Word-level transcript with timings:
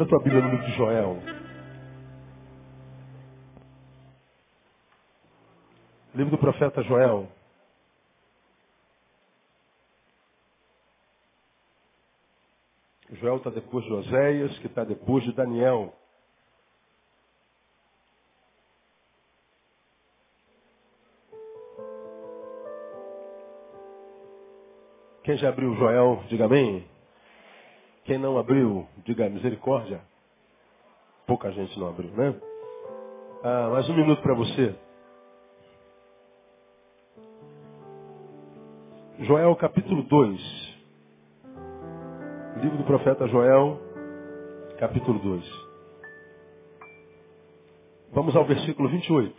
Abra 0.00 0.08
tua 0.08 0.18
Bíblia 0.20 0.40
no 0.40 0.48
livro 0.48 0.64
de 0.64 0.72
Joel. 0.78 1.22
Livro 6.14 6.30
do 6.30 6.38
profeta 6.38 6.82
Joel. 6.84 7.28
Joel 13.12 13.36
está 13.36 13.50
depois 13.50 13.84
de 13.84 13.92
Oséias, 13.92 14.58
que 14.60 14.68
está 14.68 14.84
depois 14.84 15.22
de 15.22 15.34
Daniel. 15.34 15.92
Quem 25.24 25.36
já 25.36 25.50
abriu 25.50 25.74
Joel, 25.74 26.24
diga 26.30 26.46
amém. 26.46 26.88
Quem 28.04 28.18
não 28.18 28.38
abriu, 28.38 28.86
diga 29.04 29.28
misericórdia. 29.28 30.00
Pouca 31.26 31.52
gente 31.52 31.78
não 31.78 31.88
abriu, 31.88 32.10
né? 32.12 32.34
Ah, 33.44 33.68
mais 33.70 33.88
um 33.88 33.94
minuto 33.94 34.22
para 34.22 34.34
você. 34.34 34.74
Joel 39.20 39.54
capítulo 39.56 40.02
2. 40.04 40.70
Livro 42.62 42.78
do 42.78 42.84
profeta 42.84 43.28
Joel, 43.28 43.78
capítulo 44.78 45.18
2. 45.18 45.44
Vamos 48.12 48.34
ao 48.34 48.46
versículo 48.46 48.88
28. 48.88 49.36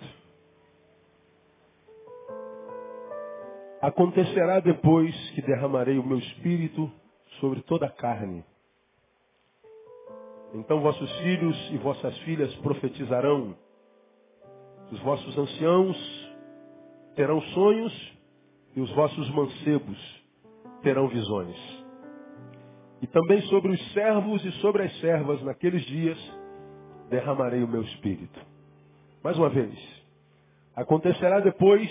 Acontecerá 3.81 4.59
depois 4.59 5.15
que 5.31 5.41
derramarei 5.41 5.97
o 5.97 6.05
meu 6.05 6.19
espírito 6.19 6.89
sobre 7.39 7.61
toda 7.63 7.87
a 7.87 7.91
carne. 7.91 8.45
Então 10.53 10.81
vossos 10.81 11.09
filhos 11.19 11.71
e 11.71 11.77
vossas 11.77 12.17
filhas 12.19 12.53
profetizarão, 12.55 13.55
os 14.91 14.99
vossos 14.99 15.37
anciãos 15.37 16.31
terão 17.15 17.41
sonhos 17.41 18.17
e 18.75 18.81
os 18.81 18.91
vossos 18.91 19.29
mancebos 19.29 20.23
terão 20.81 21.07
visões. 21.07 21.57
E 23.01 23.07
também 23.07 23.41
sobre 23.43 23.71
os 23.71 23.93
servos 23.93 24.43
e 24.45 24.51
sobre 24.53 24.83
as 24.83 24.99
servas 24.99 25.41
naqueles 25.43 25.83
dias 25.85 26.17
derramarei 27.09 27.63
o 27.63 27.67
meu 27.67 27.81
espírito. 27.81 28.39
Mais 29.23 29.37
uma 29.37 29.49
vez, 29.49 29.73
acontecerá 30.75 31.39
depois 31.39 31.89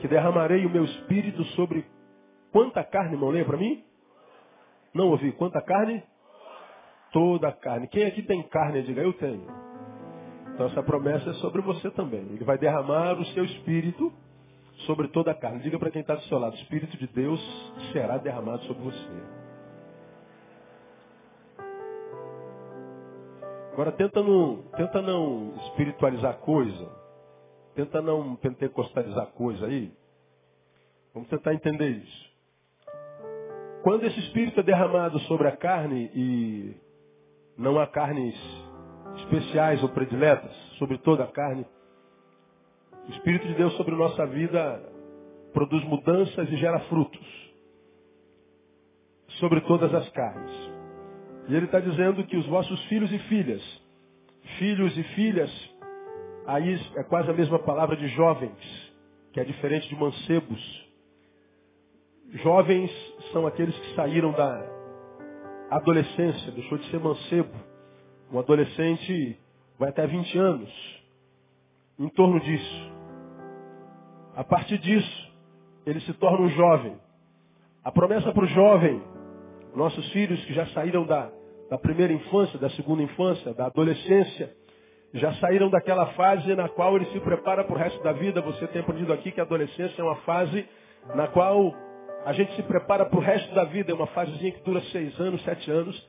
que 0.00 0.08
derramarei 0.08 0.64
o 0.64 0.70
meu 0.70 0.84
espírito 0.84 1.44
sobre 1.56 1.84
quanta 2.52 2.82
carne, 2.82 3.14
irmão, 3.14 3.30
leia 3.30 3.44
para 3.44 3.56
mim? 3.56 3.84
Não 4.94 5.08
ouvi, 5.08 5.32
quanta 5.32 5.60
carne? 5.60 6.02
Toda 7.12 7.48
a 7.48 7.52
carne. 7.52 7.88
Quem 7.88 8.04
aqui 8.04 8.22
tem 8.22 8.42
carne, 8.44 8.82
diga, 8.82 9.02
eu 9.02 9.12
tenho. 9.14 9.46
Então 10.54 10.66
essa 10.66 10.82
promessa 10.82 11.30
é 11.30 11.34
sobre 11.34 11.62
você 11.62 11.90
também. 11.92 12.20
Ele 12.20 12.44
vai 12.44 12.58
derramar 12.58 13.18
o 13.18 13.24
seu 13.26 13.44
espírito 13.44 14.12
sobre 14.86 15.08
toda 15.08 15.30
a 15.30 15.34
carne. 15.34 15.60
Diga 15.60 15.78
para 15.78 15.90
quem 15.90 16.02
está 16.02 16.14
do 16.14 16.22
seu 16.22 16.38
lado, 16.38 16.54
o 16.54 16.58
Espírito 16.58 16.96
de 16.96 17.06
Deus 17.08 17.40
será 17.92 18.18
derramado 18.18 18.62
sobre 18.64 18.82
você. 18.82 19.38
Agora 23.72 23.92
tenta 23.92 24.20
não, 24.22 24.62
tenta 24.76 25.00
não 25.00 25.54
espiritualizar 25.68 26.38
coisa. 26.38 26.90
Tenta 27.74 28.02
não 28.02 28.34
pentecostalizar 28.34 29.26
coisa 29.28 29.66
aí. 29.66 29.92
Vamos 31.14 31.28
tentar 31.28 31.54
entender 31.54 31.88
isso. 31.90 32.28
Quando 33.84 34.04
esse 34.04 34.18
espírito 34.18 34.58
é 34.58 34.62
derramado 34.64 35.20
sobre 35.20 35.46
a 35.46 35.56
carne 35.56 36.10
e 36.12 36.76
não 37.58 37.78
há 37.78 37.86
carnes 37.88 38.34
especiais 39.16 39.82
ou 39.82 39.88
prediletas 39.88 40.54
sobre 40.78 40.96
toda 40.98 41.24
a 41.24 41.26
carne, 41.26 41.66
o 43.08 43.10
Espírito 43.10 43.48
de 43.48 43.54
Deus 43.54 43.76
sobre 43.76 43.96
nossa 43.96 44.24
vida 44.26 44.80
produz 45.52 45.82
mudanças 45.84 46.48
e 46.50 46.56
gera 46.56 46.78
frutos 46.80 47.48
sobre 49.40 49.60
todas 49.62 49.92
as 49.92 50.08
carnes. 50.10 50.50
E 51.48 51.54
ele 51.54 51.64
está 51.66 51.80
dizendo 51.80 52.24
que 52.24 52.36
os 52.36 52.46
vossos 52.46 52.80
filhos 52.84 53.10
e 53.12 53.18
filhas, 53.20 53.62
filhos 54.58 54.96
e 54.96 55.02
filhas, 55.14 55.50
aí 56.46 56.78
é 56.96 57.02
quase 57.04 57.30
a 57.30 57.34
mesma 57.34 57.58
palavra 57.58 57.96
de 57.96 58.06
jovens, 58.08 58.92
que 59.32 59.40
é 59.40 59.44
diferente 59.44 59.88
de 59.88 59.96
mancebos. 59.96 60.88
Jovens 62.34 62.90
são 63.32 63.46
aqueles 63.46 63.76
que 63.78 63.94
saíram 63.94 64.32
da 64.32 64.77
adolescência, 65.70 66.52
deixou 66.52 66.78
de 66.78 66.90
ser 66.90 67.00
mancebo. 67.00 67.52
Um 68.32 68.38
adolescente 68.38 69.38
vai 69.78 69.90
até 69.90 70.06
20 70.06 70.38
anos, 70.38 71.02
em 71.98 72.08
torno 72.08 72.40
disso. 72.40 72.92
A 74.36 74.44
partir 74.44 74.78
disso, 74.78 75.32
ele 75.86 76.00
se 76.00 76.12
torna 76.14 76.46
um 76.46 76.50
jovem. 76.50 76.96
A 77.84 77.90
promessa 77.90 78.32
para 78.32 78.44
o 78.44 78.48
jovem, 78.48 79.02
nossos 79.74 80.10
filhos 80.12 80.44
que 80.44 80.52
já 80.52 80.66
saíram 80.68 81.06
da, 81.06 81.30
da 81.70 81.78
primeira 81.78 82.12
infância, 82.12 82.58
da 82.58 82.70
segunda 82.70 83.02
infância, 83.02 83.54
da 83.54 83.66
adolescência, 83.66 84.54
já 85.14 85.32
saíram 85.34 85.70
daquela 85.70 86.06
fase 86.08 86.54
na 86.54 86.68
qual 86.68 86.96
ele 86.96 87.06
se 87.06 87.20
prepara 87.20 87.64
para 87.64 87.74
o 87.74 87.78
resto 87.78 88.02
da 88.02 88.12
vida. 88.12 88.40
Você 88.42 88.66
tem 88.68 88.82
aprendido 88.82 89.12
aqui 89.12 89.32
que 89.32 89.40
a 89.40 89.44
adolescência 89.44 90.00
é 90.00 90.04
uma 90.04 90.16
fase 90.16 90.66
na 91.14 91.28
qual 91.28 91.74
a 92.24 92.32
gente 92.32 92.54
se 92.56 92.62
prepara 92.62 93.06
para 93.06 93.18
o 93.18 93.22
resto 93.22 93.54
da 93.54 93.64
vida. 93.64 93.92
É 93.92 93.94
uma 93.94 94.06
fasezinha 94.08 94.52
que 94.52 94.64
dura 94.64 94.80
seis 94.92 95.18
anos, 95.20 95.42
sete 95.44 95.70
anos. 95.70 96.08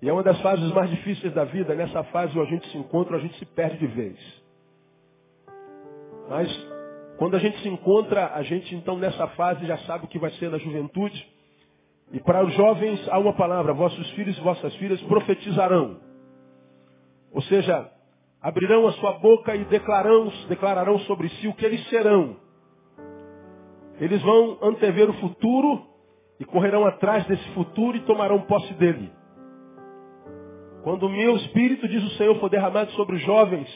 E 0.00 0.08
é 0.08 0.12
uma 0.12 0.22
das 0.22 0.40
fases 0.40 0.70
mais 0.72 0.90
difíceis 0.90 1.32
da 1.32 1.44
vida. 1.44 1.74
Nessa 1.74 2.02
fase 2.04 2.38
a 2.38 2.44
gente 2.44 2.68
se 2.70 2.78
encontra, 2.78 3.16
a 3.16 3.20
gente 3.20 3.38
se 3.38 3.46
perde 3.46 3.78
de 3.78 3.86
vez. 3.86 4.42
Mas 6.28 6.48
quando 7.18 7.36
a 7.36 7.38
gente 7.38 7.60
se 7.60 7.68
encontra, 7.68 8.32
a 8.34 8.42
gente 8.42 8.74
então 8.74 8.98
nessa 8.98 9.28
fase 9.28 9.64
já 9.66 9.78
sabe 9.78 10.06
o 10.06 10.08
que 10.08 10.18
vai 10.18 10.30
ser 10.32 10.50
na 10.50 10.58
juventude. 10.58 11.24
E 12.12 12.20
para 12.20 12.44
os 12.44 12.52
jovens 12.54 13.08
há 13.08 13.18
uma 13.18 13.32
palavra, 13.32 13.72
vossos 13.72 14.10
filhos 14.10 14.36
e 14.36 14.40
vossas 14.40 14.74
filhas 14.76 15.00
profetizarão. 15.02 16.00
Ou 17.32 17.40
seja, 17.42 17.90
abrirão 18.40 18.86
a 18.88 18.92
sua 18.92 19.12
boca 19.18 19.54
e 19.54 19.64
declararão, 19.66 20.32
declararão 20.48 20.98
sobre 21.00 21.28
si 21.28 21.48
o 21.48 21.54
que 21.54 21.64
eles 21.64 21.88
serão. 21.88 22.36
Eles 24.02 24.20
vão 24.20 24.58
antever 24.60 25.08
o 25.08 25.12
futuro 25.14 25.80
e 26.40 26.44
correrão 26.44 26.84
atrás 26.84 27.24
desse 27.26 27.48
futuro 27.50 27.96
e 27.96 28.00
tomarão 28.00 28.40
posse 28.40 28.74
dele. 28.74 29.08
Quando 30.82 31.04
o 31.04 31.08
meu 31.08 31.36
espírito, 31.36 31.86
diz 31.86 32.02
o 32.02 32.16
Senhor, 32.16 32.34
for 32.40 32.50
derramado 32.50 32.90
sobre 32.92 33.14
os 33.14 33.22
jovens, 33.22 33.68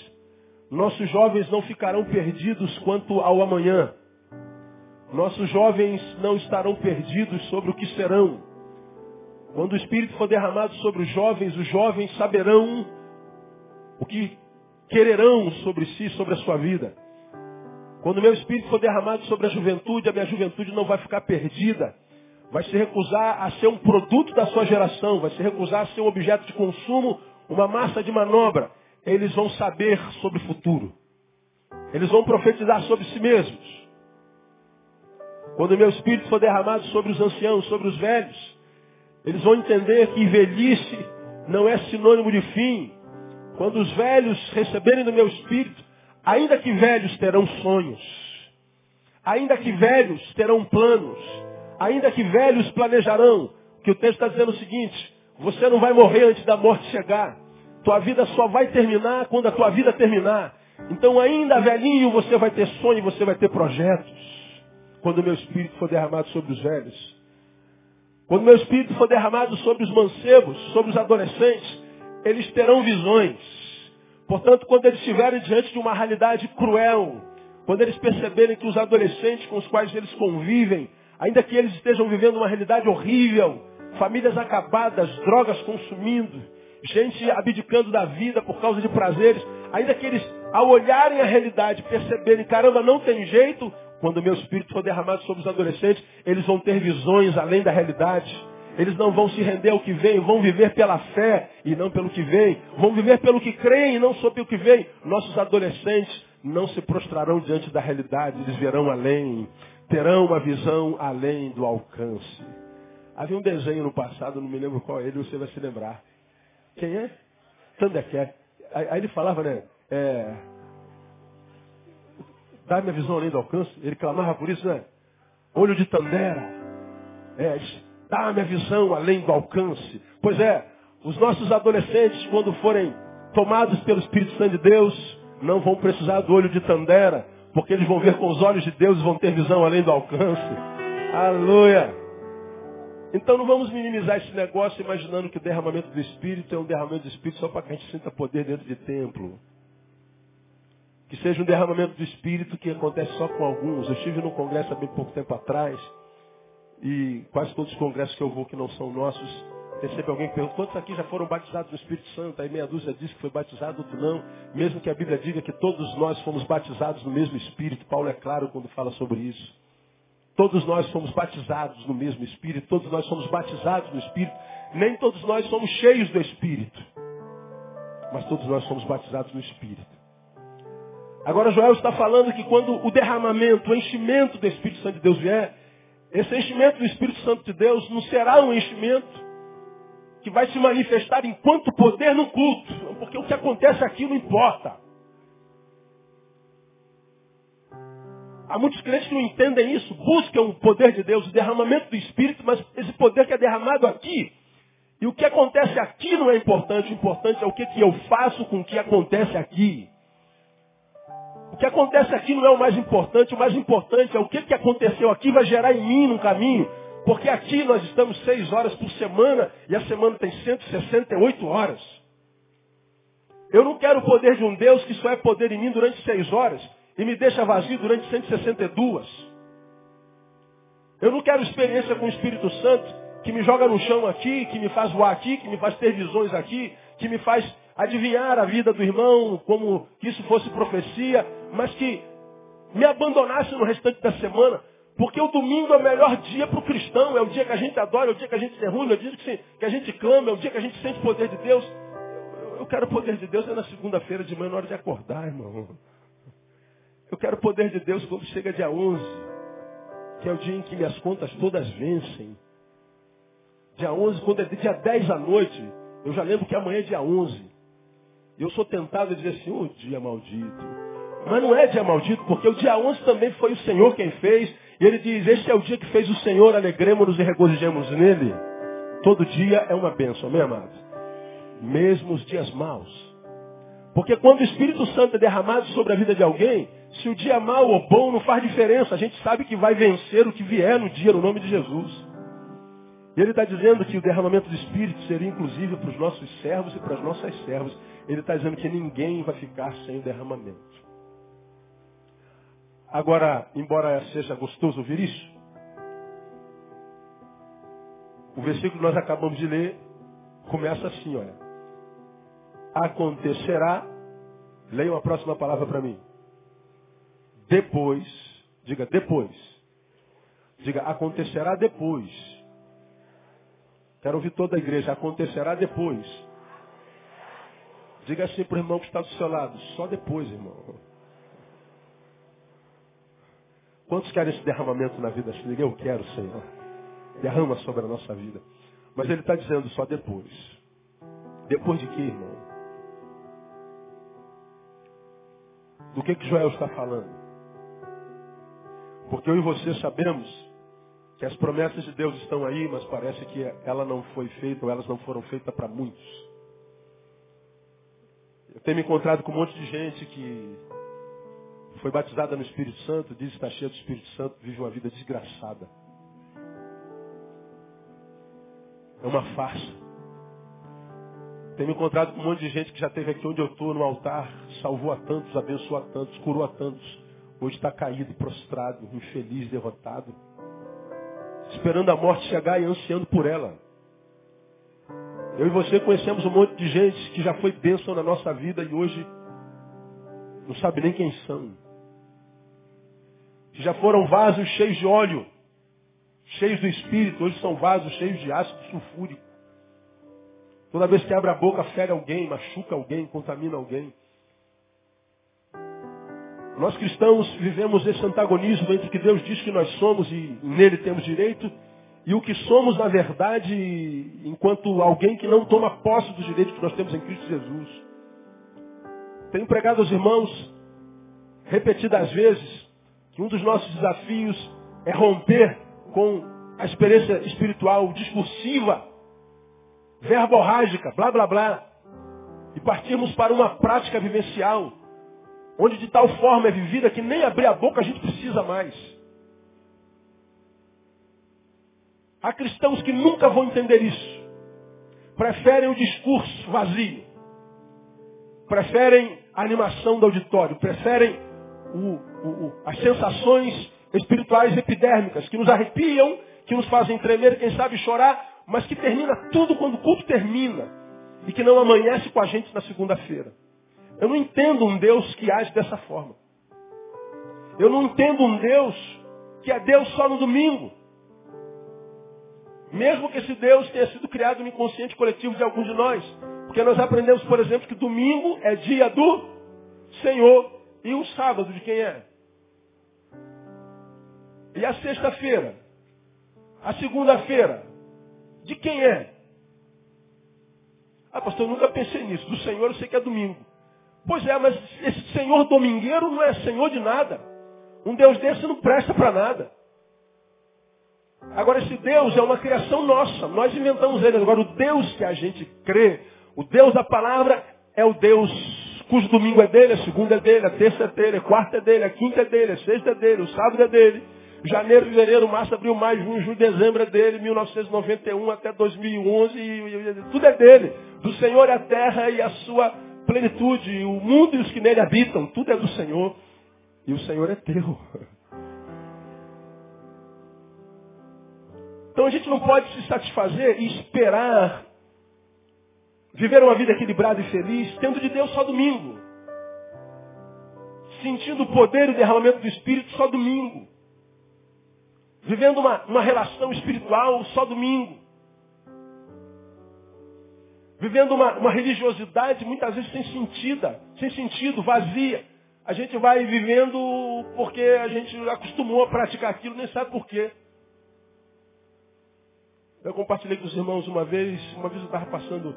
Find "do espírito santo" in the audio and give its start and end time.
184.38-184.94, 186.78-187.44, 363.68-364.34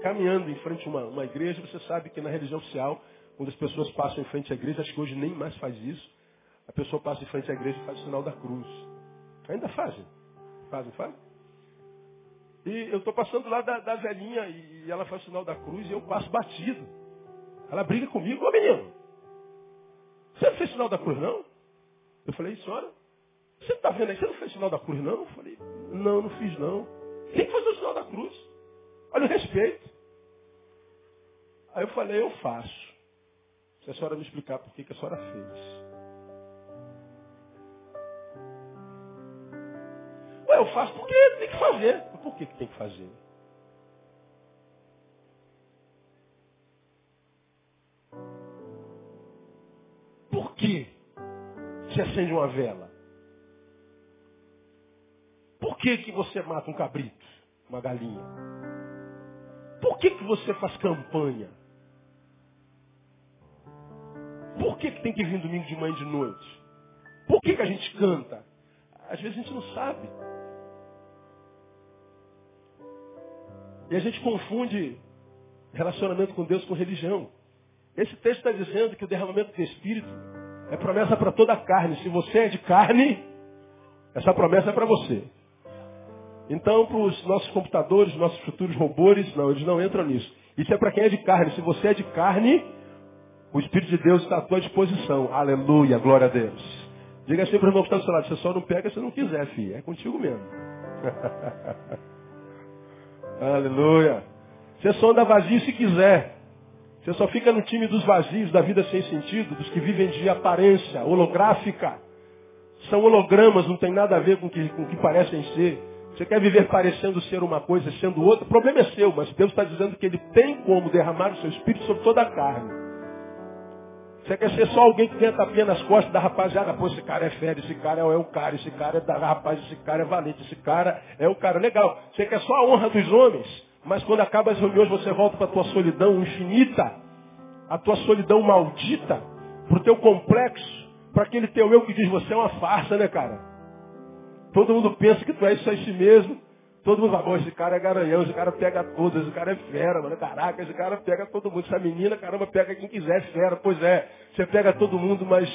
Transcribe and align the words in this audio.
caminhando 0.00 0.48
em 0.48 0.54
frente 0.60 0.86
a 0.86 0.90
uma, 0.90 1.04
uma 1.04 1.24
igreja, 1.26 1.60
você 1.60 1.78
sabe 1.80 2.08
que 2.08 2.18
na 2.18 2.30
religião 2.30 2.60
oficial, 2.60 2.98
quando 3.36 3.50
as 3.50 3.54
pessoas 3.56 3.90
passam 3.90 4.22
em 4.22 4.24
frente 4.28 4.50
à 4.50 4.56
igreja, 4.56 4.80
acho 4.80 4.94
que 4.94 5.00
hoje 5.02 5.14
nem 5.14 5.34
mais 5.34 5.54
faz 5.58 5.76
isso, 5.82 6.10
a 6.66 6.72
pessoa 6.72 7.02
passa 7.02 7.22
em 7.22 7.26
frente 7.26 7.50
à 7.50 7.54
igreja 7.54 7.78
e 7.78 7.84
faz 7.84 8.00
o 8.00 8.04
sinal 8.04 8.22
da 8.22 8.32
cruz. 8.32 8.66
Ainda 9.50 9.68
fazem? 9.68 10.02
Fazem, 10.70 10.92
fazem? 10.92 11.16
E 12.64 12.88
eu 12.90 13.00
estou 13.00 13.12
passando 13.12 13.46
lá 13.50 13.60
da, 13.60 13.78
da, 13.80 13.96
velhinha 13.96 14.48
e 14.48 14.90
ela 14.90 15.04
faz 15.04 15.20
o 15.20 15.24
sinal 15.26 15.44
da 15.44 15.56
cruz 15.56 15.86
e 15.90 15.92
eu 15.92 16.00
passo 16.00 16.30
batido. 16.30 16.88
Ela 17.70 17.84
briga 17.84 18.06
comigo, 18.06 18.46
ô 18.46 18.50
menino, 18.50 18.94
você 20.38 20.48
não 20.48 20.56
fez 20.56 20.70
sinal 20.70 20.88
da 20.88 20.96
cruz 20.96 21.18
não? 21.18 21.44
Eu 22.26 22.32
falei, 22.32 22.56
senhora, 22.56 22.97
você 23.60 23.72
está 23.72 23.90
vendo 23.90 24.10
aí, 24.10 24.16
você 24.16 24.26
não 24.26 24.34
fez 24.34 24.52
sinal 24.52 24.70
da 24.70 24.78
cruz 24.78 25.02
não? 25.02 25.12
Eu 25.12 25.26
falei, 25.26 25.58
não, 25.90 26.22
não 26.22 26.30
fiz 26.30 26.58
não. 26.58 26.86
Tem 27.34 27.46
que 27.46 27.52
fazer 27.52 27.68
o 27.68 27.74
sinal 27.76 27.94
da 27.94 28.04
cruz. 28.04 28.32
Olha 29.12 29.24
o 29.24 29.28
respeito. 29.28 29.90
Aí 31.74 31.84
eu 31.84 31.88
falei, 31.88 32.20
eu 32.20 32.30
faço. 32.38 32.88
Se 33.84 33.90
a 33.90 33.94
senhora 33.94 34.16
me 34.16 34.22
explicar 34.22 34.58
por 34.58 34.72
que, 34.74 34.86
a 34.90 34.94
senhora 34.94 35.16
fez. 35.16 35.88
Ué, 40.48 40.58
eu 40.58 40.66
faço 40.72 40.92
porque 40.94 41.14
tem 41.38 41.48
que 41.48 41.58
fazer. 41.58 42.02
Por 42.22 42.34
que 42.36 42.46
tem 42.46 42.68
que 42.68 42.74
fazer? 42.74 43.10
Por 50.30 50.54
que 50.54 50.86
se 51.94 52.00
acende 52.00 52.32
uma 52.32 52.48
vela? 52.48 52.87
Que, 55.78 55.98
que 55.98 56.12
você 56.12 56.42
mata 56.42 56.70
um 56.70 56.74
cabrito, 56.74 57.24
uma 57.68 57.80
galinha? 57.80 58.22
Por 59.80 59.98
que, 59.98 60.10
que 60.10 60.24
você 60.24 60.52
faz 60.54 60.76
campanha? 60.78 61.48
Por 64.58 64.76
que, 64.78 64.90
que 64.90 65.02
tem 65.02 65.12
que 65.12 65.24
vir 65.24 65.40
domingo 65.40 65.64
de 65.66 65.76
manhã 65.76 65.94
de 65.94 66.04
noite? 66.04 66.62
Por 67.28 67.40
que, 67.40 67.54
que 67.54 67.62
a 67.62 67.66
gente 67.66 67.96
canta? 67.96 68.44
Às 69.08 69.20
vezes 69.20 69.38
a 69.38 69.42
gente 69.42 69.54
não 69.54 69.62
sabe. 69.74 70.08
E 73.90 73.96
a 73.96 74.00
gente 74.00 74.20
confunde 74.20 74.98
relacionamento 75.72 76.34
com 76.34 76.44
Deus 76.44 76.64
com 76.64 76.74
religião. 76.74 77.30
Esse 77.96 78.14
texto 78.16 78.46
está 78.46 78.52
dizendo 78.52 78.96
que 78.96 79.04
o 79.04 79.08
derramamento 79.08 79.54
do 79.54 79.62
Espírito 79.62 80.08
é 80.70 80.76
promessa 80.76 81.16
para 81.16 81.32
toda 81.32 81.52
a 81.52 81.56
carne. 81.56 81.96
Se 82.02 82.08
você 82.08 82.38
é 82.38 82.48
de 82.48 82.58
carne, 82.58 83.24
essa 84.14 84.34
promessa 84.34 84.70
é 84.70 84.72
para 84.72 84.86
você. 84.86 85.24
Então, 86.50 86.86
para 86.86 86.96
os 86.96 87.26
nossos 87.26 87.48
computadores, 87.50 88.14
nossos 88.16 88.38
futuros 88.40 88.74
robôs, 88.76 89.36
não, 89.36 89.50
eles 89.50 89.66
não 89.66 89.82
entram 89.82 90.06
nisso. 90.06 90.34
Isso 90.56 90.72
é 90.72 90.78
para 90.78 90.90
quem 90.90 91.04
é 91.04 91.08
de 91.08 91.18
carne. 91.18 91.52
Se 91.52 91.60
você 91.60 91.88
é 91.88 91.94
de 91.94 92.02
carne, 92.04 92.64
o 93.52 93.60
Espírito 93.60 93.90
de 93.90 94.02
Deus 94.02 94.22
está 94.22 94.38
à 94.38 94.40
tua 94.40 94.60
disposição. 94.60 95.32
Aleluia, 95.32 95.98
glória 95.98 96.26
a 96.26 96.30
Deus. 96.30 96.88
Diga 97.26 97.42
assim 97.42 97.58
para 97.58 97.66
o 97.66 97.68
irmão 97.68 97.82
que 97.82 97.88
está 97.88 97.98
do 97.98 98.04
seu 98.04 98.12
lado, 98.12 98.26
você 98.26 98.36
só 98.36 98.54
não 98.54 98.62
pega 98.62 98.90
se 98.90 98.98
não 98.98 99.10
quiser, 99.10 99.46
filho. 99.48 99.76
É 99.76 99.82
contigo 99.82 100.18
mesmo. 100.18 100.40
Aleluia. 103.40 104.24
Você 104.80 104.92
só 104.94 105.10
anda 105.10 105.24
vazio 105.24 105.60
se 105.60 105.72
quiser. 105.72 106.36
Você 107.02 107.12
só 107.14 107.28
fica 107.28 107.52
no 107.52 107.62
time 107.62 107.86
dos 107.86 108.04
vazios, 108.04 108.50
da 108.50 108.60
vida 108.60 108.82
sem 108.84 109.02
sentido, 109.02 109.54
dos 109.54 109.68
que 109.70 109.80
vivem 109.80 110.08
de 110.08 110.28
aparência 110.28 111.04
holográfica. 111.04 111.98
São 112.90 113.02
hologramas, 113.02 113.66
não 113.66 113.76
tem 113.76 113.92
nada 113.92 114.16
a 114.16 114.20
ver 114.20 114.38
com 114.38 114.46
o 114.46 114.50
com 114.50 114.86
que 114.86 114.96
parecem 114.96 115.42
ser. 115.54 115.87
Você 116.18 116.26
quer 116.26 116.40
viver 116.40 116.66
parecendo 116.66 117.20
ser 117.22 117.44
uma 117.44 117.60
coisa, 117.60 117.92
sendo 118.00 118.20
outra? 118.24 118.44
O 118.44 118.48
problema 118.48 118.80
é 118.80 118.84
seu, 118.86 119.12
mas 119.12 119.32
Deus 119.34 119.50
está 119.50 119.62
dizendo 119.62 119.96
que 119.96 120.04
Ele 120.04 120.18
tem 120.34 120.62
como 120.62 120.90
derramar 120.90 121.30
o 121.30 121.36
seu 121.36 121.48
espírito 121.48 121.84
sobre 121.84 122.02
toda 122.02 122.22
a 122.22 122.24
carne. 122.24 122.68
Você 124.24 124.36
quer 124.36 124.50
ser 124.50 124.66
só 124.66 124.80
alguém 124.80 125.08
que 125.08 125.16
tenha 125.16 125.32
tapinha 125.32 125.64
nas 125.64 125.80
costas 125.82 126.12
da 126.12 126.18
rapaziada? 126.18 126.74
Pô, 126.74 126.88
esse 126.88 127.00
cara 127.02 127.24
é 127.24 127.30
fera, 127.30 127.60
esse 127.60 127.72
cara 127.76 128.00
é 128.00 128.04
o 128.04 128.24
cara, 128.24 128.56
esse 128.56 128.70
cara 128.72 128.98
é 128.98 129.00
da 129.00 129.16
rapaz, 129.16 129.60
esse 129.60 129.76
cara 129.84 130.02
é 130.02 130.06
valente, 130.06 130.42
esse 130.42 130.56
cara 130.56 131.00
é 131.20 131.28
o 131.28 131.36
cara. 131.36 131.60
Legal. 131.60 131.96
Você 132.12 132.26
quer 132.26 132.40
só 132.40 132.52
a 132.52 132.64
honra 132.66 132.90
dos 132.90 133.12
homens? 133.12 133.68
Mas 133.84 134.02
quando 134.02 134.20
acaba 134.20 134.50
as 134.50 134.58
reuniões, 134.58 134.88
você 134.88 135.12
volta 135.12 135.36
para 135.36 135.46
a 135.46 135.50
tua 135.50 135.64
solidão 135.66 136.20
infinita, 136.20 136.96
a 137.70 137.78
tua 137.78 137.94
solidão 137.94 138.42
maldita, 138.42 139.22
para 139.68 139.78
o 139.78 139.82
teu 139.84 139.94
complexo, 139.98 140.88
para 141.14 141.22
aquele 141.22 141.46
teu 141.46 141.72
eu 141.72 141.86
que 141.86 141.94
diz 141.94 142.08
você 142.08 142.32
é 142.32 142.36
uma 142.36 142.48
farsa, 142.58 142.96
né, 142.96 143.06
cara? 143.06 143.47
Todo 144.52 144.74
mundo 144.74 144.96
pensa 144.96 145.24
que 145.24 145.32
tu 145.32 145.44
é 145.44 145.54
isso 145.54 145.68
a 145.68 145.76
si 145.76 145.92
mesmo. 145.92 146.40
Todo 146.84 147.02
mundo 147.02 147.10
fala, 147.10 147.38
esse 147.38 147.50
cara 147.50 147.76
é 147.76 147.80
garanhão, 147.80 148.22
esse 148.22 148.32
cara 148.32 148.50
pega 148.52 148.82
todos, 148.82 149.22
esse 149.22 149.30
cara 149.32 149.52
é 149.52 149.56
fera, 149.70 150.00
mano. 150.00 150.16
Caraca, 150.16 150.62
esse 150.62 150.72
cara 150.72 150.96
pega 150.98 151.26
todo 151.26 151.50
mundo. 151.50 151.66
Essa 151.66 151.78
menina, 151.78 152.16
caramba, 152.16 152.46
pega 152.46 152.74
quem 152.74 152.88
quiser, 152.88 153.30
fera. 153.32 153.56
Pois 153.56 153.82
é, 153.82 154.08
você 154.34 154.46
pega 154.46 154.72
todo 154.72 154.98
mundo, 154.98 155.26
mas 155.26 155.48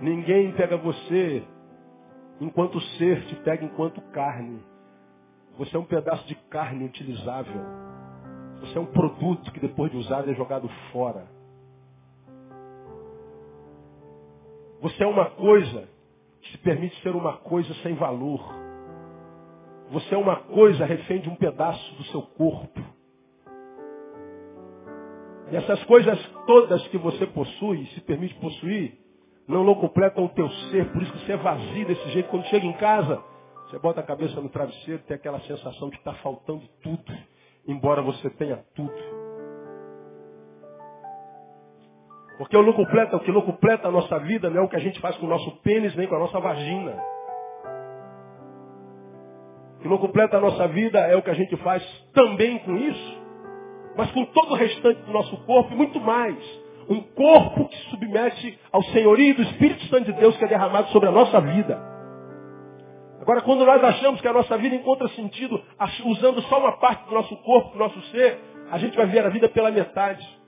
ninguém 0.00 0.52
pega 0.52 0.76
você 0.76 1.42
enquanto 2.40 2.80
ser, 2.98 3.24
te 3.26 3.36
pega 3.36 3.64
enquanto 3.64 4.00
carne. 4.10 4.60
Você 5.58 5.76
é 5.76 5.78
um 5.78 5.84
pedaço 5.84 6.26
de 6.26 6.34
carne 6.34 6.86
utilizável. 6.86 7.62
Você 8.60 8.78
é 8.78 8.80
um 8.80 8.86
produto 8.86 9.52
que 9.52 9.60
depois 9.60 9.90
de 9.90 9.98
usado 9.98 10.30
é 10.30 10.34
jogado 10.34 10.68
fora. 10.92 11.26
Você 14.80 15.04
é 15.04 15.06
uma 15.06 15.30
coisa 15.30 15.88
se 16.50 16.58
permite 16.58 17.00
ser 17.02 17.14
uma 17.14 17.36
coisa 17.38 17.72
sem 17.82 17.94
valor. 17.94 18.42
Você 19.90 20.14
é 20.14 20.18
uma 20.18 20.36
coisa 20.36 20.84
refém 20.84 21.20
de 21.20 21.28
um 21.28 21.36
pedaço 21.36 21.94
do 21.94 22.04
seu 22.04 22.22
corpo. 22.22 22.80
E 25.50 25.56
essas 25.56 25.82
coisas 25.84 26.18
todas 26.46 26.86
que 26.88 26.96
você 26.96 27.26
possui, 27.26 27.86
se 27.88 28.00
permite 28.00 28.34
possuir, 28.36 28.98
não 29.46 29.62
lo 29.62 29.76
completam 29.76 30.24
o 30.24 30.28
teu 30.30 30.48
ser. 30.70 30.90
Por 30.92 31.02
isso 31.02 31.12
que 31.12 31.26
você 31.26 31.32
é 31.32 31.36
vazio 31.36 31.86
desse 31.86 32.08
jeito. 32.10 32.30
Quando 32.30 32.46
chega 32.46 32.64
em 32.64 32.72
casa, 32.74 33.22
você 33.66 33.78
bota 33.78 34.00
a 34.00 34.04
cabeça 34.04 34.40
no 34.40 34.48
travesseiro, 34.48 35.02
tem 35.02 35.14
aquela 35.14 35.40
sensação 35.40 35.90
de 35.90 35.96
que 35.96 36.08
está 36.08 36.14
faltando 36.22 36.62
tudo, 36.82 37.12
embora 37.66 38.00
você 38.02 38.30
tenha 38.30 38.64
tudo. 38.74 39.21
Porque 42.38 42.56
o 42.56 42.74
completa, 42.74 43.16
o 43.16 43.20
que 43.20 43.32
completa 43.32 43.88
a 43.88 43.90
nossa 43.90 44.18
vida 44.20 44.48
não 44.48 44.62
é 44.62 44.64
o 44.64 44.68
que 44.68 44.76
a 44.76 44.80
gente 44.80 44.98
faz 45.00 45.16
com 45.16 45.26
o 45.26 45.28
nosso 45.28 45.50
pênis, 45.62 45.94
nem 45.94 46.06
com 46.06 46.16
a 46.16 46.18
nossa 46.18 46.40
vagina. 46.40 46.96
O 49.78 49.82
que 49.82 49.88
completa 49.88 50.36
a 50.36 50.40
nossa 50.40 50.68
vida 50.68 50.98
é 51.00 51.16
o 51.16 51.22
que 51.22 51.30
a 51.30 51.34
gente 51.34 51.56
faz 51.56 51.82
também 52.14 52.58
com 52.60 52.76
isso, 52.76 53.22
mas 53.96 54.10
com 54.12 54.24
todo 54.24 54.52
o 54.52 54.56
restante 54.56 55.02
do 55.02 55.12
nosso 55.12 55.36
corpo 55.44 55.72
e 55.72 55.76
muito 55.76 56.00
mais. 56.00 56.36
Um 56.88 57.00
corpo 57.00 57.68
que 57.68 57.76
se 57.76 57.90
submete 57.90 58.58
ao 58.72 58.82
senhorio 58.84 59.34
do 59.36 59.42
Espírito 59.42 59.84
Santo 59.86 60.04
de 60.04 60.12
Deus 60.14 60.36
que 60.36 60.44
é 60.44 60.48
derramado 60.48 60.88
sobre 60.88 61.08
a 61.08 61.12
nossa 61.12 61.40
vida. 61.40 61.92
Agora, 63.20 63.40
quando 63.42 63.64
nós 63.64 63.82
achamos 63.84 64.20
que 64.20 64.26
a 64.26 64.32
nossa 64.32 64.58
vida 64.58 64.74
encontra 64.74 65.06
sentido 65.10 65.62
usando 66.06 66.42
só 66.42 66.58
uma 66.58 66.72
parte 66.78 67.06
do 67.06 67.14
nosso 67.14 67.36
corpo, 67.38 67.72
do 67.72 67.78
nosso 67.78 68.00
ser, 68.06 68.38
a 68.68 68.78
gente 68.78 68.96
vai 68.96 69.06
ver 69.06 69.24
a 69.24 69.28
vida 69.28 69.48
pela 69.48 69.70
metade. 69.70 70.41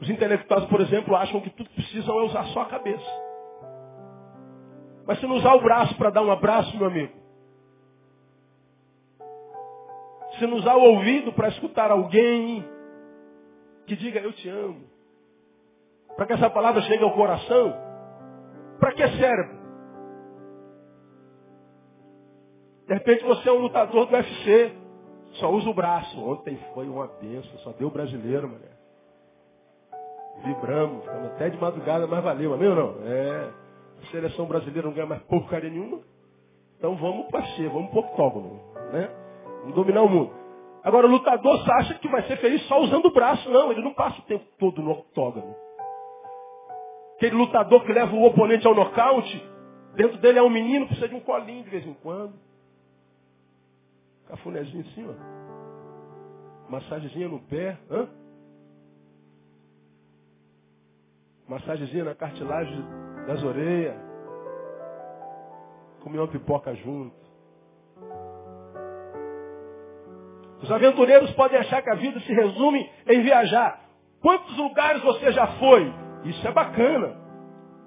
Os 0.00 0.08
intelectuais, 0.08 0.64
por 0.66 0.80
exemplo, 0.80 1.16
acham 1.16 1.40
que 1.40 1.50
tudo 1.50 1.68
que 1.70 1.76
precisam 1.76 2.18
é 2.18 2.22
usar 2.24 2.44
só 2.46 2.62
a 2.62 2.66
cabeça. 2.66 3.28
Mas 5.06 5.18
se 5.18 5.26
não 5.26 5.36
usar 5.36 5.54
o 5.54 5.62
braço 5.62 5.96
para 5.96 6.10
dar 6.10 6.22
um 6.22 6.30
abraço, 6.30 6.76
meu 6.76 6.86
amigo, 6.86 7.12
se 10.38 10.46
não 10.46 10.58
usar 10.58 10.76
o 10.76 10.82
ouvido 10.82 11.32
para 11.32 11.48
escutar 11.48 11.90
alguém 11.90 12.64
que 13.86 13.96
diga 13.96 14.20
eu 14.20 14.32
te 14.32 14.48
amo, 14.48 14.86
para 16.16 16.26
que 16.26 16.32
essa 16.34 16.50
palavra 16.50 16.82
chegue 16.82 17.02
ao 17.02 17.14
coração, 17.14 17.74
para 18.78 18.92
que 18.92 19.08
cérebro? 19.16 19.58
De 22.88 22.94
repente 22.94 23.22
você 23.24 23.48
é 23.48 23.52
um 23.52 23.58
lutador 23.58 24.06
do 24.06 24.14
UFC. 24.14 24.72
Só 25.32 25.50
usa 25.50 25.68
o 25.68 25.74
braço. 25.74 26.18
Ontem 26.24 26.58
foi 26.72 26.88
uma 26.88 27.06
benção. 27.06 27.58
Só 27.58 27.70
deu 27.72 27.90
brasileiro, 27.90 28.48
mulher. 28.48 28.77
Vibramos. 30.44 31.04
Ficamos 31.04 31.26
até 31.32 31.50
de 31.50 31.60
madrugada, 31.60 32.06
mas 32.06 32.22
valeu. 32.22 32.54
Amém 32.54 32.68
ou 32.68 32.76
não? 32.76 32.94
É. 33.06 33.50
A 34.02 34.10
seleção 34.10 34.46
brasileira 34.46 34.86
não 34.86 34.94
ganha 34.94 35.06
mais 35.06 35.22
porcaria 35.22 35.70
nenhuma. 35.70 36.00
Então 36.78 36.96
vamos 36.96 37.26
para 37.28 37.40
vamos 37.70 37.90
pro 37.90 38.00
octógono. 38.00 38.60
Né? 38.92 39.10
Vamos 39.60 39.74
dominar 39.74 40.02
o 40.02 40.08
mundo. 40.08 40.32
Agora 40.82 41.06
o 41.06 41.10
lutador 41.10 41.60
acha 41.72 41.94
que 41.94 42.08
vai 42.08 42.22
ser 42.22 42.36
feliz 42.36 42.62
só 42.68 42.80
usando 42.80 43.06
o 43.06 43.12
braço. 43.12 43.50
Não, 43.50 43.72
ele 43.72 43.82
não 43.82 43.92
passa 43.92 44.20
o 44.20 44.24
tempo 44.24 44.44
todo 44.58 44.80
no 44.80 44.92
octógono. 44.92 45.54
Aquele 47.16 47.34
lutador 47.34 47.84
que 47.84 47.92
leva 47.92 48.14
o 48.14 48.24
oponente 48.24 48.64
ao 48.66 48.74
nocaute, 48.74 49.44
dentro 49.96 50.18
dele 50.18 50.38
é 50.38 50.42
um 50.42 50.48
menino, 50.48 50.86
precisa 50.86 51.08
de 51.08 51.16
um 51.16 51.20
colinho 51.20 51.64
de 51.64 51.70
vez 51.70 51.84
em 51.84 51.94
quando. 51.94 52.34
Cafunézinho 54.28 54.84
assim, 54.86 55.04
ó. 55.08 56.70
Massagenzinha 56.70 57.28
no 57.28 57.40
pé. 57.40 57.76
Hã? 57.90 58.08
Massagenzinha 61.48 62.04
na 62.04 62.14
cartilagem 62.14 62.84
das 63.26 63.42
orelhas. 63.42 63.96
Comer 66.02 66.18
uma 66.18 66.28
pipoca 66.28 66.74
junto. 66.74 67.16
Os 70.62 70.70
aventureiros 70.70 71.30
podem 71.32 71.58
achar 71.58 71.82
que 71.82 71.90
a 71.90 71.94
vida 71.94 72.20
se 72.20 72.32
resume 72.32 72.90
em 73.06 73.22
viajar. 73.22 73.80
Quantos 74.20 74.56
lugares 74.56 75.02
você 75.02 75.32
já 75.32 75.46
foi? 75.58 75.92
Isso 76.24 76.46
é 76.46 76.52
bacana. 76.52 77.16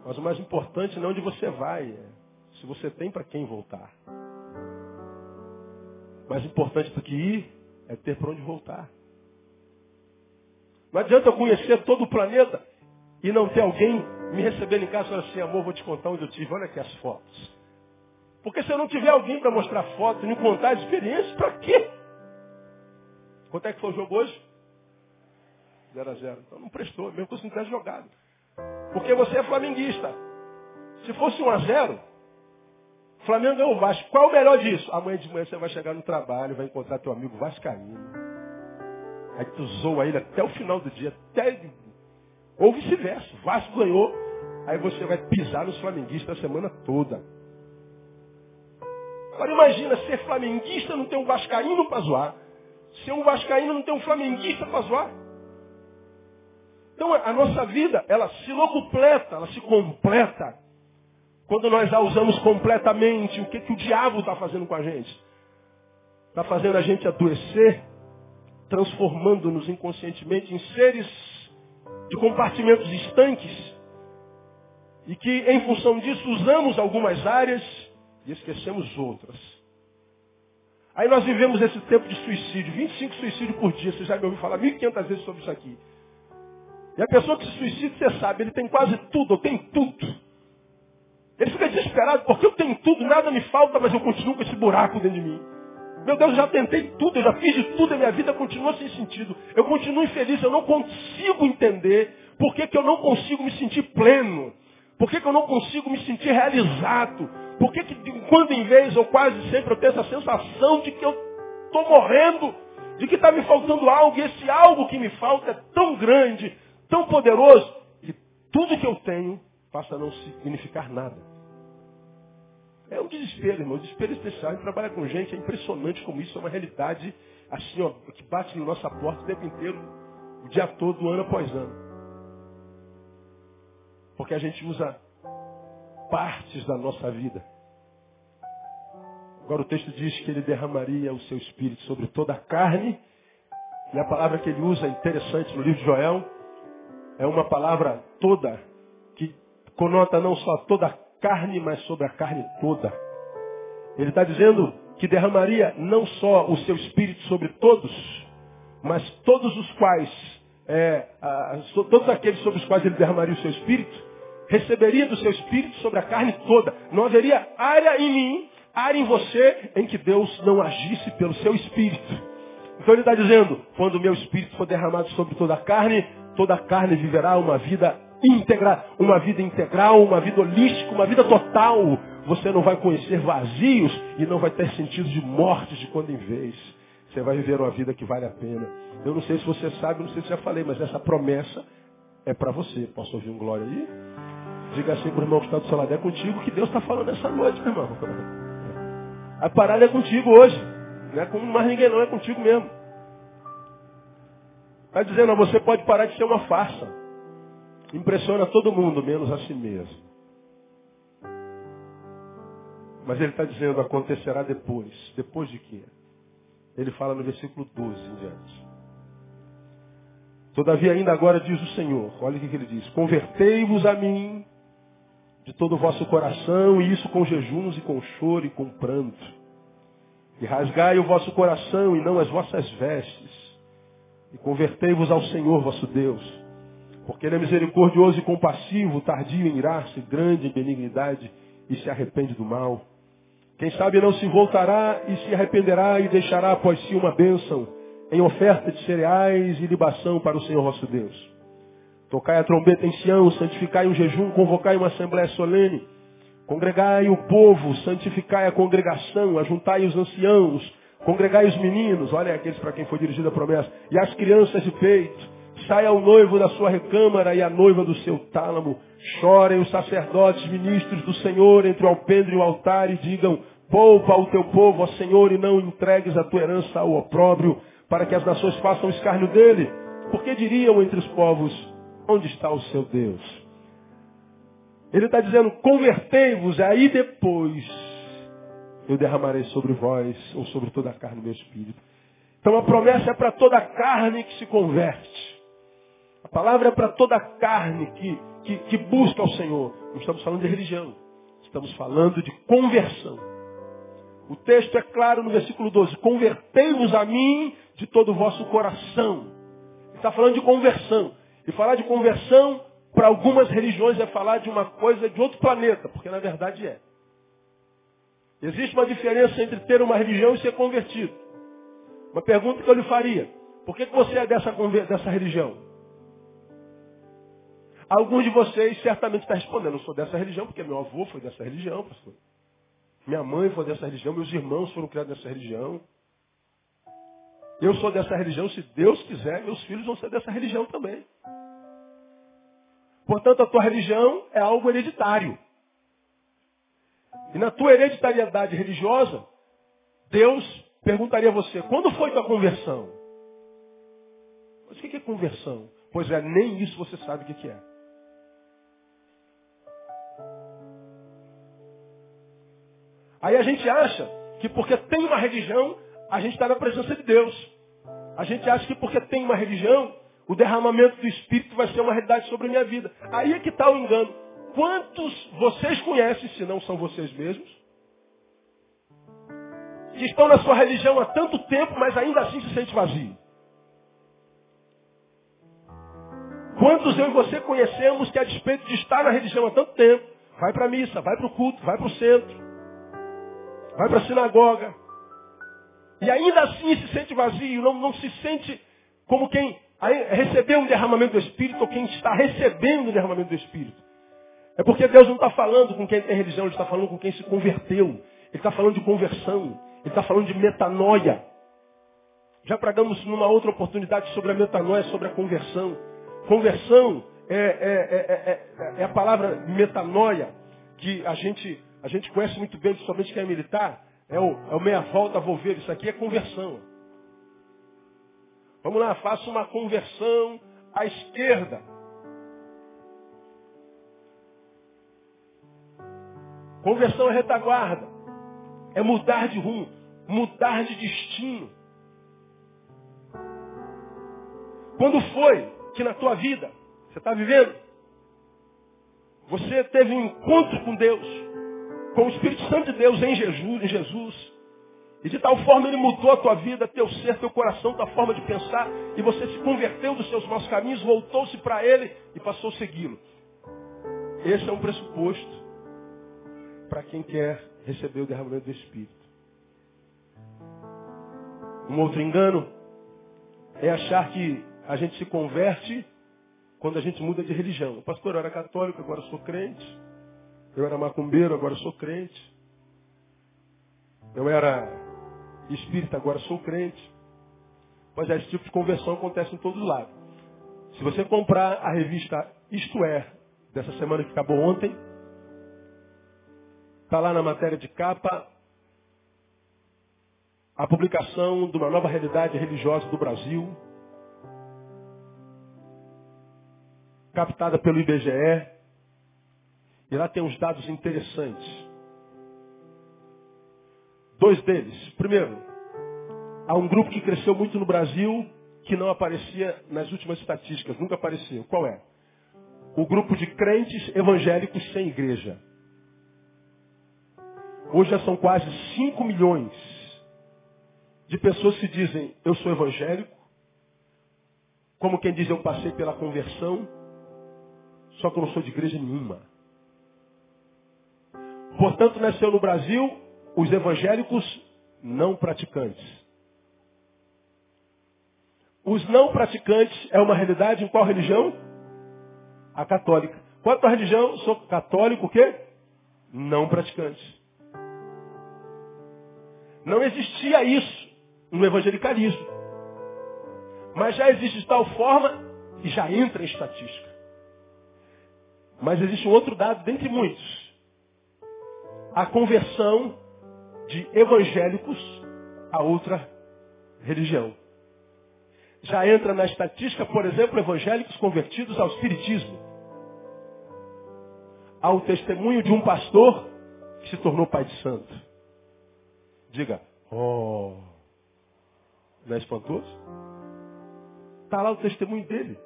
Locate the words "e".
13.23-13.31, 15.07-15.09, 20.23-20.27, 75.07-75.15, 78.25-78.33, 86.97-87.01, 114.17-114.21, 143.93-143.99, 184.17-184.25, 226.81-226.91, 227.77-227.81, 228.45-228.49, 230.39-230.45, 231.95-232.03, 234.33-234.37, 238.19-238.21, 241.69-241.75, 245.09-245.17, 245.99-246.07, 249.59-249.67, 263.91-263.99, 267.35-267.41, 272.33-272.37, 272.91-272.97, 275.31-275.37, 311.45-311.51, 320.33-320.39, 347.35-347.37, 387.07-387.13, 396.01-396.09, 455.03-455.09, 458.95-459.01, 462.15-462.19, 509.91-509.97, 565.63-565.69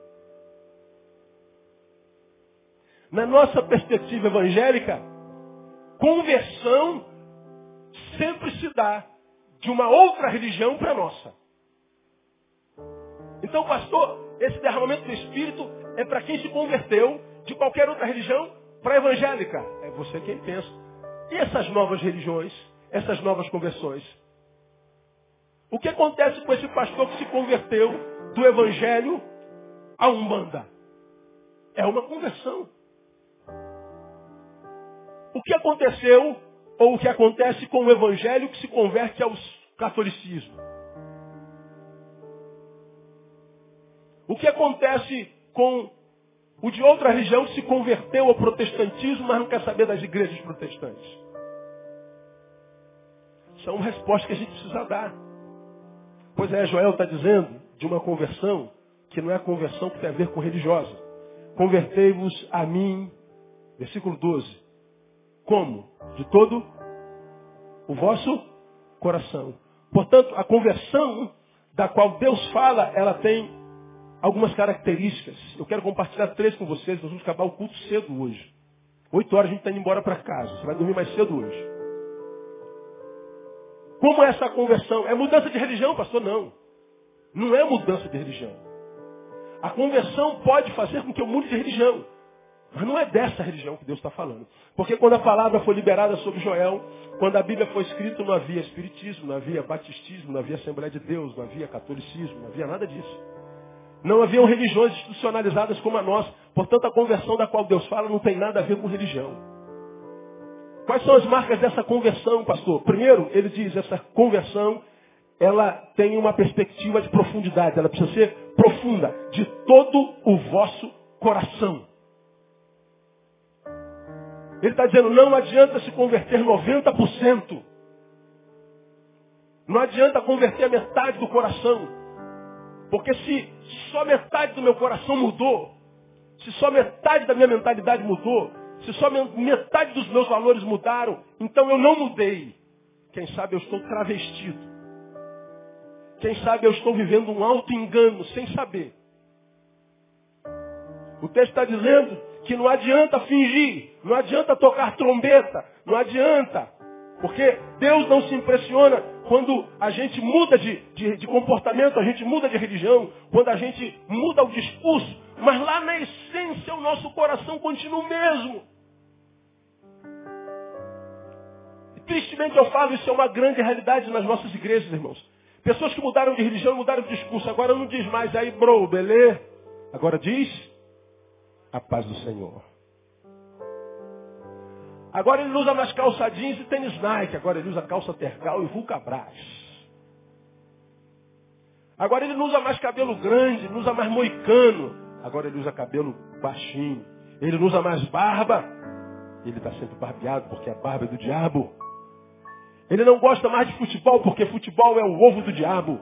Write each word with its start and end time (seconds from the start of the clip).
Na 3.12 3.26
nossa 3.26 3.64
perspectiva 3.64 4.28
evangélica, 4.28 5.02
conversão 6.00 7.06
sempre 8.18 8.52
se 8.60 8.74
dá 8.74 9.06
de 9.60 9.70
uma 9.72 9.88
outra 9.88 10.30
religião 10.30 10.78
para 10.78 10.92
a 10.92 10.96
nossa. 10.96 11.34
Então, 13.44 13.64
pastor, 13.66 14.38
esse 14.40 14.60
derramamento 14.60 15.04
do 15.04 15.14
Espírito 15.14 15.70
é 15.98 16.06
para 16.06 16.22
quem 16.22 16.40
se 16.40 16.50
converteu 16.50 17.22
de 17.46 17.56
qualquer 17.56 17.90
outra 17.90 18.06
religião 18.06 18.52
para 18.82 18.96
a 18.96 18.98
evangélica. 18.98 19.58
É 19.84 19.92
você 19.92 20.20
quem 20.22 20.40
pensa. 20.40 20.68
E 21.32 21.36
essas 21.36 21.70
novas 21.70 22.02
religiões, 22.02 22.54
essas 22.92 23.20
novas 23.22 23.50
conversões? 23.50 24.04
O 25.72 25.80
que 25.80 25.90
acontece 25.90 26.42
com 26.42 26.54
esse 26.54 26.68
pastor 26.70 27.10
que 27.10 27.18
se 27.18 27.26
converteu 27.26 27.92
do 28.34 28.46
evangelho 28.46 29.22
a 29.98 30.08
umbanda? 30.10 30.68
É 31.76 31.86
uma 31.86 32.04
conversão. 32.04 32.70
O 35.36 35.42
que 35.44 35.54
aconteceu, 35.54 36.38
ou 36.80 36.96
o 36.96 36.98
que 36.98 37.10
acontece 37.10 37.68
com 37.68 37.86
o 37.86 37.92
evangelho 37.92 38.48
que 38.48 38.58
se 38.62 38.70
converte 38.70 39.22
ao 39.22 39.34
catolicismo? 39.78 40.56
O 44.30 44.36
que 44.38 44.48
acontece 44.48 45.30
com 45.52 45.92
o 46.64 46.72
de 46.72 46.82
outra 46.82 47.10
religião 47.10 47.46
que 47.48 47.56
se 47.56 47.62
converteu 47.64 48.30
ao 48.30 48.36
protestantismo, 48.36 49.28
mas 49.28 49.40
não 49.40 49.48
quer 49.48 49.62
saber 49.66 49.86
das 49.86 50.02
igrejas 50.02 50.40
protestantes? 50.40 51.20
São 53.66 53.78
respostas 53.82 54.28
que 54.28 54.34
a 54.34 54.38
gente 54.38 54.52
precisa 54.52 54.86
dar. 54.86 55.14
Pois 56.38 56.52
é, 56.54 56.66
Joel 56.68 56.92
está 56.92 57.04
dizendo 57.04 57.62
de 57.78 57.86
uma 57.86 58.00
conversão 58.00 58.72
que 59.10 59.22
não 59.22 59.32
é 59.32 59.36
a 59.36 59.40
conversão 59.40 59.90
que 59.90 60.00
tem 60.00 60.10
a 60.10 60.14
ver 60.14 60.30
com 60.30 60.40
religiosa. 60.40 60.96
Convertei-vos 61.58 62.48
a 62.52 62.66
mim, 62.66 63.12
versículo 63.78 64.16
12, 64.16 64.65
como? 65.46 65.90
De 66.16 66.26
todo 66.30 66.64
o 67.88 67.96
vosso 67.96 68.44
coração. 69.00 69.54
Portanto, 69.92 70.34
a 70.36 70.44
conversão 70.44 71.32
da 71.74 71.88
qual 71.88 72.18
Deus 72.18 72.52
fala, 72.52 72.92
ela 72.96 73.16
tem 73.16 73.50
algumas 74.22 74.54
características. 74.56 75.38
Eu 75.58 75.66
quero 75.66 75.82
compartilhar 75.82 76.28
três 76.30 76.56
com 76.56 76.66
vocês. 76.66 77.02
Nós 77.02 77.12
vamos 77.12 77.22
acabar 77.22 77.44
o 77.44 77.52
culto 77.52 77.76
cedo 77.90 78.22
hoje. 78.22 78.54
Oito 79.12 79.36
horas 79.36 79.50
a 79.50 79.54
gente 79.54 79.60
está 79.60 79.72
indo 79.72 79.80
embora 79.80 80.02
para 80.02 80.16
casa. 80.18 80.56
Você 80.58 80.66
vai 80.66 80.76
dormir 80.76 80.96
mais 80.96 81.14
cedo 81.16 81.38
hoje. 81.38 81.76
Como 84.00 84.24
é 84.24 84.30
essa 84.30 84.50
conversão? 84.50 85.08
É 85.08 85.14
mudança 85.14 85.50
de 85.50 85.58
religião, 85.58 85.96
pastor? 85.96 86.22
Não. 86.22 86.52
Não 87.34 87.56
é 87.56 87.64
mudança 87.64 88.10
de 88.10 88.18
religião. 88.18 88.52
A 89.62 89.70
conversão 89.70 90.42
pode 90.42 90.72
fazer 90.74 91.04
com 91.04 91.14
que 91.14 91.22
eu 91.22 91.28
mude 91.28 91.50
de 91.50 91.58
religião. 91.58 92.06
Mas 92.76 92.86
não 92.86 93.00
é 93.00 93.06
dessa 93.06 93.42
religião 93.42 93.78
que 93.78 93.86
Deus 93.86 93.98
está 94.00 94.10
falando. 94.10 94.46
Porque 94.76 94.98
quando 94.98 95.14
a 95.14 95.20
palavra 95.20 95.62
foi 95.62 95.74
liberada 95.74 96.18
sobre 96.18 96.42
Joel, 96.42 96.84
quando 97.20 97.38
a 97.38 97.42
Bíblia 97.42 97.68
foi 97.68 97.84
escrita, 97.84 98.22
não 98.22 98.34
havia 98.34 98.60
espiritismo, 98.60 99.28
não 99.28 99.38
havia 99.38 99.64
batistismo, 99.64 100.34
não 100.34 100.42
havia 100.42 100.56
Assembleia 100.58 100.92
de 100.92 101.00
Deus, 101.00 101.36
não 101.38 101.46
havia 101.46 101.68
catolicismo, 101.70 102.42
não 102.42 102.48
havia 102.48 102.68
nada 102.68 102.86
disso. 102.86 103.20
Não 104.04 104.22
haviam 104.22 104.46
religiões 104.46 104.92
institucionalizadas 104.92 105.80
como 105.80 105.98
a 105.98 106.02
nossa. 106.02 106.30
Portanto, 106.54 106.86
a 106.86 106.92
conversão 106.92 107.38
da 107.38 107.48
qual 107.48 107.64
Deus 107.64 107.86
fala 107.88 108.10
não 108.10 108.20
tem 108.20 108.36
nada 108.36 108.60
a 108.60 108.64
ver 108.64 108.76
com 108.76 108.88
religião. 108.88 109.32
Quais 110.86 111.04
são 111.04 111.16
as 111.16 111.26
marcas 111.26 111.58
dessa 111.60 111.82
conversão, 111.82 112.44
pastor? 112.44 112.84
Primeiro, 112.84 113.30
ele 113.32 113.50
diz, 113.50 113.76
essa 113.76 113.98
conversão, 114.14 114.82
ela 115.40 115.72
tem 115.96 116.18
uma 116.18 116.34
perspectiva 116.34 117.02
de 117.02 117.08
profundidade. 117.10 117.80
Ela 117.80 117.90
precisa 117.90 118.14
ser 118.14 118.36
profunda, 118.56 119.16
de 119.32 119.46
todo 119.66 120.14
o 120.26 120.38
vosso 120.52 120.92
coração. 121.20 121.95
Ele 124.66 124.74
está 124.74 124.88
dizendo, 124.88 125.12
não 125.12 125.36
adianta 125.36 125.80
se 125.82 125.92
converter 125.92 126.44
90%. 126.44 127.64
Não 129.68 129.80
adianta 129.80 130.20
converter 130.22 130.64
a 130.64 130.70
metade 130.70 131.20
do 131.20 131.28
coração. 131.28 131.88
Porque 132.90 133.14
se 133.14 133.54
só 133.92 134.04
metade 134.04 134.54
do 134.54 134.64
meu 134.64 134.74
coração 134.74 135.16
mudou, 135.18 135.72
se 136.40 136.52
só 136.54 136.72
metade 136.72 137.28
da 137.28 137.36
minha 137.36 137.48
mentalidade 137.48 138.02
mudou, 138.02 138.52
se 138.80 138.94
só 138.94 139.08
metade 139.12 139.94
dos 139.94 140.08
meus 140.08 140.28
valores 140.28 140.64
mudaram, 140.64 141.24
então 141.40 141.70
eu 141.70 141.78
não 141.78 142.00
mudei. 142.00 142.56
Quem 143.14 143.28
sabe 143.36 143.54
eu 143.54 143.60
estou 143.60 143.80
travestido. 143.82 144.58
Quem 146.22 146.34
sabe 146.38 146.66
eu 146.66 146.72
estou 146.72 146.96
vivendo 146.96 147.32
um 147.32 147.44
alto 147.44 147.72
engano 147.72 148.26
sem 148.26 148.48
saber. 148.48 148.96
O 151.22 151.28
texto 151.28 151.50
está 151.50 151.66
dizendo 151.66 152.20
que 152.46 152.56
não 152.56 152.68
adianta 152.68 153.20
fingir, 153.22 153.90
não 154.04 154.16
adianta 154.16 154.56
tocar 154.56 154.96
trombeta, 154.96 155.66
não 155.86 155.96
adianta. 155.96 156.70
Porque 157.20 157.58
Deus 157.80 158.08
não 158.08 158.22
se 158.24 158.36
impressiona 158.36 159.02
quando 159.28 159.66
a 159.80 159.90
gente 159.90 160.22
muda 160.22 160.58
de, 160.58 160.76
de, 160.94 161.18
de, 161.18 161.28
comportamento, 161.28 162.00
a 162.00 162.04
gente 162.04 162.24
muda 162.24 162.48
de 162.48 162.58
religião, 162.58 163.12
quando 163.32 163.50
a 163.50 163.56
gente 163.56 164.00
muda 164.08 164.44
o 164.44 164.50
discurso, 164.50 165.24
mas 165.40 165.60
lá 165.62 165.82
na 165.82 165.98
essência 166.00 166.74
o 166.76 166.82
nosso 166.82 167.10
coração 167.14 167.58
continua 167.60 168.00
o 168.00 168.08
mesmo. 168.08 168.64
E, 171.96 172.00
tristemente 172.02 172.56
eu 172.56 172.66
falo, 172.66 172.94
isso 172.94 173.10
é 173.10 173.14
uma 173.14 173.28
grande 173.28 173.62
realidade 173.62 174.10
nas 174.12 174.24
nossas 174.26 174.54
igrejas, 174.54 174.92
irmãos. 174.92 175.18
Pessoas 175.64 175.94
que 175.96 176.02
mudaram 176.02 176.36
de 176.36 176.44
religião, 176.44 176.76
mudaram 176.76 177.02
de 177.04 177.10
discurso, 177.10 177.50
agora 177.50 177.74
não 177.74 177.88
diz 177.88 178.06
mais 178.12 178.36
aí, 178.36 178.52
bro, 178.52 178.88
beleza? 178.88 179.42
Agora 179.92 180.20
diz, 180.20 180.75
a 181.76 181.82
paz 181.82 182.06
do 182.06 182.16
Senhor. 182.20 182.64
Agora 185.12 185.42
ele 185.42 185.54
usa 185.58 185.74
mais 185.74 185.92
calça 185.92 186.30
jeans 186.30 186.58
e 186.60 186.64
tênis 186.66 187.02
Nike. 187.02 187.36
Agora 187.36 187.60
ele 187.60 187.70
usa 187.70 187.82
calça 187.82 188.14
tergal 188.14 188.64
e 188.64 188.68
vulcabras. 188.68 189.34
Agora 191.98 192.24
ele 192.24 192.34
não 192.34 192.46
usa 192.46 192.62
mais 192.62 192.80
cabelo 192.80 193.16
grande, 193.18 193.68
não 193.70 193.80
usa 193.80 193.94
mais 193.94 194.10
moicano. 194.10 194.96
Agora 195.22 195.48
ele 195.48 195.60
usa 195.60 195.72
cabelo 195.74 196.16
baixinho. 196.42 197.06
Ele 197.42 197.58
não 197.58 197.68
usa 197.68 197.82
mais 197.82 198.04
barba. 198.06 198.64
Ele 199.46 199.58
está 199.58 199.72
sempre 199.74 199.96
barbeado 199.96 200.48
porque 200.50 200.70
a 200.70 200.76
barba 200.76 201.06
é 201.06 201.08
do 201.10 201.18
diabo. 201.18 201.74
Ele 202.90 203.04
não 203.04 203.20
gosta 203.20 203.50
mais 203.50 203.68
de 203.68 203.78
futebol 203.78 204.22
porque 204.22 204.46
futebol 204.46 204.98
é 204.98 205.04
o 205.04 205.22
ovo 205.28 205.42
do 205.42 205.52
diabo. 205.52 206.00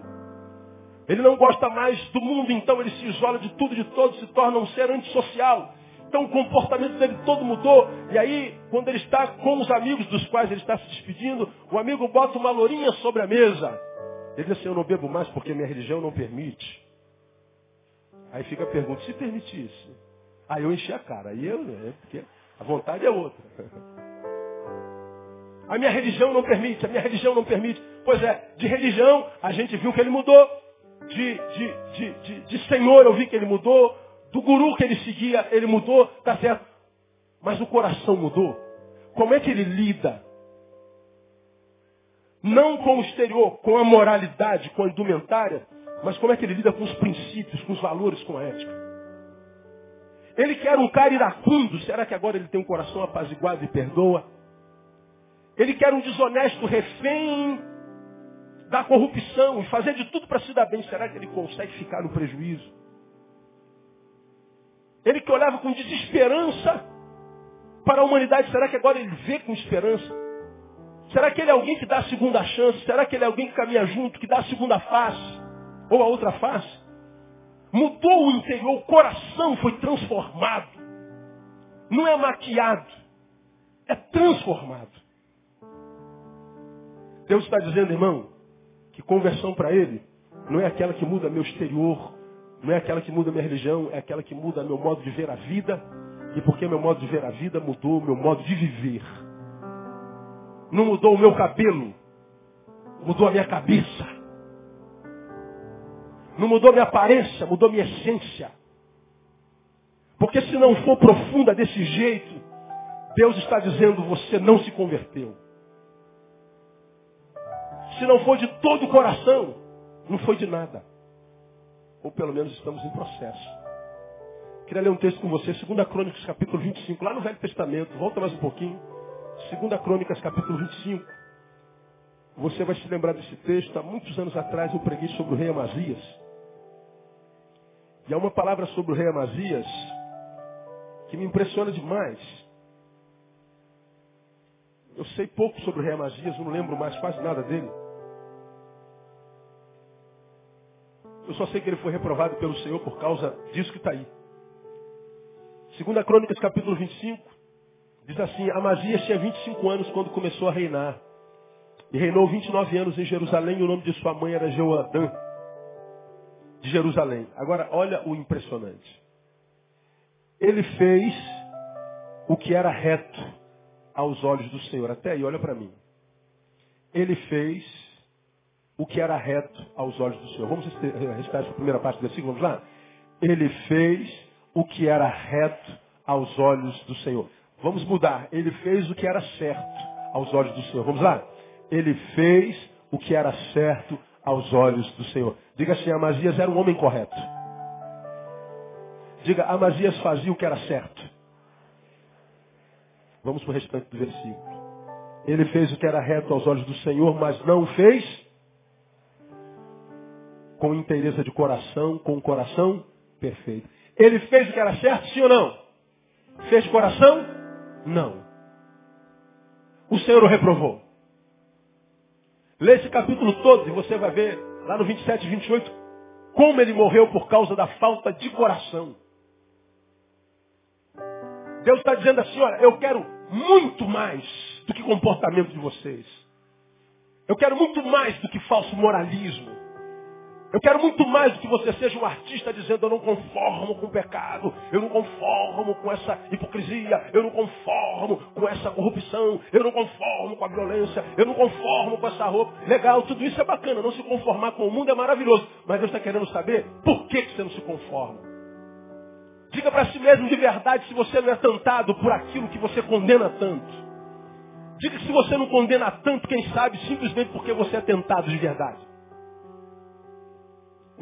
Ele 1.07 1.21
não 1.21 1.35
gosta 1.35 1.69
mais 1.69 1.99
do 2.09 2.21
mundo, 2.21 2.51
então 2.51 2.79
ele 2.79 2.91
se 2.91 3.05
isola 3.05 3.39
de 3.39 3.49
tudo 3.55 3.73
e 3.73 3.77
de 3.77 3.83
todos, 3.91 4.19
se 4.19 4.27
torna 4.27 4.57
um 4.57 4.67
ser 4.67 4.89
antissocial. 4.89 5.73
Então 6.07 6.25
o 6.25 6.29
comportamento 6.29 6.97
dele 6.99 7.17
todo 7.25 7.43
mudou. 7.43 7.87
E 8.11 8.17
aí, 8.17 8.55
quando 8.69 8.87
ele 8.87 8.99
está 8.99 9.27
com 9.27 9.59
os 9.59 9.69
amigos 9.71 10.05
dos 10.07 10.25
quais 10.27 10.49
ele 10.51 10.61
está 10.61 10.77
se 10.77 10.87
despedindo, 10.89 11.49
o 11.71 11.77
amigo 11.77 12.07
bota 12.07 12.37
uma 12.37 12.51
lourinha 12.51 12.91
sobre 12.93 13.21
a 13.21 13.27
mesa. 13.27 13.81
Ele 14.37 14.47
diz 14.47 14.57
assim, 14.57 14.67
eu 14.67 14.75
não 14.75 14.83
bebo 14.83 15.09
mais 15.09 15.27
porque 15.29 15.53
minha 15.53 15.67
religião 15.67 15.99
não 15.99 16.11
permite. 16.11 16.83
Aí 18.31 18.43
fica 18.45 18.63
a 18.63 18.67
pergunta, 18.67 19.01
se 19.01 19.13
permitisse? 19.13 19.95
Aí 20.47 20.63
eu 20.63 20.71
enchi 20.71 20.93
a 20.93 20.99
cara. 20.99 21.31
Aí 21.31 21.45
eu, 21.45 21.61
é 21.61 21.91
porque 22.01 22.23
a 22.59 22.63
vontade 22.63 23.05
é 23.05 23.09
outra. 23.09 23.43
A 25.65 25.77
minha 25.77 25.91
religião 25.91 26.33
não 26.33 26.43
permite, 26.43 26.85
a 26.85 26.89
minha 26.89 27.01
religião 27.01 27.33
não 27.33 27.45
permite. 27.45 27.81
Pois 28.03 28.21
é, 28.21 28.49
de 28.57 28.67
religião 28.67 29.25
a 29.41 29.53
gente 29.53 29.75
viu 29.77 29.93
que 29.93 30.01
ele 30.01 30.09
mudou 30.09 30.62
de, 31.07 31.33
de, 31.33 31.73
de, 31.93 32.13
de, 32.21 32.39
de 32.41 32.67
Senhor, 32.67 33.05
eu 33.05 33.13
vi 33.13 33.27
que 33.27 33.35
ele 33.35 33.45
mudou. 33.45 33.97
Do 34.31 34.41
guru 34.41 34.75
que 34.75 34.83
ele 34.83 34.95
seguia, 34.97 35.47
ele 35.51 35.67
mudou, 35.67 36.07
tá 36.23 36.35
certo. 36.37 36.65
Mas 37.41 37.61
o 37.61 37.67
coração 37.67 38.15
mudou. 38.15 38.57
Como 39.13 39.33
é 39.33 39.39
que 39.39 39.49
ele 39.49 39.63
lida? 39.63 40.23
Não 42.41 42.77
com 42.77 42.97
o 42.97 43.01
exterior, 43.01 43.59
com 43.59 43.77
a 43.77 43.83
moralidade, 43.83 44.69
com 44.71 44.83
a 44.83 44.87
indumentária, 44.87 45.65
mas 46.03 46.17
como 46.17 46.33
é 46.33 46.37
que 46.37 46.43
ele 46.43 46.55
lida 46.55 46.73
com 46.73 46.83
os 46.83 46.93
princípios, 46.95 47.61
com 47.63 47.73
os 47.73 47.79
valores, 47.79 48.21
com 48.23 48.37
a 48.37 48.43
ética. 48.43 48.83
Ele 50.35 50.55
quer 50.55 50.77
um 50.77 50.89
cara 50.89 51.13
iracundo, 51.13 51.79
será 51.81 52.05
que 52.05 52.13
agora 52.13 52.37
ele 52.37 52.47
tem 52.47 52.59
um 52.59 52.65
coração 52.65 53.03
apaziguado 53.03 53.63
e 53.63 53.67
perdoa? 53.67 54.25
Ele 55.55 55.75
quer 55.75 55.93
um 55.93 56.01
desonesto 56.01 56.65
refém 56.65 57.59
da 58.73 58.83
corrupção 58.83 59.59
e 59.59 59.65
fazer 59.67 59.93
de 59.93 60.05
tudo 60.05 60.27
para 60.27 60.39
se 60.39 60.51
dar 60.51 60.65
bem, 60.65 60.81
será 60.85 61.07
que 61.07 61.15
ele 61.15 61.27
consegue 61.27 61.71
ficar 61.73 62.01
no 62.01 62.09
prejuízo? 62.09 62.73
Ele 65.05 65.21
que 65.21 65.31
olhava 65.31 65.59
com 65.59 65.71
desesperança 65.71 66.83
para 67.85 68.01
a 68.01 68.03
humanidade, 68.03 68.49
será 68.49 68.67
que 68.67 68.75
agora 68.75 68.97
ele 68.97 69.15
vê 69.27 69.37
com 69.41 69.53
esperança? 69.53 70.11
Será 71.11 71.29
que 71.29 71.41
ele 71.41 71.51
é 71.51 71.53
alguém 71.53 71.77
que 71.77 71.85
dá 71.85 71.99
a 71.99 72.03
segunda 72.05 72.43
chance? 72.43 72.83
Será 72.83 73.05
que 73.05 73.15
ele 73.15 73.23
é 73.23 73.27
alguém 73.27 73.47
que 73.47 73.53
caminha 73.53 73.85
junto, 73.85 74.19
que 74.19 74.25
dá 74.25 74.39
a 74.39 74.43
segunda 74.45 74.79
face? 74.79 75.41
Ou 75.91 76.01
a 76.01 76.07
outra 76.07 76.31
face? 76.31 76.79
Mudou 77.71 78.27
o 78.27 78.31
interior, 78.31 78.73
o 78.73 78.81
coração 78.85 79.55
foi 79.57 79.77
transformado. 79.77 80.69
Não 81.91 82.07
é 82.07 82.17
maquiado, 82.17 82.91
é 83.87 83.93
transformado. 83.93 85.03
Deus 87.27 87.43
está 87.43 87.59
dizendo, 87.59 87.93
irmão, 87.93 88.32
que 88.93 89.01
conversão 89.01 89.53
para 89.53 89.71
ele 89.71 90.01
não 90.49 90.59
é 90.59 90.65
aquela 90.65 90.93
que 90.93 91.05
muda 91.05 91.29
meu 91.29 91.41
exterior, 91.41 92.13
não 92.63 92.73
é 92.73 92.77
aquela 92.77 93.01
que 93.01 93.11
muda 93.11 93.31
minha 93.31 93.43
religião, 93.43 93.89
é 93.91 93.97
aquela 93.97 94.23
que 94.23 94.33
muda 94.33 94.63
meu 94.63 94.77
modo 94.77 95.01
de 95.01 95.09
ver 95.11 95.29
a 95.29 95.35
vida. 95.35 95.81
E 96.35 96.41
porque 96.41 96.67
meu 96.67 96.79
modo 96.79 96.99
de 96.99 97.07
ver 97.07 97.23
a 97.23 97.29
vida 97.31 97.59
mudou 97.59 98.01
meu 98.01 98.15
modo 98.15 98.41
de 98.43 98.55
viver. 98.55 99.03
Não 100.71 100.85
mudou 100.85 101.13
o 101.13 101.17
meu 101.17 101.35
cabelo, 101.35 101.93
mudou 103.03 103.27
a 103.27 103.31
minha 103.31 103.45
cabeça. 103.45 104.07
Não 106.37 106.47
mudou 106.47 106.71
minha 106.71 106.83
aparência, 106.83 107.45
mudou 107.45 107.69
minha 107.69 107.83
essência. 107.83 108.51
Porque 110.17 110.41
se 110.41 110.57
não 110.57 110.75
for 110.77 110.97
profunda 110.97 111.53
desse 111.53 111.83
jeito, 111.83 112.41
Deus 113.15 113.37
está 113.37 113.59
dizendo, 113.59 114.03
você 114.03 114.39
não 114.39 114.57
se 114.59 114.71
converteu. 114.71 115.42
Se 118.03 118.07
não 118.07 118.19
for 118.25 118.37
de 118.37 118.47
todo 118.59 118.83
o 118.83 118.89
coração, 118.89 119.55
não 120.09 120.17
foi 120.19 120.35
de 120.35 120.45
nada. 120.45 120.83
Ou 122.03 122.11
pelo 122.11 122.33
menos 122.33 122.51
estamos 122.51 122.83
em 122.83 122.89
processo. 122.89 123.49
Queria 124.67 124.83
ler 124.83 124.89
um 124.89 124.97
texto 124.97 125.21
com 125.21 125.29
você, 125.29 125.53
2 125.53 125.87
Crônicas, 125.87 126.25
capítulo 126.25 126.57
25, 126.61 127.01
lá 127.01 127.13
no 127.13 127.21
Velho 127.21 127.37
Testamento. 127.37 127.97
Volta 127.97 128.19
mais 128.19 128.33
um 128.33 128.39
pouquinho. 128.39 128.77
2 129.57 129.81
Crônicas, 129.83 130.19
capítulo 130.19 130.57
25. 130.57 131.05
Você 132.39 132.65
vai 132.65 132.75
se 132.75 132.85
lembrar 132.89 133.13
desse 133.13 133.37
texto. 133.37 133.79
Há 133.79 133.81
muitos 133.81 134.19
anos 134.19 134.35
atrás 134.35 134.73
eu 134.73 134.81
preguei 134.81 135.07
sobre 135.15 135.35
o 135.35 135.37
rei 135.37 135.47
Amazias. 135.47 136.19
E 138.09 138.13
há 138.13 138.17
uma 138.17 138.31
palavra 138.31 138.65
sobre 138.65 138.91
o 138.91 138.95
rei 138.95 139.07
Amazias 139.07 139.65
que 141.07 141.15
me 141.15 141.23
impressiona 141.23 141.71
demais. 141.71 142.19
Eu 144.97 145.05
sei 145.15 145.25
pouco 145.25 145.57
sobre 145.61 145.79
o 145.79 145.83
rei 145.83 145.93
Amazias, 145.93 146.37
não 146.37 146.49
lembro 146.49 146.75
mais 146.75 146.93
quase 146.97 147.21
nada 147.21 147.41
dele. 147.43 147.82
Eu 151.33 151.37
só 151.37 151.47
sei 151.47 151.61
que 151.61 151.69
ele 151.69 151.77
foi 151.77 151.91
reprovado 151.91 152.35
pelo 152.35 152.55
Senhor 152.57 152.79
por 152.81 152.99
causa 152.99 153.35
disso 153.53 153.71
que 153.71 153.79
está 153.79 153.89
aí. 153.89 154.05
Segunda 155.79 156.03
Crônicas, 156.03 156.37
capítulo 156.37 156.75
25, 156.75 157.27
diz 158.05 158.19
assim, 158.19 158.51
Amazias 158.51 159.03
tinha 159.05 159.17
25 159.17 159.67
anos 159.67 159.89
quando 159.93 160.11
começou 160.11 160.47
a 160.47 160.51
reinar. 160.51 161.01
E 161.91 161.97
reinou 161.97 162.27
29 162.27 162.77
anos 162.77 162.95
em 162.99 163.05
Jerusalém 163.05 163.57
e 163.57 163.63
o 163.63 163.67
nome 163.67 163.81
de 163.81 163.93
sua 163.93 164.13
mãe 164.13 164.35
era 164.35 164.47
Jeoadã, 164.51 165.11
de 166.61 166.69
Jerusalém. 166.69 167.27
Agora, 167.35 167.67
olha 167.71 168.07
o 168.07 168.15
impressionante. 168.15 169.03
Ele 170.39 170.61
fez 170.61 171.15
o 172.27 172.37
que 172.37 172.53
era 172.53 172.69
reto 172.69 173.19
aos 173.95 174.23
olhos 174.23 174.51
do 174.51 174.59
Senhor. 174.69 174.91
Até 174.91 175.13
aí, 175.13 175.23
olha 175.23 175.39
para 175.39 175.55
mim. 175.55 175.71
Ele 176.93 177.15
fez 177.15 177.82
o 178.77 178.85
que 178.85 178.99
era 178.99 179.15
reto 179.17 179.65
aos 179.75 179.99
olhos 179.99 180.19
do 180.19 180.29
Senhor. 180.29 180.47
Vamos 180.47 180.65
recitar 180.65 181.41
essa 181.41 181.53
primeira 181.53 181.79
parte 181.79 181.97
do 181.97 182.01
versículo, 182.01 182.33
vamos 182.33 182.41
lá? 182.41 182.61
Ele 183.21 183.49
fez 183.67 184.29
o 184.53 184.65
que 184.65 184.87
era 184.87 185.07
reto 185.07 185.71
aos 186.05 186.37
olhos 186.37 186.77
do 186.85 186.95
Senhor. 186.95 187.29
Vamos 187.61 187.83
mudar. 187.85 188.27
Ele 188.31 188.51
fez 188.51 188.89
o 188.89 188.95
que 188.95 189.07
era 189.07 189.21
certo 189.37 189.79
aos 190.13 190.33
olhos 190.33 190.53
do 190.53 190.61
Senhor. 190.63 190.83
Vamos 190.83 191.01
lá? 191.01 191.23
Ele 191.71 191.93
fez 192.15 192.69
o 192.91 192.97
que 192.97 193.15
era 193.15 193.31
certo 193.53 193.97
aos 194.23 194.51
olhos 194.53 194.89
do 194.93 195.03
Senhor. 195.05 195.35
Diga 195.55 195.73
assim, 195.73 195.91
Amazias 195.91 196.37
era 196.37 196.49
um 196.49 196.57
homem 196.57 196.75
correto. 196.75 197.15
Diga, 199.23 199.45
Amazias 199.45 199.97
fazia 200.01 200.31
o 200.31 200.35
que 200.35 200.45
era 200.45 200.57
certo. 200.67 201.01
Vamos 203.23 203.41
para 203.43 203.51
o 203.51 203.53
restante 203.53 203.87
do 203.89 203.97
versículo. 203.97 204.63
Ele 205.25 205.45
fez 205.45 205.71
o 205.71 205.77
que 205.77 205.87
era 205.87 206.01
reto 206.01 206.33
aos 206.33 206.45
olhos 206.45 206.65
do 206.65 206.73
Senhor, 206.75 207.15
mas 207.17 207.43
não 207.45 207.65
fez 207.67 208.22
com 210.63 210.73
inteireza 210.73 211.25
de 211.25 211.31
coração, 211.31 211.97
com 211.97 212.15
o 212.15 212.21
coração 212.21 212.85
perfeito. 213.19 213.67
Ele 213.97 214.17
fez 214.27 214.47
o 214.47 214.53
que 214.53 214.59
era 214.61 214.73
certo, 214.77 215.09
sim 215.09 215.19
ou 215.19 215.27
não? 215.27 215.57
Fez 216.47 216.65
coração? 216.67 217.25
Não. 217.85 218.23
O 219.89 219.99
Senhor 219.99 220.23
o 220.23 220.27
reprovou. 220.27 220.81
Lê 222.61 222.75
esse 222.75 222.87
capítulo 222.87 223.43
todo 223.43 223.67
e 223.67 223.73
você 223.73 223.97
vai 223.97 224.11
ver 224.11 224.39
lá 224.65 224.77
no 224.77 224.85
27 224.85 225.27
e 225.27 225.29
28 225.31 225.69
como 226.33 226.61
ele 226.61 226.71
morreu 226.71 227.11
por 227.11 227.27
causa 227.27 227.57
da 227.57 227.67
falta 227.67 228.13
de 228.13 228.29
coração. 228.29 228.95
Deus 231.65 231.79
está 231.79 231.93
dizendo 231.95 232.21
assim, 232.21 232.39
olha, 232.39 232.61
eu 232.61 232.77
quero 232.77 233.05
muito 233.29 233.85
mais 233.85 234.23
do 234.65 234.73
que 234.73 234.81
comportamento 234.81 235.49
de 235.49 235.59
vocês. 235.59 236.05
Eu 237.27 237.35
quero 237.35 237.57
muito 237.57 237.83
mais 237.83 238.17
do 238.19 238.29
que 238.29 238.39
falso 238.47 238.73
moralismo. 238.77 239.62
Eu 240.53 240.59
quero 240.59 240.79
muito 240.79 241.03
mais 241.07 241.33
do 241.33 241.39
que 241.39 241.47
você 241.47 241.73
seja 241.73 241.97
um 241.97 242.05
artista 242.05 242.53
dizendo 242.53 242.85
eu 242.85 242.89
não 242.91 242.99
conformo 242.99 243.73
com 243.79 243.87
o 243.87 243.89
pecado, 243.89 244.53
eu 244.71 244.81
não 244.81 244.89
conformo 244.89 245.73
com 245.73 245.91
essa 245.91 246.19
hipocrisia, 246.31 247.09
eu 247.11 247.23
não 247.23 247.31
conformo 247.31 248.17
com 248.35 248.47
essa 248.47 248.69
corrupção, 248.69 249.41
eu 249.51 249.63
não 249.63 249.71
conformo 249.71 250.37
com 250.37 250.45
a 250.45 250.47
violência, 250.47 251.03
eu 251.17 251.25
não 251.25 251.33
conformo 251.33 251.97
com 251.97 252.07
essa 252.07 252.25
roupa. 252.25 252.53
Legal, 252.67 253.01
tudo 253.01 253.23
isso 253.23 253.41
é 253.41 253.43
bacana, 253.43 253.81
não 253.81 253.91
se 253.93 254.03
conformar 254.03 254.51
com 254.51 254.67
o 254.67 254.71
mundo 254.71 254.91
é 254.91 254.93
maravilhoso. 254.93 255.47
Mas 255.65 255.79
Deus 255.79 255.89
está 255.89 255.99
querendo 255.99 256.27
saber 256.27 256.67
por 256.85 257.07
que, 257.07 257.23
que 257.23 257.35
você 257.35 257.43
não 257.43 257.49
se 257.49 257.61
conforma. 257.61 258.19
Diga 259.53 259.71
para 259.71 259.87
si 259.87 259.97
mesmo 259.97 260.29
de 260.29 260.35
verdade 260.35 260.87
se 260.87 260.93
você 260.93 261.19
não 261.19 261.33
é 261.33 261.35
tentado 261.35 261.95
por 261.95 262.11
aquilo 262.11 262.47
que 262.49 262.59
você 262.59 262.79
condena 262.83 263.27
tanto. 263.39 263.73
Diga 264.77 264.99
que 264.99 265.05
se 265.07 265.11
você 265.11 265.35
não 265.35 265.47
condena 265.47 265.89
tanto, 266.03 266.27
quem 266.27 266.43
sabe, 266.49 266.77
simplesmente 266.87 267.31
porque 267.31 267.53
você 267.53 267.77
é 267.77 267.81
tentado 267.81 268.29
de 268.29 268.37
verdade. 268.37 268.92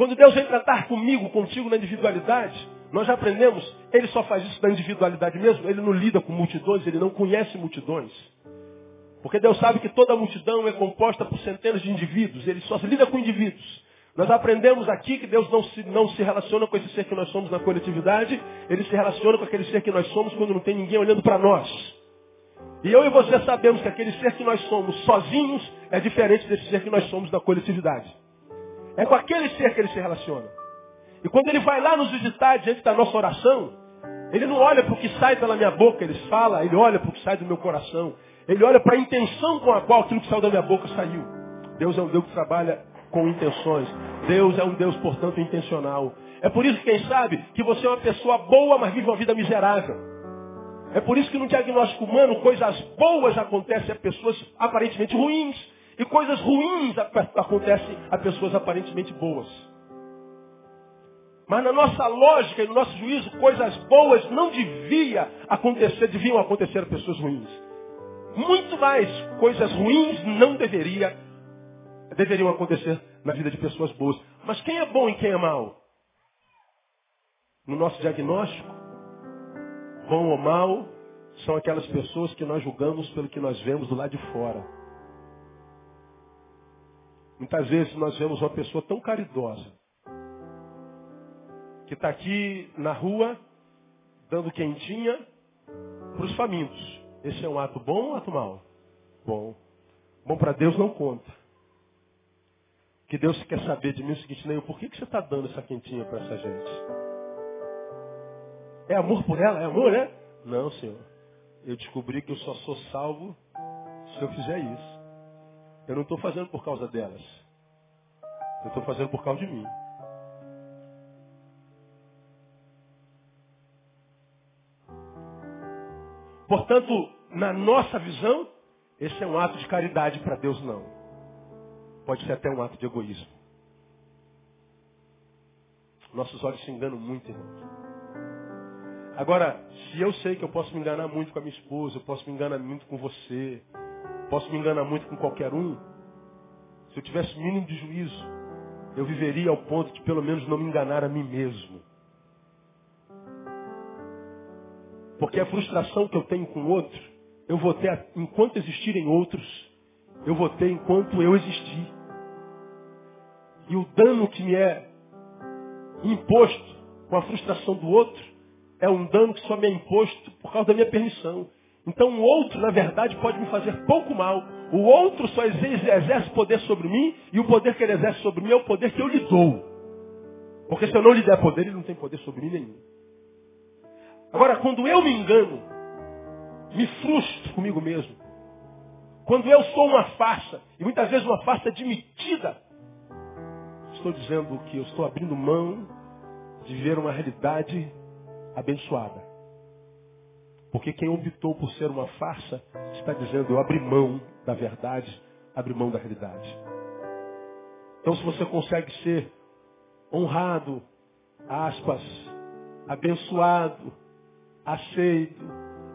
Quando 0.02 0.16
Deus 0.16 0.34
vem 0.34 0.46
tratar 0.46 0.88
comigo, 0.88 1.30
contigo 1.30 1.70
na 1.70 1.78
individualidade, 1.78 2.58
nós 2.92 3.06
já 3.06 3.14
aprendemos, 3.14 3.64
ele 3.94 4.08
só 4.08 4.24
faz 4.24 4.44
isso 4.48 4.60
na 4.60 4.72
individualidade 4.72 5.38
mesmo, 5.38 5.70
ele 5.70 5.80
não 5.80 5.92
lida 5.92 6.20
com 6.20 6.34
multidões, 6.34 6.88
ele 6.88 6.98
não 6.98 7.12
conhece 7.12 7.56
multidões. 7.56 8.12
Porque 9.22 9.40
Deus 9.40 9.60
sabe 9.60 9.80
que 9.80 9.90
toda 9.90 10.16
multidão 10.16 10.68
é 10.68 10.72
composta 10.72 11.24
por 11.24 11.38
centenas 11.42 11.84
de 11.84 11.92
indivíduos, 11.92 12.48
ele 12.48 12.62
só 12.62 12.78
lida 12.78 13.06
com 13.06 13.20
indivíduos. 13.20 13.86
Nós 14.18 14.28
aprendemos 14.32 14.90
aqui 14.90 15.20
que 15.20 15.28
Deus 15.28 15.48
não 15.52 15.62
se, 15.66 15.84
não 15.84 16.10
se 16.10 16.24
relaciona 16.24 16.66
com 16.66 16.78
esse 16.78 16.90
ser 16.96 17.04
que 17.04 17.14
nós 17.14 17.30
somos 17.30 17.52
na 17.52 17.60
coletividade, 17.60 18.42
ele 18.72 18.84
se 18.84 18.96
relaciona 18.96 19.38
com 19.38 19.44
aquele 19.44 19.66
ser 19.66 19.84
que 19.84 19.92
nós 19.92 20.08
somos 20.08 20.34
quando 20.34 20.52
não 20.52 20.62
tem 20.62 20.74
ninguém 20.74 20.98
olhando 20.98 21.22
para 21.22 21.38
nós. 21.38 21.70
E 22.84 22.92
eu 22.92 23.06
e 23.06 23.10
você 23.10 23.40
sabemos 23.42 23.80
que 23.84 23.88
aquele 23.88 24.14
ser 24.14 24.32
que 24.32 24.44
nós 24.44 24.60
somos 24.62 24.96
sozinhos 25.04 25.72
é 25.92 26.00
diferente 26.00 26.48
desse 26.48 26.68
ser 26.72 26.82
que 26.82 26.90
nós 26.90 27.04
somos 27.12 27.30
na 27.30 27.40
coletividade. 27.40 28.12
É 28.98 29.06
com 29.06 29.16
aquele 29.16 29.50
ser 29.52 29.74
que 29.74 29.82
ele 29.82 29.90
se 29.90 30.00
relaciona. 30.00 30.48
E 31.24 31.30
quando 31.30 31.48
ele 31.50 31.60
vai 31.60 31.80
lá 31.82 31.96
nos 31.96 32.12
visitar 32.12 32.58
diante 32.58 32.84
da 32.84 32.94
nossa 32.94 33.16
oração, 33.16 33.74
ele 34.34 34.46
não 34.46 34.56
olha 34.56 34.84
para 34.84 34.94
o 34.94 34.98
que 34.98 35.10
sai 35.20 35.36
pela 35.36 35.56
minha 35.56 35.72
boca, 35.72 36.04
ele 36.04 36.14
fala, 36.30 36.64
ele 36.66 36.76
olha 36.76 37.00
para 37.00 37.10
o 37.10 37.12
que 37.12 37.22
sai 37.22 37.38
do 37.38 37.46
meu 37.46 37.58
coração. 37.58 38.16
Ele 38.48 38.64
olha 38.64 38.80
para 38.80 38.96
a 38.96 39.00
intenção 39.00 39.60
com 39.60 39.72
a 39.72 39.82
qual 39.82 40.02
aquilo 40.02 40.22
que 40.22 40.28
saiu 40.28 40.42
da 40.42 40.50
minha 40.50 40.62
boca 40.62 40.88
saiu. 40.90 41.24
Deus 41.78 41.98
é 41.98 42.02
um 42.02 42.08
Deus 42.08 42.26
que 42.26 42.32
trabalha 42.32 42.80
com 43.12 43.28
intenções. 43.28 43.88
Deus 44.28 44.58
é 44.58 44.64
um 44.64 44.74
Deus, 44.74 44.96
portanto, 44.98 45.40
intencional. 45.40 46.14
É 46.42 46.50
por 46.50 46.66
isso, 46.66 46.82
quem 46.84 47.00
sabe, 47.06 47.38
que 47.54 47.64
você 47.64 47.86
é 47.86 47.90
uma 47.90 47.98
pessoa 47.98 48.38
boa, 48.40 48.78
mas 48.78 48.94
vive 48.94 49.08
uma 49.08 49.16
vida 49.16 49.36
miserável. 49.36 49.96
É 50.94 51.00
por 51.00 51.18
isso 51.18 51.30
que 51.30 51.38
no 51.38 51.48
diagnóstico 51.48 52.04
humano, 52.04 52.42
coisas 52.42 52.80
boas 52.98 53.38
acontecem 53.38 53.92
a 53.92 53.96
pessoas 53.96 54.36
aparentemente 54.58 55.16
ruins. 55.16 55.56
E 56.02 56.06
coisas 56.06 56.42
ruins 56.42 56.98
acontecem 56.98 57.96
a 58.10 58.18
pessoas 58.18 58.56
aparentemente 58.56 59.14
boas. 59.14 59.48
Mas 61.48 61.64
na 61.64 61.72
nossa 61.72 62.08
lógica 62.08 62.64
e 62.64 62.68
no 62.68 62.74
nosso 62.74 62.98
juízo, 62.98 63.30
coisas 63.38 63.78
boas 63.84 64.28
não 64.32 64.50
devia 64.50 65.32
acontecer, 65.48 66.08
deviam 66.08 66.40
acontecer 66.40 66.80
a 66.80 66.86
pessoas 66.88 67.20
ruins. 67.20 67.48
Muito 68.36 68.80
mais 68.80 69.08
coisas 69.40 69.72
ruins 69.74 70.24
não 70.40 70.56
deveria, 70.56 71.16
deveriam 72.18 72.50
acontecer 72.50 73.00
na 73.24 73.34
vida 73.34 73.52
de 73.52 73.58
pessoas 73.58 73.92
boas. 73.92 74.20
Mas 74.44 74.60
quem 74.62 74.80
é 74.80 74.86
bom 74.88 75.08
e 75.08 75.14
quem 75.18 75.30
é 75.30 75.38
mau? 75.38 75.84
No 77.68 77.76
nosso 77.76 78.02
diagnóstico, 78.02 78.70
bom 80.10 80.30
ou 80.32 80.38
mal, 80.40 80.90
são 81.46 81.56
aquelas 81.58 81.86
pessoas 81.86 82.34
que 82.34 82.44
nós 82.44 82.64
julgamos 82.64 83.08
pelo 83.12 83.30
que 83.30 83.40
nós 83.40 83.62
vemos 83.62 83.88
do 83.88 83.94
lado 83.94 84.10
de 84.10 84.32
fora. 84.32 84.81
Muitas 87.42 87.68
vezes 87.70 87.96
nós 87.96 88.16
vemos 88.20 88.40
uma 88.40 88.52
pessoa 88.52 88.84
tão 88.84 89.02
caridosa, 89.02 89.66
que 91.88 91.96
está 91.96 92.08
aqui 92.08 92.72
na 92.78 92.94
rua, 92.94 93.36
dando 94.30 94.52
quentinha 94.52 95.28
para 96.16 96.24
os 96.24 96.36
famintos. 96.36 97.02
Esse 97.24 97.44
é 97.44 97.50
um 97.50 97.58
ato 97.58 97.80
bom 97.80 97.96
ou 97.96 98.12
um 98.12 98.16
ato 98.16 98.30
mau? 98.30 98.62
Bom. 99.26 99.56
Bom 100.24 100.38
para 100.38 100.52
Deus 100.52 100.78
não 100.78 100.90
conta. 100.90 101.32
Que 103.08 103.18
Deus 103.18 103.44
quer 103.46 103.60
saber 103.66 103.94
de 103.94 104.04
mim 104.04 104.12
o 104.12 104.18
seguinte, 104.18 104.48
Neil, 104.48 104.62
por 104.62 104.78
que, 104.78 104.88
que 104.88 104.98
você 104.98 105.04
está 105.04 105.20
dando 105.20 105.50
essa 105.50 105.64
quentinha 105.64 106.06
para 106.06 106.20
essa 106.20 106.38
gente? 106.38 106.72
É 108.88 108.96
amor 108.98 109.24
por 109.24 109.42
ela? 109.42 109.60
É 109.62 109.66
amor, 109.66 109.92
né? 109.92 110.12
Não, 110.46 110.70
Senhor. 110.74 111.02
Eu 111.66 111.76
descobri 111.76 112.22
que 112.22 112.34
eu 112.34 112.38
só 112.38 112.54
sou 112.54 112.76
salvo 112.92 113.36
se 114.14 114.22
eu 114.22 114.30
fizer 114.30 114.60
isso. 114.60 115.01
Eu 115.92 115.96
não 115.96 116.04
estou 116.04 116.18
fazendo 116.20 116.48
por 116.48 116.64
causa 116.64 116.88
delas. 116.88 117.22
Eu 118.64 118.70
estou 118.70 118.82
fazendo 118.84 119.10
por 119.10 119.22
causa 119.26 119.42
de 119.42 119.48
mim. 119.48 119.66
Portanto, 126.48 126.94
na 127.32 127.52
nossa 127.52 128.00
visão, 128.00 128.48
esse 129.02 129.22
é 129.22 129.28
um 129.28 129.38
ato 129.38 129.58
de 129.58 129.68
caridade 129.68 130.18
para 130.22 130.38
Deus, 130.38 130.64
não. 130.64 130.82
Pode 132.06 132.26
ser 132.26 132.32
até 132.32 132.50
um 132.50 132.62
ato 132.62 132.78
de 132.78 132.86
egoísmo. 132.86 133.28
Nossos 136.14 136.42
olhos 136.42 136.64
se 136.64 136.72
enganam 136.72 136.98
muito, 136.98 137.30
irmãos. 137.30 137.64
Agora, 139.18 139.62
se 139.92 140.00
eu 140.00 140.14
sei 140.14 140.38
que 140.38 140.44
eu 140.44 140.50
posso 140.50 140.74
me 140.74 140.80
enganar 140.80 141.10
muito 141.10 141.34
com 141.34 141.40
a 141.40 141.42
minha 141.42 141.54
esposa, 141.54 141.98
eu 141.98 142.02
posso 142.04 142.26
me 142.30 142.34
enganar 142.34 142.60
muito 142.60 142.86
com 142.86 142.96
você, 142.96 143.62
Posso 144.32 144.50
me 144.50 144.60
enganar 144.60 144.86
muito 144.86 145.06
com 145.08 145.18
qualquer 145.18 145.54
um. 145.54 145.76
Se 146.94 147.00
eu 147.00 147.04
tivesse 147.04 147.38
mínimo 147.38 147.66
de 147.68 147.76
juízo, 147.76 148.26
eu 148.96 149.04
viveria 149.04 149.50
ao 149.50 149.58
ponto 149.58 149.94
de 149.94 150.02
pelo 150.04 150.24
menos 150.24 150.48
não 150.48 150.58
me 150.58 150.64
enganar 150.64 151.04
a 151.04 151.10
mim 151.10 151.22
mesmo. 151.22 151.82
Porque 155.20 155.38
a 155.38 155.46
frustração 155.48 156.08
que 156.08 156.16
eu 156.16 156.24
tenho 156.24 156.48
com 156.48 156.64
outro, 156.64 156.98
eu 157.50 157.58
vou 157.58 157.74
ter 157.74 158.08
enquanto 158.16 158.56
existirem 158.56 159.06
outros, 159.06 159.46
eu 160.26 160.34
vou 160.34 160.48
ter 160.52 160.72
enquanto 160.72 161.22
eu 161.22 161.36
existir. 161.36 161.94
E 163.68 163.76
o 163.76 163.86
dano 163.98 164.30
que 164.30 164.44
me 164.44 164.56
é 164.56 164.90
imposto 166.06 166.76
com 167.10 167.18
a 167.18 167.22
frustração 167.24 167.76
do 167.76 167.88
outro 167.90 168.24
é 168.80 168.90
um 168.90 169.08
dano 169.08 169.34
que 169.34 169.42
só 169.42 169.58
me 169.58 169.68
é 169.68 169.72
imposto 169.72 170.32
por 170.42 170.54
causa 170.54 170.70
da 170.70 170.74
minha 170.74 170.90
permissão. 170.90 171.50
Então 171.88 172.10
o 172.10 172.22
outro, 172.22 172.60
na 172.60 172.72
verdade, 172.72 173.16
pode 173.18 173.40
me 173.40 173.48
fazer 173.48 173.86
pouco 173.86 174.14
mal. 174.14 174.44
O 174.72 174.80
outro 174.80 175.28
só 175.30 175.44
exerce 175.46 176.30
poder 176.32 176.60
sobre 176.62 176.88
mim 176.88 177.16
e 177.34 177.40
o 177.40 177.48
poder 177.48 177.76
que 177.76 177.84
ele 177.84 177.94
exerce 177.94 178.22
sobre 178.22 178.44
mim 178.44 178.52
é 178.52 178.56
o 178.56 178.66
poder 178.66 178.92
que 178.94 179.02
eu 179.02 179.08
lhe 179.08 179.20
dou. 179.22 179.66
Porque 180.70 180.88
se 180.88 180.96
eu 180.96 181.02
não 181.02 181.12
lhe 181.12 181.24
der 181.24 181.38
poder, 181.42 181.62
ele 181.62 181.72
não 181.72 181.84
tem 181.84 181.96
poder 181.96 182.18
sobre 182.20 182.46
mim 182.46 182.52
nenhum. 182.52 182.78
Agora, 184.32 184.58
quando 184.58 184.88
eu 184.88 185.02
me 185.02 185.12
engano, 185.12 185.62
me 186.74 186.88
frustro 186.88 187.54
comigo 187.54 187.82
mesmo, 187.82 188.16
Quando 189.26 189.50
eu 189.50 189.64
sou 189.64 189.88
uma 189.88 190.04
farsa, 190.12 190.62
e 190.80 190.84
muitas 190.84 191.10
vezes 191.10 191.26
uma 191.26 191.42
farsa 191.44 191.70
admitida, 191.70 192.58
estou 193.94 194.12
dizendo 194.14 194.60
que 194.66 194.78
eu 194.78 194.84
estou 194.84 195.06
abrindo 195.06 195.36
mão 195.36 195.88
de 196.66 196.76
ver 196.76 196.98
uma 197.00 197.12
realidade 197.12 197.92
abençoada. 198.56 199.21
Porque 200.72 200.94
quem 200.94 201.10
optou 201.10 201.56
por 201.56 201.70
ser 201.72 201.90
uma 201.90 202.08
farsa 202.08 202.64
está 202.94 203.14
dizendo 203.14 203.52
eu 203.52 203.60
abri 203.60 203.80
mão 203.80 204.22
da 204.46 204.54
verdade, 204.54 205.22
abri 205.56 205.74
mão 205.74 205.90
da 205.90 206.00
realidade. 206.00 206.58
Então 208.02 208.16
se 208.16 208.24
você 208.24 208.46
consegue 208.46 208.92
ser 209.04 209.32
honrado, 210.12 210.82
aspas, 211.48 212.02
abençoado, 212.88 213.94
aceito, 214.66 215.46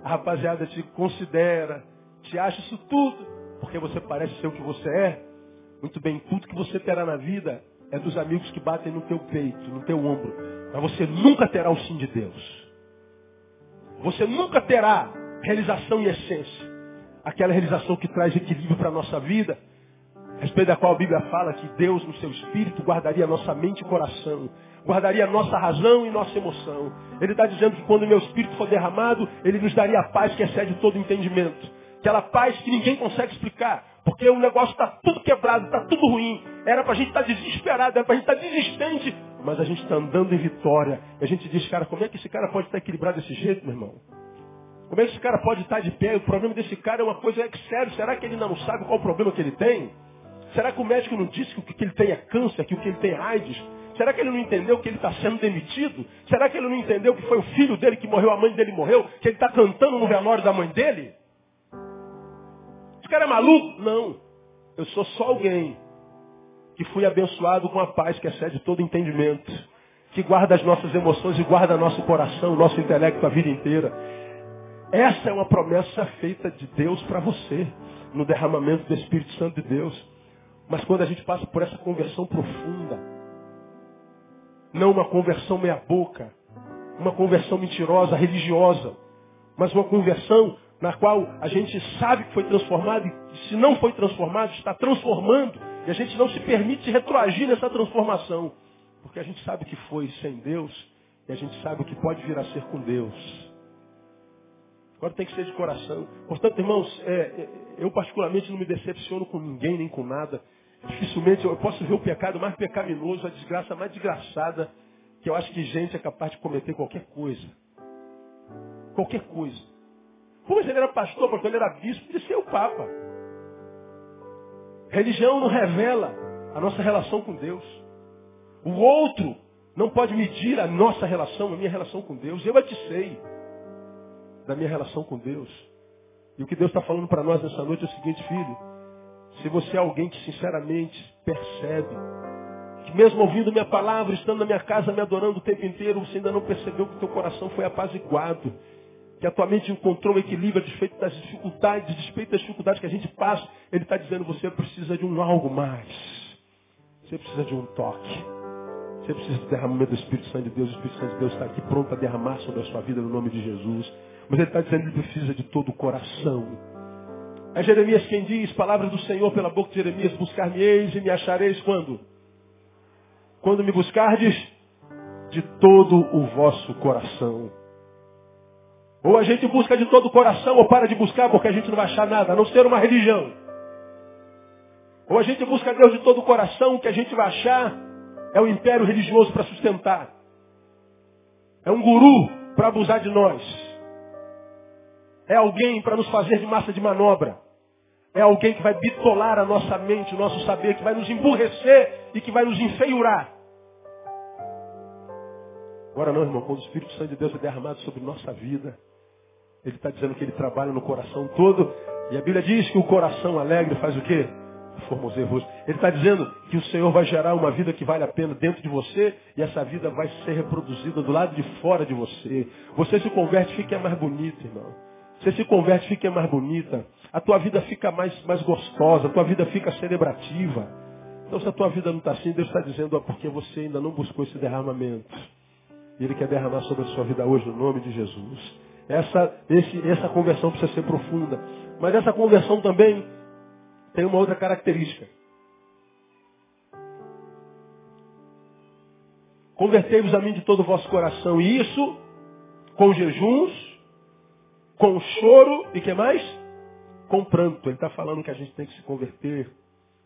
a 0.05 0.11
rapaziada 0.11 0.67
te 0.67 0.83
considera, 0.83 1.83
te 2.23 2.39
acha 2.39 2.61
isso 2.61 2.79
tudo, 2.89 3.27
porque 3.61 3.79
você 3.79 4.01
parece 4.01 4.35
ser 4.41 4.47
o 4.47 4.53
que 4.53 4.63
você 4.63 4.89
é, 4.89 5.27
muito 5.83 6.01
bem, 6.01 6.21
tudo 6.29 6.47
que 6.47 6.55
você 6.55 6.79
terá 6.81 7.05
na 7.05 7.17
vida 7.17 7.63
é 7.91 7.99
dos 7.99 8.17
amigos 8.17 8.51
que 8.51 8.61
batem 8.61 8.93
no 8.93 9.03
teu 9.03 9.19
peito, 9.19 9.69
no 9.69 9.83
teu 9.83 9.99
ombro. 9.99 10.35
Mas 10.73 10.83
você 10.83 11.07
nunca 11.07 11.49
terá 11.49 11.71
o 11.71 11.77
sim 11.81 11.97
de 11.97 12.07
Deus. 12.09 12.66
Você 14.03 14.27
nunca 14.27 14.61
terá 14.61 15.11
realização 15.43 16.01
em 16.01 16.05
essência. 16.05 16.77
Aquela 17.25 17.53
realização 17.53 17.97
que 17.97 18.09
traz 18.09 18.35
equilíbrio 18.37 18.77
para 18.77 18.89
a 18.89 18.93
nossa 18.93 19.19
vida, 19.21 19.59
a 20.39 20.43
respeito 20.43 20.69
da 20.69 20.77
qual 20.77 20.93
a 20.93 20.99
Bíblia 20.99 21.21
fala 21.23 21.55
que 21.55 21.67
Deus, 21.77 22.05
no 22.05 22.15
seu 22.15 22.31
espírito, 22.31 22.83
guardaria 22.83 23.27
nossa 23.27 23.55
mente 23.55 23.81
e 23.81 23.85
coração, 23.85 24.51
guardaria 24.85 25.27
nossa 25.27 25.59
razão 25.59 26.07
e 26.07 26.11
nossa 26.11 26.37
emoção. 26.39 26.93
Ele 27.21 27.33
está 27.33 27.47
dizendo 27.47 27.75
que 27.77 27.83
quando 27.83 28.03
o 28.03 28.07
meu 28.07 28.19
espírito 28.19 28.55
for 28.57 28.69
derramado, 28.69 29.29
ele 29.45 29.59
nos 29.59 29.75
daria 29.75 29.99
a 29.99 30.09
paz 30.11 30.35
que 30.35 30.43
excede 30.43 30.75
todo 30.75 30.99
entendimento. 30.99 31.75
Aquela 31.99 32.23
paz 32.23 32.57
que 32.59 32.71
ninguém 32.71 32.97
consegue 32.97 33.33
explicar, 33.33 33.85
porque 34.07 34.31
o 34.31 34.39
negócio 34.39 34.71
está 34.71 34.87
tudo 35.03 35.19
quebrado, 35.21 35.67
está 35.67 35.81
tudo 35.81 36.07
ruim. 36.07 36.41
Era 36.65 36.85
para 36.85 36.93
a 36.93 36.95
gente 36.95 37.09
estar 37.09 37.25
tá 37.25 37.27
desesperado, 37.27 37.99
era 37.99 38.07
para 38.07 38.15
a 38.15 38.17
gente 38.17 38.31
estar 38.31 38.37
tá 38.37 38.41
desistente, 38.41 39.17
mas 39.43 39.59
a 39.59 39.65
gente 39.65 39.83
está 39.83 39.97
andando 39.97 40.33
em 40.33 40.39
vitória. 40.39 41.01
E 41.21 41.25
a 41.25 41.27
gente 41.27 41.49
diz, 41.49 41.69
cara, 41.69 41.85
como 41.87 42.05
é 42.05 42.09
que 42.09 42.17
esse 42.17 42.29
cara 42.29 42.47
pode 42.53 42.69
estar 42.69 42.79
equilibrado 42.79 43.21
desse 43.21 43.35
jeito, 43.35 43.65
meu 43.65 43.75
irmão? 43.75 43.95
Como 44.89 45.01
é 45.01 45.07
que 45.07 45.11
esse 45.11 45.21
cara 45.21 45.39
pode 45.39 45.63
estar 45.63 45.81
de 45.81 45.91
pé? 45.91 46.15
O 46.15 46.21
problema 46.21 46.55
desse 46.55 46.77
cara 46.77 47.03
é 47.03 47.05
uma 47.05 47.17
coisa 47.17 47.43
é 47.43 47.49
que 47.49 47.59
sério. 47.69 47.93
Será 47.95 48.15
que 48.15 48.25
ele 48.25 48.37
não 48.37 48.57
sabe 48.59 48.85
qual 48.85 49.01
o 49.01 49.03
problema 49.03 49.33
que 49.33 49.41
ele 49.41 49.51
tem? 49.51 49.91
Será 50.55 50.71
que 50.71 50.81
o 50.81 50.85
médico 50.85 51.17
não 51.17 51.27
disse 51.27 51.53
que 51.53 51.59
o 51.59 51.63
que 51.65 51.83
ele 51.83 51.93
tem 51.93 52.13
é 52.13 52.17
câncer, 52.17 52.65
que 52.65 52.75
o 52.75 52.77
que 52.81 52.89
ele 52.89 52.99
tem 52.99 53.11
é 53.11 53.19
AIDS? 53.19 53.61
Será 53.97 54.13
que 54.13 54.21
ele 54.21 54.31
não 54.31 54.39
entendeu 54.39 54.79
que 54.79 54.89
ele 54.89 54.97
está 54.97 55.13
sendo 55.15 55.41
demitido? 55.41 56.07
Será 56.29 56.49
que 56.49 56.57
ele 56.57 56.69
não 56.69 56.77
entendeu 56.77 57.13
que 57.17 57.23
foi 57.23 57.39
o 57.39 57.43
filho 57.43 57.77
dele 57.77 57.97
que 57.97 58.07
morreu, 58.07 58.31
a 58.31 58.37
mãe 58.37 58.53
dele 58.53 58.71
morreu, 58.71 59.05
que 59.21 59.27
ele 59.27 59.35
está 59.35 59.49
cantando 59.49 59.99
no 59.99 60.07
velório 60.07 60.45
da 60.45 60.53
mãe 60.53 60.69
dele? 60.69 61.13
Esse 63.07 63.13
cara 63.13 63.25
é 63.25 63.29
maluco? 63.29 63.81
Não. 63.83 64.17
Eu 64.77 64.85
sou 64.87 65.05
só 65.05 65.29
alguém 65.29 65.77
que 66.75 66.85
fui 66.87 67.07
abençoado 67.07 67.69
com 67.69 67.79
a 67.79 67.87
paz 67.87 68.19
que 68.19 68.27
excede 68.27 68.59
todo 68.59 68.83
entendimento, 68.83 69.53
que 70.11 70.25
guarda 70.25 70.57
as 70.57 70.63
nossas 70.65 70.93
emoções 70.93 71.39
e 71.39 71.45
guarda 71.45 71.77
nosso 71.77 72.03
coração, 72.03 72.57
nosso 72.57 72.81
intelecto 72.81 73.25
a 73.25 73.29
vida 73.29 73.49
inteira. 73.49 73.93
Essa 74.91 75.31
é 75.31 75.33
uma 75.33 75.45
promessa 75.45 76.05
feita 76.21 76.51
de 76.51 76.67
Deus 76.75 77.01
para 77.05 77.21
você, 77.21 77.69
no 78.13 78.25
derramamento 78.25 78.89
do 78.89 78.95
Espírito 78.95 79.33
Santo 79.35 79.63
de 79.63 79.69
Deus. 79.69 80.11
Mas 80.69 80.85
quando 80.85 81.03
a 81.03 81.07
gente 81.07 81.23
passa 81.23 81.47
por 81.47 81.63
essa 81.63 81.79
conversão 81.79 82.27
profunda, 82.27 82.99
não 84.73 84.91
uma 84.91 85.05
conversão 85.05 85.59
meia-boca, 85.59 86.35
uma 86.99 87.13
conversão 87.13 87.57
mentirosa, 87.57 88.17
religiosa, 88.17 88.97
mas 89.57 89.73
uma 89.73 89.85
conversão 89.85 90.57
na 90.81 90.93
qual 90.95 91.27
a 91.41 91.49
gente 91.49 91.79
sabe 91.99 92.25
que 92.25 92.35
foi 92.35 92.45
transformado 92.45 93.07
e 93.07 93.49
se 93.49 93.57
não 93.57 93.77
foi 93.77 93.93
transformado, 93.93 94.53
está 94.55 94.75
transformando. 94.75 95.59
E 95.87 95.91
a 95.91 95.95
gente 95.95 96.17
não 96.17 96.29
se 96.29 96.41
permite 96.41 96.91
retroagir 96.91 97.49
nessa 97.49 97.71
transformação. 97.71 98.53
Porque 99.03 99.21
a 99.21 99.23
gente 99.23 99.43
sabe 99.45 99.65
que 99.65 99.77
foi 99.89 100.09
sem 100.21 100.37
Deus 100.39 100.73
e 101.29 101.33
a 101.33 101.37
gente 101.37 101.61
sabe 101.63 101.83
o 101.83 101.85
que 101.85 101.95
pode 101.97 102.23
vir 102.23 102.39
a 102.39 102.45
ser 102.47 102.63
com 102.65 102.81
Deus. 102.81 103.15
Agora 104.97 105.13
tem 105.15 105.27
que 105.27 105.35
ser 105.35 105.45
de 105.45 105.53
coração. 105.53 106.09
Portanto, 106.27 106.59
irmãos, 106.59 107.03
é, 107.05 107.13
é 107.13 107.49
eu 107.79 107.91
particularmente 107.91 108.51
não 108.51 108.59
me 108.59 108.65
decepciono 108.65 109.27
com 109.27 109.39
ninguém 109.39 109.79
nem 109.79 109.89
com 109.89 110.05
nada. 110.05 110.43
Dificilmente 110.87 111.45
eu 111.45 111.57
posso 111.57 111.85
ver 111.85 111.95
o 111.95 112.01
pecado 112.01 112.41
mais 112.41 112.55
pecaminoso, 112.57 113.27
a 113.27 113.31
desgraça 113.31 113.75
mais 113.75 113.93
desgraçada, 113.93 114.71
que 115.23 115.29
eu 115.29 115.35
acho 115.35 115.51
que 115.53 115.63
gente 115.65 115.95
é 115.95 115.99
capaz 115.99 116.33
de 116.33 116.39
cometer 116.39 116.75
qualquer 116.75 117.05
coisa. 117.07 117.47
Qualquer 118.95 119.21
coisa. 119.29 119.76
Se 120.47 120.71
ele 120.71 120.79
era 120.79 120.89
pastor, 120.89 121.29
porque 121.29 121.47
ele 121.47 121.57
era 121.57 121.71
bispo, 121.81 122.13
de 122.13 122.27
ser 122.27 122.37
o 122.37 122.45
Papa. 122.45 122.87
Religião 124.91 125.41
não 125.41 125.49
revela 125.49 126.15
a 126.55 126.61
nossa 126.61 126.81
relação 126.81 127.21
com 127.23 127.35
Deus. 127.35 127.65
O 128.65 128.71
outro 128.71 129.37
não 129.77 129.91
pode 129.91 130.15
medir 130.15 130.59
a 130.59 130.67
nossa 130.67 131.05
relação, 131.05 131.53
a 131.53 131.57
minha 131.57 131.71
relação 131.71 132.01
com 132.03 132.17
Deus. 132.17 132.45
Eu 132.47 132.57
é 132.57 132.63
sei 132.63 133.21
da 134.47 134.55
minha 134.55 134.69
relação 134.69 135.03
com 135.05 135.19
Deus. 135.19 135.49
E 136.39 136.43
o 136.43 136.47
que 136.47 136.57
Deus 136.57 136.71
está 136.71 136.81
falando 136.83 137.09
para 137.09 137.23
nós 137.23 137.43
nessa 137.43 137.63
noite 137.65 137.85
é 137.85 137.87
o 137.87 137.91
seguinte, 137.91 138.23
filho. 138.29 138.57
Se 139.43 139.49
você 139.49 139.77
é 139.77 139.81
alguém 139.81 140.09
que 140.09 140.25
sinceramente 140.25 141.15
percebe 141.25 141.95
que 142.87 142.97
mesmo 142.97 143.21
ouvindo 143.21 143.51
minha 143.51 143.65
palavra, 143.65 144.15
estando 144.15 144.39
na 144.39 144.47
minha 144.47 144.61
casa 144.61 144.93
me 144.93 145.01
adorando 145.01 145.39
o 145.39 145.43
tempo 145.43 145.67
inteiro, 145.67 146.01
você 146.01 146.19
ainda 146.19 146.31
não 146.31 146.41
percebeu 146.41 146.87
que 146.87 147.01
teu 147.01 147.09
coração 147.09 147.51
foi 147.51 147.65
apaziguado 147.65 148.53
que 149.21 149.27
a 149.27 149.31
tua 149.31 149.47
mente 149.47 149.73
encontrou 149.73 150.15
o 150.15 150.19
equilíbrio 150.19 150.63
a 150.63 150.67
despeito 150.67 150.99
das 151.01 151.15
dificuldades, 151.15 151.95
despeito 151.97 152.33
das 152.33 152.41
dificuldades 152.41 152.81
que 152.81 152.87
a 152.87 152.91
gente 152.91 153.09
passa, 153.09 153.49
ele 153.73 153.85
está 153.85 153.97
dizendo, 153.97 154.25
você 154.25 154.51
precisa 154.51 154.97
de 154.97 155.05
um 155.05 155.21
algo 155.23 155.49
mais. 155.49 155.87
Você 157.05 157.17
precisa 157.17 157.45
de 157.45 157.55
um 157.55 157.65
toque. 157.67 158.25
Você 159.01 159.15
precisa 159.15 159.39
do 159.39 159.47
derramamento 159.47 159.91
do 159.93 159.95
Espírito 159.95 160.29
Santo 160.29 160.45
de 160.45 160.51
Deus. 160.51 160.69
O 160.69 160.73
Espírito 160.73 160.99
Santo 160.99 161.13
de 161.13 161.19
Deus 161.21 161.33
está 161.33 161.45
aqui 161.47 161.61
pronto 161.63 161.95
a 161.95 161.97
derramar 161.97 162.39
sobre 162.41 162.61
a 162.61 162.65
sua 162.65 162.81
vida 162.83 163.01
no 163.01 163.09
nome 163.09 163.31
de 163.31 163.43
Jesus. 163.43 163.93
Mas 164.29 164.41
ele 164.41 164.49
está 164.49 164.61
dizendo 164.61 164.91
que 164.91 165.03
precisa 165.03 165.35
de 165.35 165.45
todo 165.45 165.69
o 165.69 165.73
coração. 165.73 166.59
É 167.55 167.63
Jeremias 167.63 168.05
quem 168.09 168.25
diz, 168.25 168.53
palavras 168.53 168.91
do 168.91 168.99
Senhor 169.01 169.33
pela 169.33 169.49
boca 169.49 169.71
de 169.71 169.77
Jeremias, 169.77 170.13
buscar-me-eis 170.15 170.95
e 170.95 171.01
me 171.01 171.09
achareis 171.09 171.59
quando? 171.63 172.01
Quando 173.41 173.65
me 173.65 173.73
buscardes 173.73 174.37
de 175.31 175.41
todo 175.61 175.97
o 176.15 176.27
vosso 176.35 176.75
coração. 176.75 177.51
Ou 179.07 179.17
a 179.17 179.23
gente 179.23 179.47
busca 179.47 179.77
de 179.77 179.87
todo 179.87 180.07
o 180.07 180.11
coração, 180.11 180.57
ou 180.57 180.67
para 180.67 180.89
de 180.89 180.97
buscar 180.97 181.31
porque 181.31 181.47
a 181.47 181.53
gente 181.53 181.69
não 181.69 181.77
vai 181.77 181.85
achar 181.85 182.09
nada, 182.09 182.33
a 182.33 182.37
não 182.37 182.45
ser 182.47 182.67
uma 182.67 182.81
religião. 182.81 183.33
Ou 185.09 185.17
a 185.17 185.23
gente 185.23 185.45
busca 185.45 185.73
Deus 185.73 185.93
de 185.93 186.01
todo 186.01 186.19
o 186.19 186.25
coração, 186.25 186.75
o 186.75 186.81
que 186.81 186.89
a 186.89 186.93
gente 186.93 187.15
vai 187.15 187.29
achar 187.29 187.73
é 188.35 188.41
um 188.41 188.49
império 188.49 188.85
religioso 188.85 189.33
para 189.33 189.45
sustentar. 189.45 190.13
É 191.65 191.71
um 191.71 191.81
guru 191.81 192.29
para 192.57 192.67
abusar 192.67 192.99
de 192.99 193.09
nós. 193.09 193.41
É 195.29 195.37
alguém 195.37 195.81
para 195.83 195.97
nos 195.97 196.09
fazer 196.09 196.39
de 196.39 196.47
massa 196.47 196.73
de 196.73 196.81
manobra. 196.81 197.39
É 198.13 198.23
alguém 198.23 198.55
que 198.55 198.63
vai 198.63 198.75
bitolar 198.75 199.39
a 199.39 199.45
nossa 199.45 199.79
mente, 199.79 200.17
o 200.17 200.19
nosso 200.19 200.45
saber, 200.47 200.75
que 200.75 200.83
vai 200.83 200.95
nos 200.95 201.09
emburrecer 201.09 202.11
e 202.13 202.21
que 202.21 202.33
vai 202.33 202.45
nos 202.45 202.59
enfeiurar. 202.59 203.33
Agora 205.93 206.13
não, 206.13 206.23
irmão, 206.23 206.43
quando 206.43 206.59
o 206.59 206.63
Espírito 206.63 206.93
Santo 206.95 207.09
de 207.09 207.17
Deus 207.17 207.33
é 207.37 207.39
derramado 207.39 207.79
sobre 207.81 208.01
nossa 208.01 208.33
vida, 208.33 208.77
ele 209.65 209.77
está 209.77 209.91
dizendo 209.91 210.15
que 210.15 210.25
ele 210.25 210.33
trabalha 210.33 210.73
no 210.73 210.81
coração 210.81 211.29
todo. 211.37 211.73
E 212.11 212.17
a 212.17 212.21
Bíblia 212.21 212.43
diz 212.43 212.71
que 212.71 212.79
o 212.79 212.85
coração 212.85 213.39
alegre 213.39 213.75
faz 213.77 213.97
o 213.97 214.01
quê? 214.03 214.29
Formoseia 214.89 215.27
o 215.27 215.39
Ele 215.39 215.77
está 215.77 215.91
dizendo 215.91 216.31
que 216.51 216.57
o 216.57 216.63
Senhor 216.65 216.91
vai 216.93 217.05
gerar 217.05 217.35
uma 217.35 217.51
vida 217.51 217.73
que 217.73 217.85
vale 217.85 218.05
a 218.05 218.09
pena 218.09 218.35
dentro 218.35 218.63
de 218.63 218.69
você 218.69 219.15
e 219.37 219.43
essa 219.43 219.65
vida 219.65 219.91
vai 219.91 220.09
ser 220.25 220.33
reproduzida 220.33 221.03
do 221.03 221.11
lado 221.11 221.35
de 221.35 221.43
fora 221.61 221.85
de 221.85 221.95
você. 221.95 222.47
Você 222.77 223.01
se 223.01 223.11
converte, 223.11 223.55
fica 223.57 223.79
mais 223.79 223.99
bonito, 223.99 224.45
irmão. 224.47 224.75
Você 225.21 225.33
se 225.33 225.45
converte, 225.45 225.89
fica 225.89 226.11
mais 226.11 226.31
bonita. 226.31 226.87
A 227.13 227.21
tua 227.21 227.39
vida 227.39 227.61
fica 227.63 227.91
mais, 227.91 228.13
mais 228.25 228.43
gostosa, 228.43 229.07
a 229.09 229.11
tua 229.11 229.25
vida 229.25 229.47
fica 229.47 229.73
celebrativa. 229.73 230.69
Então 231.27 231.41
se 231.41 231.49
a 231.49 231.53
tua 231.53 231.71
vida 231.71 231.91
não 231.91 231.99
está 231.99 232.13
assim, 232.13 232.33
Deus 232.33 232.47
está 232.47 232.61
dizendo, 232.61 232.97
é 232.97 233.01
porque 233.01 233.29
você 233.29 233.61
ainda 233.61 233.81
não 233.81 233.91
buscou 233.91 234.25
esse 234.25 234.39
derramamento. 234.39 235.13
E 235.99 236.05
Ele 236.05 236.15
quer 236.15 236.29
derramar 236.29 236.61
sobre 236.63 236.85
a 236.85 236.89
sua 236.89 237.05
vida 237.05 237.25
hoje, 237.25 237.47
no 237.47 237.57
nome 237.57 237.81
de 237.81 237.91
Jesus. 237.93 238.66
Essa, 238.89 239.35
esse, 239.51 239.89
essa 239.91 240.09
conversão 240.09 240.51
precisa 240.51 240.73
ser 240.73 240.83
profunda. 240.83 241.41
Mas 241.81 241.95
essa 241.95 242.13
conversão 242.13 242.61
também 242.61 243.05
tem 243.95 244.05
uma 244.05 244.19
outra 244.19 244.35
característica. 244.35 245.07
Convertei-vos 249.57 250.15
a 250.15 250.21
mim 250.21 250.35
de 250.35 250.43
todo 250.43 250.61
o 250.61 250.65
vosso 250.65 250.89
coração. 250.89 251.41
E 251.41 251.61
isso 251.61 251.99
com 252.77 252.93
jejuns, 252.93 253.81
com 254.77 255.01
choro 255.01 255.67
e 255.75 255.81
que 255.81 255.93
mais? 255.95 256.23
Com 257.09 257.25
pranto. 257.25 257.69
Ele 257.69 257.75
está 257.75 257.91
falando 257.91 258.23
que 258.23 258.31
a 258.31 258.35
gente 258.35 258.53
tem 258.55 258.67
que 258.67 258.75
se 258.75 258.83
converter 258.83 259.51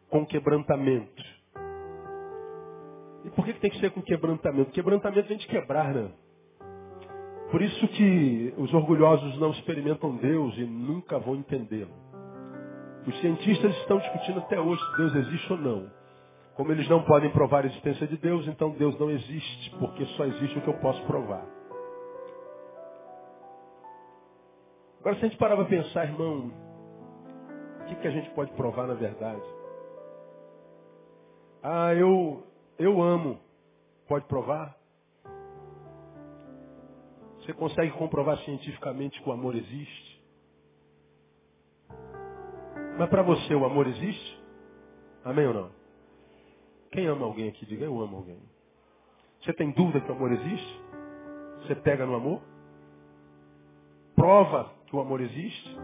com 0.08 0.24
quebrantamento. 0.24 1.22
E 3.24 3.30
por 3.30 3.44
que, 3.44 3.52
que 3.52 3.60
tem 3.60 3.70
que 3.70 3.80
ser 3.80 3.90
com 3.90 4.00
quebrantamento? 4.00 4.70
Quebrantamento 4.70 5.28
vem 5.28 5.36
de 5.36 5.46
quebrar, 5.46 5.92
né? 5.92 6.10
Por 7.50 7.60
isso 7.62 7.88
que 7.88 8.54
os 8.58 8.72
orgulhosos 8.72 9.38
não 9.38 9.50
experimentam 9.50 10.16
Deus 10.16 10.56
e 10.56 10.64
nunca 10.64 11.18
vão 11.18 11.34
entendê-lo. 11.34 11.90
Os 13.06 13.20
cientistas 13.20 13.74
estão 13.78 13.98
discutindo 13.98 14.38
até 14.38 14.60
hoje 14.60 14.80
se 14.90 14.96
Deus 14.96 15.14
existe 15.16 15.52
ou 15.52 15.58
não. 15.58 15.90
Como 16.54 16.70
eles 16.70 16.88
não 16.88 17.02
podem 17.02 17.30
provar 17.30 17.64
a 17.64 17.66
existência 17.66 18.06
de 18.06 18.16
Deus, 18.18 18.46
então 18.46 18.70
Deus 18.70 18.98
não 19.00 19.10
existe, 19.10 19.70
porque 19.78 20.04
só 20.16 20.26
existe 20.26 20.58
o 20.58 20.62
que 20.62 20.68
eu 20.68 20.78
posso 20.78 21.02
provar. 21.06 21.44
Agora, 25.00 25.16
se 25.16 25.24
a 25.24 25.28
gente 25.28 25.38
parar 25.38 25.56
para 25.56 25.64
pensar, 25.64 26.04
irmão, 26.04 26.52
o 27.80 27.84
que, 27.86 27.94
que 27.96 28.06
a 28.06 28.10
gente 28.10 28.30
pode 28.30 28.52
provar 28.52 28.86
na 28.86 28.94
verdade? 28.94 29.42
Ah, 31.62 31.94
eu, 31.94 32.44
eu 32.78 33.02
amo. 33.02 33.40
Pode 34.06 34.26
provar? 34.26 34.76
Você 37.50 37.54
consegue 37.54 37.90
comprovar 37.92 38.38
cientificamente 38.44 39.20
que 39.20 39.28
o 39.28 39.32
amor 39.32 39.56
existe? 39.56 40.22
Mas 42.96 43.08
para 43.08 43.22
você 43.22 43.52
o 43.56 43.64
amor 43.64 43.88
existe? 43.88 44.40
Amém 45.24 45.48
ou 45.48 45.54
não? 45.54 45.70
Quem 46.92 47.06
ama 47.06 47.26
alguém 47.26 47.48
aqui? 47.48 47.66
Diga, 47.66 47.84
eu 47.84 48.00
amo 48.00 48.18
alguém. 48.18 48.40
Você 49.40 49.52
tem 49.54 49.72
dúvida 49.72 50.00
que 50.00 50.12
o 50.12 50.14
amor 50.14 50.30
existe? 50.30 50.80
Você 51.62 51.74
pega 51.74 52.06
no 52.06 52.14
amor? 52.14 52.40
Prova 54.14 54.72
que 54.86 54.94
o 54.94 55.00
amor 55.00 55.20
existe? 55.20 55.76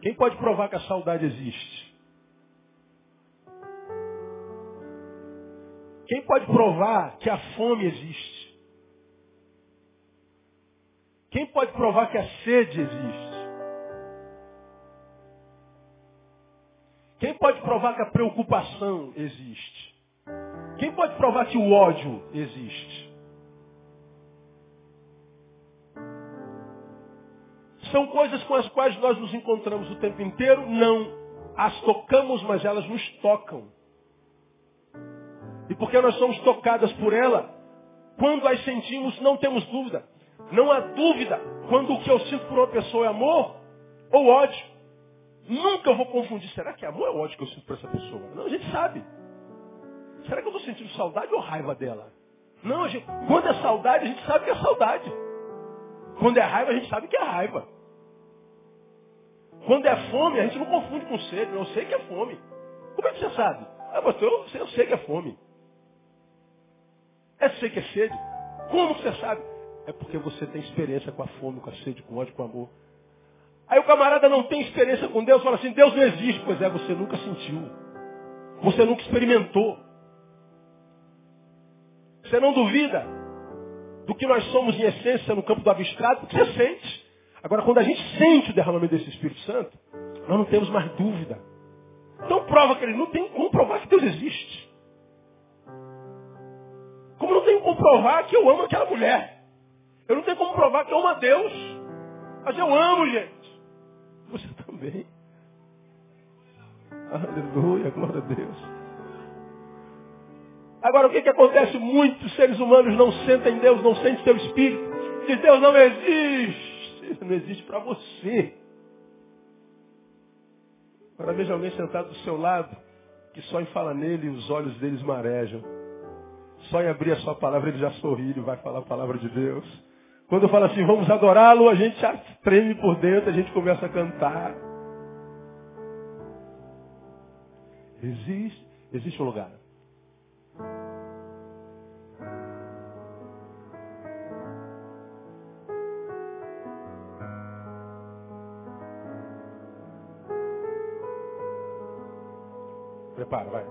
Quem 0.00 0.14
pode 0.14 0.38
provar 0.38 0.70
que 0.70 0.76
a 0.76 0.88
saudade 0.88 1.26
existe? 1.26 1.96
Quem 6.06 6.22
pode 6.24 6.46
provar 6.46 7.18
que 7.18 7.28
a 7.28 7.36
fome 7.56 7.84
existe? 7.84 8.35
Quem 11.36 11.44
pode 11.48 11.70
provar 11.72 12.10
que 12.10 12.16
a 12.16 12.26
sede 12.44 12.80
existe? 12.80 13.36
Quem 17.18 17.34
pode 17.34 17.60
provar 17.60 17.94
que 17.94 18.00
a 18.00 18.06
preocupação 18.06 19.12
existe? 19.14 19.94
Quem 20.78 20.92
pode 20.92 21.14
provar 21.16 21.44
que 21.44 21.58
o 21.58 21.70
ódio 21.70 22.22
existe? 22.32 23.14
São 27.92 28.06
coisas 28.06 28.42
com 28.44 28.54
as 28.54 28.66
quais 28.70 28.98
nós 29.00 29.18
nos 29.18 29.34
encontramos 29.34 29.90
o 29.90 29.96
tempo 29.96 30.22
inteiro? 30.22 30.66
Não. 30.66 31.06
As 31.54 31.78
tocamos, 31.82 32.42
mas 32.44 32.64
elas 32.64 32.88
nos 32.88 33.06
tocam. 33.18 33.68
E 35.68 35.74
porque 35.74 36.00
nós 36.00 36.14
somos 36.14 36.38
tocadas 36.38 36.90
por 36.94 37.12
ela, 37.12 37.54
quando 38.18 38.48
as 38.48 38.64
sentimos, 38.64 39.20
não 39.20 39.36
temos 39.36 39.62
dúvida. 39.66 40.15
Não 40.52 40.70
há 40.70 40.80
dúvida 40.80 41.40
quando 41.68 41.92
o 41.92 42.02
que 42.02 42.10
eu 42.10 42.20
sinto 42.20 42.46
por 42.46 42.58
uma 42.58 42.68
pessoa 42.68 43.06
é 43.06 43.08
amor 43.08 43.56
ou 44.12 44.26
ódio. 44.28 44.66
Nunca 45.48 45.92
vou 45.94 46.06
confundir. 46.06 46.48
Será 46.50 46.72
que 46.72 46.84
é 46.84 46.88
amor 46.88 47.08
ou 47.10 47.20
ódio 47.20 47.36
que 47.36 47.44
eu 47.44 47.48
sinto 47.48 47.66
por 47.66 47.76
essa 47.76 47.88
pessoa? 47.88 48.22
Não, 48.34 48.46
a 48.46 48.48
gente 48.48 48.70
sabe. 48.70 49.04
Será 50.26 50.42
que 50.42 50.48
eu 50.48 50.56
estou 50.56 50.66
sentindo 50.66 50.90
saudade 50.90 51.32
ou 51.32 51.40
raiva 51.40 51.74
dela? 51.74 52.12
Não, 52.62 52.88
gente, 52.88 53.06
quando 53.28 53.48
é 53.48 53.54
saudade, 53.62 54.04
a 54.04 54.08
gente 54.08 54.26
sabe 54.26 54.44
que 54.44 54.50
é 54.50 54.56
saudade. 54.56 55.12
Quando 56.18 56.38
é 56.38 56.42
raiva, 56.42 56.70
a 56.70 56.74
gente 56.74 56.88
sabe 56.88 57.08
que 57.08 57.16
é 57.16 57.22
raiva. 57.22 57.68
Quando 59.66 59.86
é 59.86 59.96
fome, 60.10 60.40
a 60.40 60.44
gente 60.44 60.58
não 60.58 60.66
confunde 60.66 61.06
com 61.06 61.18
sede. 61.18 61.52
Eu 61.52 61.64
sei 61.66 61.84
que 61.84 61.94
é 61.94 61.98
fome. 62.00 62.38
Como 62.94 63.08
é 63.08 63.12
que 63.12 63.20
você 63.20 63.30
sabe? 63.30 63.66
Ah, 63.92 64.00
eu, 64.20 64.46
eu 64.60 64.66
sei 64.68 64.86
que 64.86 64.94
é 64.94 64.98
fome. 64.98 65.38
É 67.38 67.48
sei 67.50 67.70
que 67.70 67.78
é 67.78 67.82
sede. 67.82 68.18
Como 68.70 68.94
você 68.94 69.12
sabe? 69.20 69.42
É 69.86 69.92
porque 69.92 70.18
você 70.18 70.46
tem 70.46 70.60
experiência 70.60 71.12
com 71.12 71.22
a 71.22 71.26
fome, 71.40 71.60
com 71.60 71.70
a 71.70 71.74
sede, 71.76 72.02
com 72.02 72.14
o 72.14 72.18
ódio, 72.18 72.34
com 72.34 72.42
o 72.42 72.46
amor. 72.46 72.68
Aí 73.68 73.78
o 73.78 73.84
camarada 73.84 74.28
não 74.28 74.44
tem 74.44 74.60
experiência 74.62 75.08
com 75.08 75.24
Deus, 75.24 75.42
fala 75.42 75.56
assim, 75.56 75.72
Deus 75.72 75.94
não 75.94 76.02
existe. 76.02 76.42
Pois 76.44 76.60
é, 76.60 76.68
você 76.68 76.92
nunca 76.92 77.16
sentiu. 77.16 77.62
Você 78.62 78.84
nunca 78.84 79.02
experimentou. 79.02 79.78
Você 82.24 82.40
não 82.40 82.52
duvida 82.52 83.06
do 84.06 84.14
que 84.14 84.26
nós 84.26 84.44
somos 84.50 84.74
em 84.76 84.82
essência 84.82 85.34
no 85.34 85.42
campo 85.42 85.62
do 85.62 85.70
abstrato, 85.70 86.22
porque 86.22 86.36
você 86.36 86.52
sente. 86.52 87.06
Agora, 87.42 87.62
quando 87.62 87.78
a 87.78 87.82
gente 87.82 88.00
sente 88.18 88.50
o 88.50 88.54
derramamento 88.54 88.96
desse 88.96 89.08
Espírito 89.10 89.40
Santo, 89.40 89.76
nós 90.28 90.38
não 90.38 90.44
temos 90.46 90.68
mais 90.70 90.90
dúvida. 90.92 91.38
Então 92.24 92.44
prova 92.44 92.76
que 92.76 92.84
ele 92.84 92.96
não 92.96 93.06
tem 93.06 93.28
como 93.28 93.50
provar 93.50 93.80
que 93.80 93.88
Deus 93.88 94.02
existe. 94.02 94.66
Como 97.18 97.34
não 97.34 97.44
tem 97.44 97.60
como 97.60 97.76
provar 97.76 98.24
que 98.26 98.36
eu 98.36 98.48
amo 98.48 98.62
aquela 98.62 98.86
mulher. 98.86 99.35
Eu 100.08 100.16
não 100.16 100.22
tenho 100.22 100.36
como 100.36 100.54
provar 100.54 100.84
que 100.84 100.92
eu 100.92 100.98
amo 100.98 101.08
a 101.08 101.14
Deus. 101.14 101.52
Mas 102.44 102.58
eu 102.58 102.74
amo, 102.74 103.06
gente. 103.08 103.60
Você 104.28 104.48
também. 104.64 105.06
Aleluia, 107.10 107.90
glória 107.90 108.18
a 108.18 108.34
Deus. 108.34 108.56
Agora, 110.82 111.08
o 111.08 111.10
que, 111.10 111.22
que 111.22 111.28
acontece? 111.28 111.76
Muitos 111.78 112.34
seres 112.36 112.58
humanos 112.60 112.96
não 112.96 113.10
sentem 113.26 113.58
Deus, 113.58 113.82
não 113.82 113.94
sentem 113.96 114.22
seu 114.22 114.36
espírito. 114.36 114.84
Diz, 115.26 115.40
Deus 115.40 115.60
não 115.60 115.76
existe. 115.76 117.18
Não 117.20 117.32
existe 117.32 117.62
para 117.64 117.78
você. 117.80 118.54
Agora 121.18 121.32
veja 121.32 121.54
alguém 121.54 121.70
sentado 121.72 122.08
do 122.08 122.14
seu 122.16 122.36
lado, 122.36 122.76
que 123.32 123.40
só 123.42 123.60
em 123.60 123.66
falar 123.66 123.94
nele 123.94 124.28
os 124.28 124.50
olhos 124.50 124.76
deles 124.78 125.02
marejam. 125.02 125.62
Só 126.70 126.82
em 126.82 126.88
abrir 126.88 127.12
a 127.12 127.16
sua 127.16 127.34
palavra 127.34 127.70
ele 127.70 127.78
já 127.78 127.90
sorri, 127.92 128.30
ele 128.30 128.40
vai 128.40 128.56
falar 128.58 128.80
a 128.80 128.82
palavra 128.82 129.18
de 129.18 129.28
Deus. 129.28 129.85
Quando 130.28 130.42
eu 130.42 130.48
falo 130.48 130.64
assim, 130.64 130.84
vamos 130.84 131.08
adorá-lo, 131.08 131.68
a 131.68 131.74
gente 131.74 132.00
já 132.00 132.16
treme 132.42 132.74
por 132.74 132.96
dentro, 132.96 133.30
a 133.30 133.32
gente 133.32 133.50
começa 133.52 133.86
a 133.86 133.88
cantar. 133.88 134.54
Existe, 138.02 138.66
existe 138.92 139.22
um 139.22 139.26
lugar. 139.26 139.50
Prepara, 153.14 153.48
vai. 153.48 153.64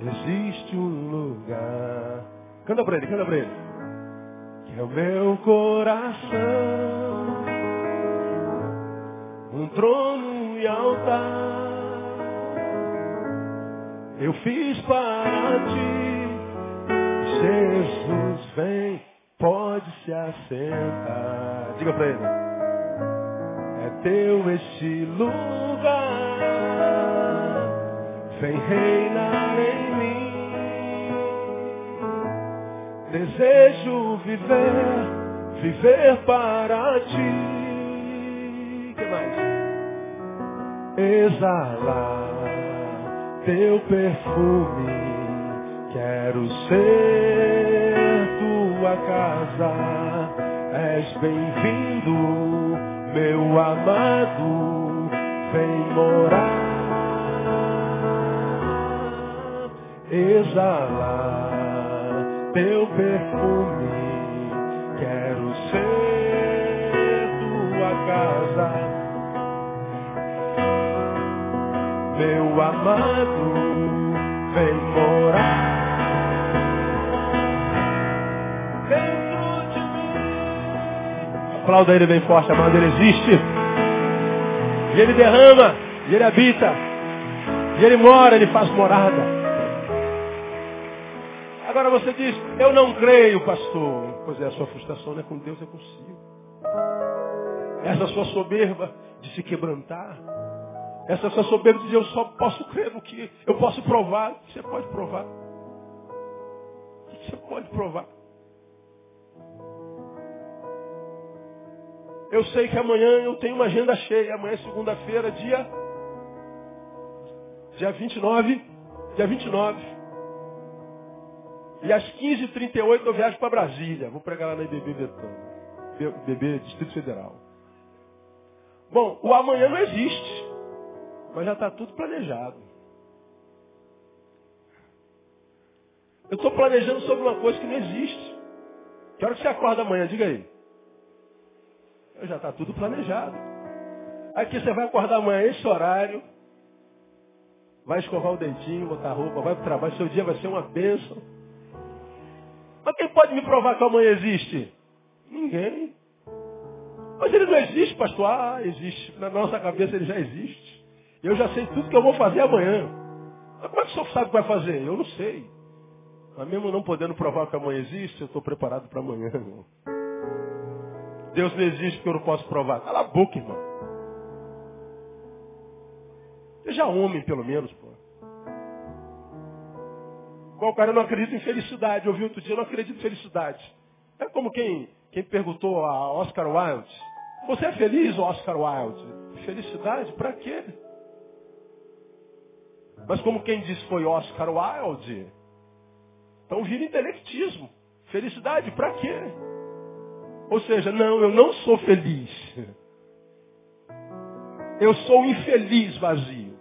Existe 0.00 0.76
um 0.76 1.10
lugar. 1.10 2.24
Canta 2.66 2.84
pra 2.84 2.96
ele, 2.96 3.06
canta 3.06 3.24
pra 3.24 3.36
ele 3.36 3.65
é 4.78 4.82
o 4.82 4.86
meu 4.86 5.38
coração, 5.38 6.16
um 9.54 9.68
trono 9.68 10.58
e 10.58 10.66
altar. 10.66 11.56
Eu 14.18 14.32
fiz 14.34 14.78
para 14.82 15.60
ti, 15.66 16.28
Jesus 17.40 18.46
vem, 18.54 19.02
pode 19.38 19.90
se 20.04 20.12
assentar. 20.12 21.74
Diga 21.78 21.92
para 21.94 22.06
ele. 22.06 22.24
É 23.82 23.90
teu 24.02 24.50
este 24.50 25.04
lugar, 25.16 25.96
vem 28.40 28.58
reinar 28.58 29.58
em 29.58 29.95
Desejo 33.10 34.16
viver, 34.24 34.74
viver 35.62 36.16
para 36.26 37.00
ti. 37.00 38.94
que 38.96 39.04
mais? 39.04 39.36
Exalar 40.98 42.26
teu 43.44 43.78
perfume. 43.88 44.90
Quero 45.92 46.48
ser 46.68 48.28
tua 48.40 48.96
casa. 48.96 49.72
És 50.72 51.12
bem-vindo, 51.18 52.10
meu 53.14 53.60
amado. 53.60 55.08
Vem 55.52 55.94
morar. 55.94 56.56
Exalar 60.10 61.65
teu 62.56 62.86
perfume. 62.86 63.90
Quero 64.98 65.54
ser 65.70 67.28
tua 67.38 67.90
casa, 68.06 68.68
meu 72.16 72.62
amado, 72.62 73.52
vem 74.54 74.74
morar. 74.94 75.66
Dentro 78.88 79.72
de 79.74 79.80
mim. 79.80 80.16
Aplauda 81.62 81.94
ele 81.94 82.06
bem 82.06 82.20
forte, 82.22 82.50
amado, 82.50 82.74
ele 82.74 82.86
existe. 82.86 83.38
E 84.94 85.00
ele 85.00 85.12
derrama, 85.12 85.74
e 86.08 86.14
ele 86.14 86.24
habita, 86.24 86.72
e 87.78 87.84
ele 87.84 87.98
mora, 87.98 88.34
ele 88.34 88.46
faz 88.46 88.70
morada. 88.70 89.35
Agora 91.76 91.90
você 91.90 92.10
diz, 92.14 92.34
eu 92.58 92.72
não 92.72 92.94
creio, 92.94 93.44
pastor. 93.44 94.22
Pois 94.24 94.40
é, 94.40 94.46
a 94.46 94.50
sua 94.52 94.66
frustração 94.68 95.12
não 95.12 95.20
é 95.20 95.22
com 95.22 95.36
Deus, 95.36 95.60
é 95.60 95.66
consigo. 95.66 96.18
Essa 97.84 98.06
sua 98.06 98.24
soberba 98.26 98.94
de 99.20 99.30
se 99.34 99.42
quebrantar 99.42 100.18
Essa 101.06 101.28
sua 101.28 101.44
soberba 101.44 101.78
diz, 101.80 101.92
eu 101.92 102.02
só 102.06 102.24
posso 102.38 102.64
crer 102.70 102.94
no 102.94 103.02
que 103.02 103.30
eu 103.46 103.58
posso 103.58 103.82
provar. 103.82 104.32
O 104.32 104.34
que 104.46 104.54
você 104.54 104.62
pode 104.62 104.86
provar? 104.88 105.26
O 105.26 107.10
que 107.10 107.30
você 107.30 107.36
pode 107.36 107.68
provar? 107.68 108.06
Eu 112.32 112.42
sei 112.46 112.68
que 112.68 112.78
amanhã 112.78 113.06
eu 113.22 113.36
tenho 113.36 113.54
uma 113.54 113.66
agenda 113.66 113.94
cheia. 113.96 114.34
Amanhã 114.34 114.54
é 114.54 114.58
segunda-feira, 114.58 115.30
dia, 115.30 115.70
dia 117.76 117.92
29. 117.92 118.64
Dia 119.16 119.26
29. 119.26 119.95
E 121.86 121.92
às 121.92 122.02
15h38 122.16 123.06
eu 123.06 123.14
viajo 123.14 123.38
para 123.38 123.48
Brasília. 123.48 124.10
Vou 124.10 124.20
pregar 124.20 124.48
lá 124.48 124.56
na 124.56 124.64
IBB 124.64 124.92
Betão. 124.92 125.30
BB 126.26 126.58
Distrito 126.58 126.92
Federal. 126.92 127.36
Bom, 128.90 129.20
o 129.22 129.32
amanhã 129.32 129.68
não 129.68 129.78
existe. 129.78 130.44
Mas 131.32 131.46
já 131.46 131.52
está 131.52 131.70
tudo 131.70 131.92
planejado. 131.92 132.56
Eu 136.28 136.34
estou 136.34 136.50
planejando 136.50 137.02
sobre 137.02 137.22
uma 137.22 137.36
coisa 137.36 137.56
que 137.60 137.66
não 137.66 137.74
existe. 137.74 138.36
Que 139.18 139.24
hora 139.24 139.34
que 139.36 139.42
você 139.42 139.48
acorda 139.48 139.82
amanhã? 139.82 140.08
Diga 140.08 140.24
aí. 140.24 140.44
Já 142.22 142.36
está 142.36 142.50
tudo 142.50 142.74
planejado. 142.74 143.36
Aqui 144.34 144.58
você 144.58 144.72
vai 144.72 144.86
acordar 144.86 145.18
amanhã 145.18 145.42
esse 145.44 145.66
horário, 145.66 146.20
vai 147.86 148.00
escovar 148.00 148.32
o 148.32 148.36
dentinho, 148.36 148.88
botar 148.88 149.12
roupa, 149.12 149.40
vai 149.40 149.54
para 149.54 149.62
o 149.62 149.64
trabalho, 149.64 149.96
seu 149.96 150.08
dia 150.08 150.24
vai 150.24 150.34
ser 150.40 150.48
uma 150.48 150.62
bênção. 150.62 151.35
Mas 152.86 152.94
quem 152.94 153.08
pode 153.08 153.34
me 153.34 153.42
provar 153.42 153.76
que 153.76 153.82
amanhã 153.82 154.10
existe? 154.12 154.72
Ninguém. 155.28 155.92
Mas 157.18 157.34
ele 157.34 157.46
não 157.46 157.58
existe, 157.58 157.96
pastor. 157.96 158.26
Ah, 158.26 158.60
existe. 158.64 159.18
Na 159.18 159.28
nossa 159.28 159.58
cabeça 159.58 159.96
ele 159.96 160.04
já 160.04 160.16
existe. 160.20 160.86
Eu 161.20 161.34
já 161.34 161.48
sei 161.48 161.66
tudo 161.66 161.88
que 161.88 161.96
eu 161.96 162.02
vou 162.02 162.14
fazer 162.14 162.40
amanhã. 162.42 162.88
Mas 163.60 163.70
como 163.70 163.80
é 163.80 163.84
que 163.86 163.90
o 163.90 163.94
senhor 163.94 164.08
sabe 164.10 164.26
o 164.26 164.28
que 164.28 164.32
vai 164.34 164.44
fazer? 164.44 164.82
Eu 164.82 164.96
não 164.96 165.04
sei. 165.04 165.50
Mas 166.38 166.46
mesmo 166.46 166.70
não 166.70 166.84
podendo 166.84 167.16
provar 167.16 167.48
que 167.48 167.56
amanhã 167.56 167.80
existe, 167.80 168.20
eu 168.20 168.26
estou 168.26 168.40
preparado 168.40 168.88
para 168.88 169.00
amanhã, 169.00 169.26
irmão. 169.34 169.64
Deus 171.34 171.52
não 171.56 171.62
existe 171.62 171.96
porque 171.96 172.08
eu 172.08 172.14
não 172.14 172.22
posso 172.22 172.46
provar. 172.46 172.82
Cala 172.82 173.00
a 173.00 173.04
boca, 173.04 173.36
irmão. 173.36 173.58
Seja 176.62 176.86
homem, 176.86 177.22
pelo 177.22 177.44
menos, 177.44 177.72
pô. 177.72 177.85
Qual 180.58 180.74
cara 180.74 180.92
não 180.92 181.02
acredita 181.02 181.34
em 181.34 181.40
felicidade? 181.40 182.06
Eu 182.06 182.12
ouvi 182.12 182.24
outro 182.24 182.40
dia, 182.40 182.52
eu 182.52 182.56
não 182.56 182.64
acredito 182.64 182.96
em 182.96 183.02
felicidade. 183.02 183.62
É 184.18 184.28
como 184.28 184.50
quem, 184.50 184.88
quem 185.12 185.22
perguntou 185.22 185.84
a 185.84 186.12
Oscar 186.12 186.48
Wilde. 186.48 186.94
Você 187.46 187.66
é 187.66 187.72
feliz, 187.72 188.18
Oscar 188.18 188.56
Wilde? 188.56 189.44
Felicidade? 189.44 190.12
Para 190.12 190.32
quê? 190.32 190.64
Mas 193.06 193.20
como 193.20 193.42
quem 193.42 193.60
diz 193.60 193.80
foi 193.84 194.04
Oscar 194.04 194.48
Wilde, 194.48 195.30
então 196.46 196.64
vira 196.64 196.84
intelectismo. 196.84 197.70
Felicidade 198.06 198.70
para 198.72 198.92
quê? 198.94 199.14
Ou 200.50 200.60
seja, 200.60 200.92
não, 200.92 201.20
eu 201.20 201.30
não 201.30 201.52
sou 201.52 201.76
feliz. 201.78 202.30
Eu 204.80 204.94
sou 204.94 205.24
infeliz 205.24 205.96
vazio. 205.98 206.56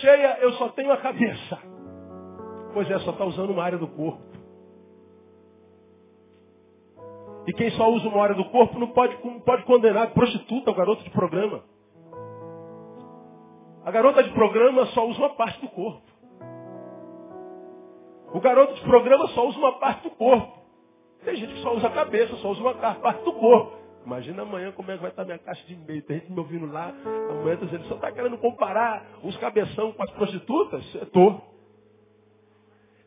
Cheia, 0.00 0.38
eu 0.40 0.52
só 0.54 0.68
tenho 0.70 0.92
a 0.92 0.96
cabeça. 0.98 1.73
Pois 2.74 2.90
é, 2.90 2.98
só 2.98 3.12
está 3.12 3.24
usando 3.24 3.50
uma 3.50 3.62
área 3.62 3.78
do 3.78 3.86
corpo. 3.86 4.20
E 7.46 7.52
quem 7.52 7.70
só 7.70 7.88
usa 7.88 8.08
uma 8.08 8.20
área 8.20 8.34
do 8.34 8.44
corpo 8.46 8.78
não 8.80 8.88
pode, 8.88 9.16
não 9.24 9.38
pode 9.40 9.62
condenar 9.64 10.12
prostituta 10.12 10.70
ou 10.70 10.76
garoto 10.76 11.04
de 11.04 11.10
programa. 11.10 11.62
A 13.84 13.90
garota 13.92 14.24
de 14.24 14.30
programa 14.32 14.86
só 14.86 15.06
usa 15.06 15.18
uma 15.20 15.30
parte 15.30 15.60
do 15.60 15.68
corpo. 15.68 16.02
O 18.32 18.40
garoto 18.40 18.74
de 18.74 18.80
programa 18.80 19.28
só 19.28 19.46
usa 19.46 19.58
uma 19.58 19.78
parte 19.78 20.02
do 20.02 20.10
corpo. 20.10 20.58
Tem 21.24 21.36
gente 21.36 21.54
que 21.54 21.62
só 21.62 21.76
usa 21.76 21.86
a 21.86 21.90
cabeça, 21.90 22.34
só 22.36 22.50
usa 22.50 22.60
uma 22.60 22.74
parte 22.74 23.22
do 23.24 23.32
corpo. 23.34 23.76
Imagina 24.04 24.42
amanhã 24.42 24.72
como 24.72 24.90
é 24.90 24.96
que 24.96 25.02
vai 25.02 25.10
estar 25.10 25.24
minha 25.24 25.38
caixa 25.38 25.64
de 25.66 25.74
e-mail. 25.74 26.02
Tem 26.02 26.18
gente 26.18 26.32
me 26.32 26.40
ouvindo 26.40 26.66
lá. 26.72 26.92
Amanhã 27.30 27.56
tá 27.56 27.66
dizendo, 27.66 27.84
só 27.84 27.94
está 27.94 28.10
querendo 28.10 28.36
comparar 28.38 29.06
os 29.22 29.36
cabeção 29.36 29.92
com 29.92 30.02
as 30.02 30.10
prostitutas? 30.10 30.82
Estou. 30.96 31.53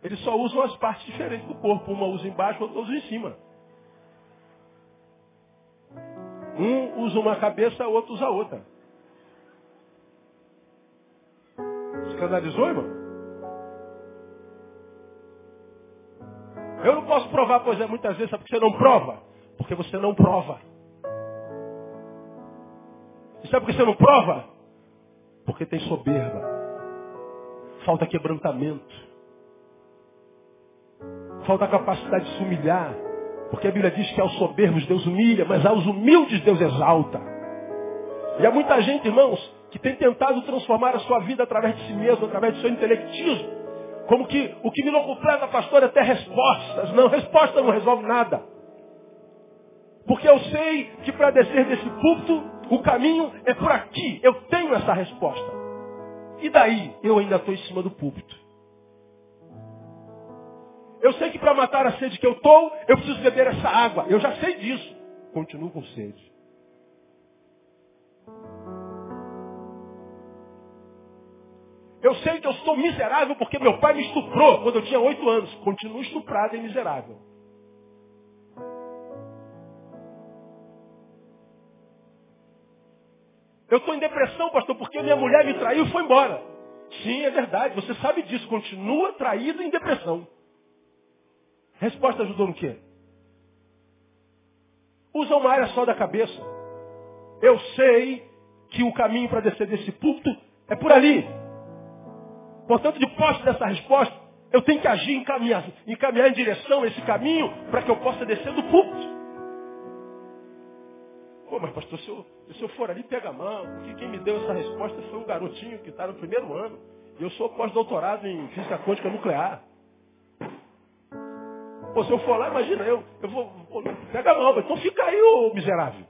Eles 0.08 0.24
só 0.24 0.34
usam 0.38 0.62
as 0.62 0.74
partes 0.78 1.06
diferentes 1.06 1.46
do 1.50 1.56
corpo. 1.56 1.92
Uma 1.92 2.06
usa 2.06 2.26
embaixo, 2.26 2.64
outra 2.64 2.80
usa 2.80 2.94
em 2.94 3.02
cima. 3.02 3.36
Um 6.58 7.02
usa 7.04 7.20
uma 7.20 7.36
cabeça, 7.36 7.86
outro 7.86 8.14
usa 8.14 8.30
outra. 8.30 8.66
Escandalizou, 12.08 12.68
irmão? 12.70 12.86
Eu 16.86 16.96
não 16.96 17.06
posso 17.06 17.28
provar, 17.28 17.60
pois 17.60 17.78
é, 17.82 17.86
muitas 17.86 18.16
vezes, 18.16 18.30
sabe 18.30 18.44
por 18.44 18.48
que 18.48 18.56
você 18.56 18.64
não 18.64 18.78
prova? 18.78 19.24
Porque 19.58 19.76
você 19.76 19.98
não 19.98 20.16
prova. 20.16 20.62
E 23.44 23.48
sabe 23.50 23.66
por 23.66 23.72
que 23.74 23.78
você 23.78 23.86
não 23.86 23.96
prova? 23.96 24.46
Porque 25.46 25.66
tem 25.66 25.82
soberba. 25.82 26.42
Falta 27.84 28.08
quebrantamento. 28.08 29.07
Falta 31.48 31.68
capacidade 31.68 32.26
de 32.26 32.38
se 32.38 32.44
humilhar. 32.44 32.94
Porque 33.50 33.68
a 33.68 33.72
Bíblia 33.72 33.92
diz 33.92 34.12
que 34.12 34.20
aos 34.20 34.34
soberbos 34.38 34.86
Deus 34.86 35.06
humilha, 35.06 35.46
mas 35.46 35.66
aos 35.66 35.86
humildes 35.86 36.42
Deus 36.42 36.60
exalta. 36.60 37.22
E 38.40 38.46
há 38.46 38.52
muita 38.52 38.80
gente, 38.82 39.08
irmãos, 39.08 39.40
que 39.72 39.80
tem 39.80 39.96
tentado 39.96 40.42
transformar 40.42 40.96
a 40.96 41.00
sua 41.00 41.20
vida 41.20 41.44
através 41.44 41.76
de 41.78 41.88
si 41.88 41.94
mesmo, 41.94 42.26
através 42.26 42.54
do 42.54 42.62
seu 42.62 42.70
intelectismo. 42.70 43.50
Como 44.08 44.28
que 44.28 44.56
o 44.62 44.72
que 44.72 44.84
me 44.84 44.92
locuplega, 44.92 45.48
pastor, 45.48 45.84
é 45.84 45.88
ter 45.88 46.04
respostas. 46.04 46.92
Não, 46.94 47.08
resposta 47.08 47.62
não 47.62 47.72
resolve 47.72 48.06
nada. 48.06 48.44
Porque 50.06 50.28
eu 50.28 50.40
sei 50.40 50.86
que 51.04 51.12
para 51.14 51.32
descer 51.32 51.66
desse 51.66 51.90
púlpito, 51.90 52.44
o 52.70 52.80
caminho 52.80 53.32
é 53.46 53.54
por 53.54 53.72
aqui. 53.72 54.20
Eu 54.22 54.34
tenho 54.50 54.74
essa 54.74 54.94
resposta. 54.94 55.52
E 56.42 56.50
daí? 56.50 56.94
Eu 57.04 57.18
ainda 57.18 57.38
estou 57.38 57.54
em 57.54 57.58
cima 57.58 57.82
do 57.82 57.92
púlpito. 57.92 58.47
Eu 61.08 61.14
sei 61.14 61.32
que 61.32 61.40
para 61.40 61.54
matar 61.54 61.88
a 61.88 61.94
sede 62.00 62.20
que 62.20 62.28
eu 62.28 62.34
estou, 62.34 62.74
eu 62.86 62.98
preciso 62.98 63.22
beber 63.22 63.48
essa 63.48 63.70
água. 63.70 64.08
Eu 64.10 64.20
já 64.20 64.36
sei 64.42 64.56
disso. 64.56 64.94
Continuo 65.34 65.72
com 65.72 65.82
sede. 65.82 66.34
Eu 72.04 72.14
sei 72.16 72.42
que 72.42 72.48
eu 72.48 72.54
sou 72.56 72.76
miserável 72.76 73.38
porque 73.38 73.58
meu 73.58 73.80
pai 73.80 73.94
me 73.94 74.06
estuprou 74.06 74.64
quando 74.64 74.76
eu 74.76 74.82
tinha 74.82 75.00
oito 75.00 75.30
anos. 75.30 75.50
Continuo 75.64 76.02
estuprado 76.02 76.58
e 76.58 76.60
miserável. 76.60 77.18
Eu 83.70 83.78
estou 83.78 83.96
em 83.96 84.00
depressão, 84.00 84.50
pastor, 84.50 84.76
porque 84.76 85.02
minha 85.02 85.16
mulher 85.16 85.46
me 85.46 85.54
traiu 85.54 85.86
e 85.86 85.92
foi 85.92 86.04
embora. 86.04 86.44
Sim, 87.02 87.24
é 87.24 87.32
verdade. 87.32 87.76
Você 87.76 87.94
sabe 87.96 88.24
disso. 88.24 88.46
Continua 88.50 89.14
traído 89.14 89.64
em 89.64 89.70
depressão. 89.70 90.28
Resposta 91.80 92.24
ajudou 92.24 92.48
no 92.48 92.54
quê? 92.54 92.78
Usa 95.14 95.36
uma 95.36 95.52
área 95.52 95.68
só 95.68 95.86
da 95.86 95.96
cabeça. 95.96 96.42
Eu 97.42 97.60
sei 97.76 98.28
que 98.70 98.84
o 98.84 98.94
caminho 98.94 99.30
para 99.30 99.42
descer 99.42 99.68
desse 99.68 99.92
púlpito 99.94 100.30
é 100.68 100.76
por 100.76 100.92
ali. 100.92 101.26
Portanto, 102.68 103.00
de 103.00 103.08
posse 103.16 103.44
dessa 103.44 103.66
resposta, 103.66 104.14
eu 104.52 104.62
tenho 104.62 104.82
que 104.82 104.88
agir, 104.88 105.14
encaminhar, 105.14 105.64
encaminhar 105.86 106.30
em 106.30 106.34
direção 106.34 106.84
a 106.84 106.88
esse 106.88 107.02
caminho 107.02 107.52
para 107.72 107.82
que 107.82 107.92
eu 107.92 107.98
possa 107.98 108.26
descer 108.26 108.54
do 108.54 108.64
púlpito. 108.64 109.18
Pô, 111.50 111.60
mas 111.60 111.72
pastor, 111.72 112.00
se 112.00 112.10
eu, 112.10 112.26
se 112.54 112.62
eu 112.62 112.70
for 112.70 112.90
ali, 112.92 113.04
pega 113.04 113.30
a 113.30 113.34
mão, 113.34 113.66
porque 113.76 113.96
quem 113.96 114.10
me 114.10 114.20
deu 114.20 114.38
essa 114.44 114.54
resposta 114.54 115.02
foi 115.04 115.20
um 115.20 115.26
garotinho 115.26 115.80
que 115.80 115.90
está 115.90 116.08
no 116.08 116.16
primeiro 116.16 116.54
ano. 116.54 116.78
E 117.20 117.24
eu 117.24 117.30
sou 117.32 117.50
pós-doutorado 117.50 118.28
em 118.28 118.48
física 118.50 118.78
quântica 118.80 119.10
nuclear. 119.10 119.64
Pô, 121.94 122.04
se 122.04 122.12
eu 122.12 122.20
for 122.20 122.38
lá, 122.38 122.50
imagina, 122.50 122.84
eu, 122.84 123.04
eu 123.22 123.30
vou, 123.30 123.50
vou 123.70 123.84
pega 124.12 124.32
a 124.32 124.38
mão, 124.38 124.60
então 124.60 124.78
fica 124.78 125.04
aí, 125.04 125.22
ô 125.22 125.54
miserável. 125.54 126.06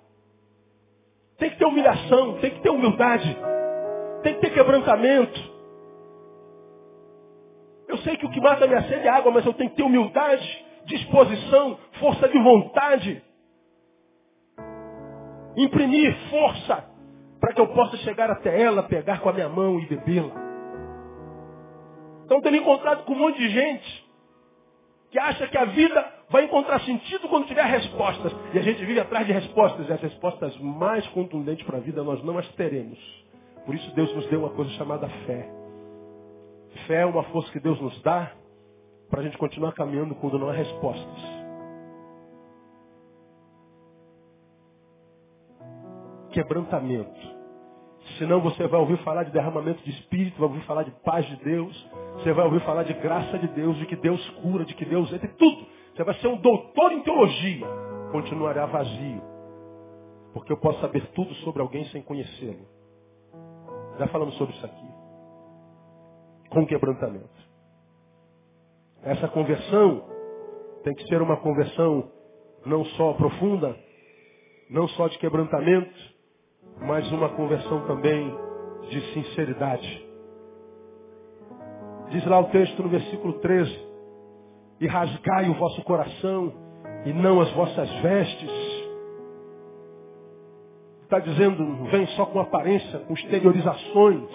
Tem 1.38 1.50
que 1.52 1.58
ter 1.58 1.66
humilhação, 1.66 2.40
tem 2.40 2.52
que 2.52 2.62
ter 2.62 2.70
humildade, 2.70 3.38
tem 4.24 4.34
que 4.36 4.42
ter 4.42 4.54
quebrantamento. 4.54 5.40
Eu 7.88 7.98
sei 8.00 8.18
que 8.18 8.26
o 8.26 8.32
que 8.32 8.42
mata 8.42 8.66
a 8.66 8.68
minha 8.68 8.82
sede 8.84 9.08
é 9.08 9.10
água, 9.10 9.32
mas 9.32 9.46
eu 9.46 9.54
tenho 9.54 9.70
que 9.70 9.76
ter 9.76 9.84
humildade, 9.84 10.66
disposição, 10.86 11.78
força 12.00 12.28
de 12.28 12.38
vontade. 12.40 13.24
Imprimir 15.56 16.16
força 16.30 16.84
para 17.40 17.54
que 17.54 17.62
eu 17.62 17.68
possa 17.68 17.98
chegar 17.98 18.30
até 18.30 18.62
ela, 18.62 18.84
pegar 18.84 19.22
com 19.22 19.30
a 19.30 19.34
minha 19.34 19.50
mão 19.50 19.80
e 19.80 19.86
bebê-la. 19.86 20.48
Então 22.26 22.42
tenho 22.42 22.58
encontrado 22.58 23.06
com 23.06 23.14
um 23.14 23.20
monte 23.20 23.38
de 23.38 23.50
gente 23.50 24.07
que 25.12 25.20
acha 25.20 25.48
que 25.48 25.58
a 25.58 25.66
vida 25.66 26.14
vai 26.30 26.44
encontrar 26.44 26.82
sentido 26.82 27.28
quando 27.30 27.48
tiver 27.48 27.64
respostas. 27.64 28.34
E 28.54 28.60
a 28.60 28.62
gente 28.62 28.84
vive 28.84 29.00
atrás 29.00 29.26
de 29.26 29.34
respostas. 29.34 29.88
E 29.88 29.94
as 29.94 30.02
respostas 30.02 30.58
mais 30.60 31.08
contundentes 31.10 31.66
para 31.66 31.78
a 31.78 31.82
vida 31.82 32.04
nós 32.04 32.24
não 32.24 32.38
as 32.38 32.48
teremos. 32.56 33.00
Por 33.66 33.76
isso 33.76 33.94
Deus 33.96 34.14
nos 34.16 34.28
deu 34.28 34.42
uma 34.42 34.50
coisa 34.50 34.72
chamada 34.72 35.08
fé. 35.26 35.50
Fé 36.86 37.02
é 37.02 37.06
uma 37.06 37.24
força 37.24 37.52
que 37.52 37.60
Deus 37.60 37.80
nos 37.80 38.02
dá 38.02 38.32
para 39.10 39.22
a 39.22 39.24
gente 39.24 39.38
continuar 39.38 39.74
caminhando 39.74 40.16
quando 40.16 40.38
não 40.38 40.50
há 40.50 40.54
respostas. 40.54 41.38
Quebrantamento. 46.32 47.37
Senão 48.18 48.42
você 48.42 48.68
vai 48.68 48.80
ouvir 48.80 48.98
falar 49.04 49.24
de 49.24 49.32
derramamento 49.32 49.84
de 49.84 49.92
espírito, 49.92 50.40
vai 50.40 50.48
ouvir 50.50 50.66
falar 50.66 50.84
de 50.84 50.92
paz 51.04 51.26
de 51.26 51.36
Deus, 51.38 51.90
você 52.16 52.34
vai 52.34 52.46
ouvir 52.46 52.62
falar 52.62 52.84
de 52.84 52.94
graça 52.94 53.38
de 53.38 53.48
Deus, 53.50 53.78
de 53.78 53.86
que 53.86 53.96
Deus 53.96 54.30
cura, 54.42 54.66
de 54.66 54.74
que 54.74 54.86
Deus 54.86 55.12
entra, 55.14 55.28
tudo. 55.38 55.66
Você 55.96 56.04
vai 56.04 56.16
ser 56.16 56.28
um 56.28 56.38
doutor 56.38 56.92
em 56.92 57.02
teologia. 57.02 57.68
Continuará 58.12 58.66
vazio. 58.66 59.22
Porque 60.34 60.52
eu 60.52 60.58
posso 60.58 60.80
saber 60.80 61.06
tudo 61.14 61.34
sobre 61.36 61.62
alguém 61.62 61.86
sem 61.86 62.02
conhecê-lo. 62.02 62.68
Já 63.98 64.08
falamos 64.08 64.36
sobre 64.38 64.56
isso 64.56 64.66
aqui. 64.66 64.88
Com 66.50 66.66
quebrantamento. 66.66 67.48
Essa 69.04 69.28
conversão 69.28 70.04
tem 70.84 70.94
que 70.94 71.08
ser 71.08 71.22
uma 71.22 71.38
conversão 71.38 72.12
não 72.66 72.86
só 72.86 73.14
profunda, 73.14 73.76
não 74.70 74.88
só 74.90 75.08
de 75.08 75.18
quebrantamento, 75.18 76.17
mas 76.82 77.12
uma 77.12 77.30
conversão 77.30 77.86
também 77.88 78.34
de 78.90 79.02
sinceridade. 79.14 80.06
Diz 82.10 82.26
lá 82.26 82.40
o 82.40 82.46
texto 82.46 82.82
no 82.82 82.90
versículo 82.90 83.34
13: 83.40 83.88
E 84.80 84.88
rasgai 84.88 85.50
o 85.50 85.56
vosso 85.56 85.84
coração, 85.84 86.54
e 87.06 87.14
não 87.14 87.42
as 87.42 87.52
vossas 87.52 87.90
vestes. 88.02 88.52
Está 91.04 91.20
dizendo, 91.20 91.86
vem 91.86 92.06
só 92.08 92.26
com 92.26 92.40
aparência, 92.40 93.00
com 93.00 93.14
exteriorizações. 93.14 94.30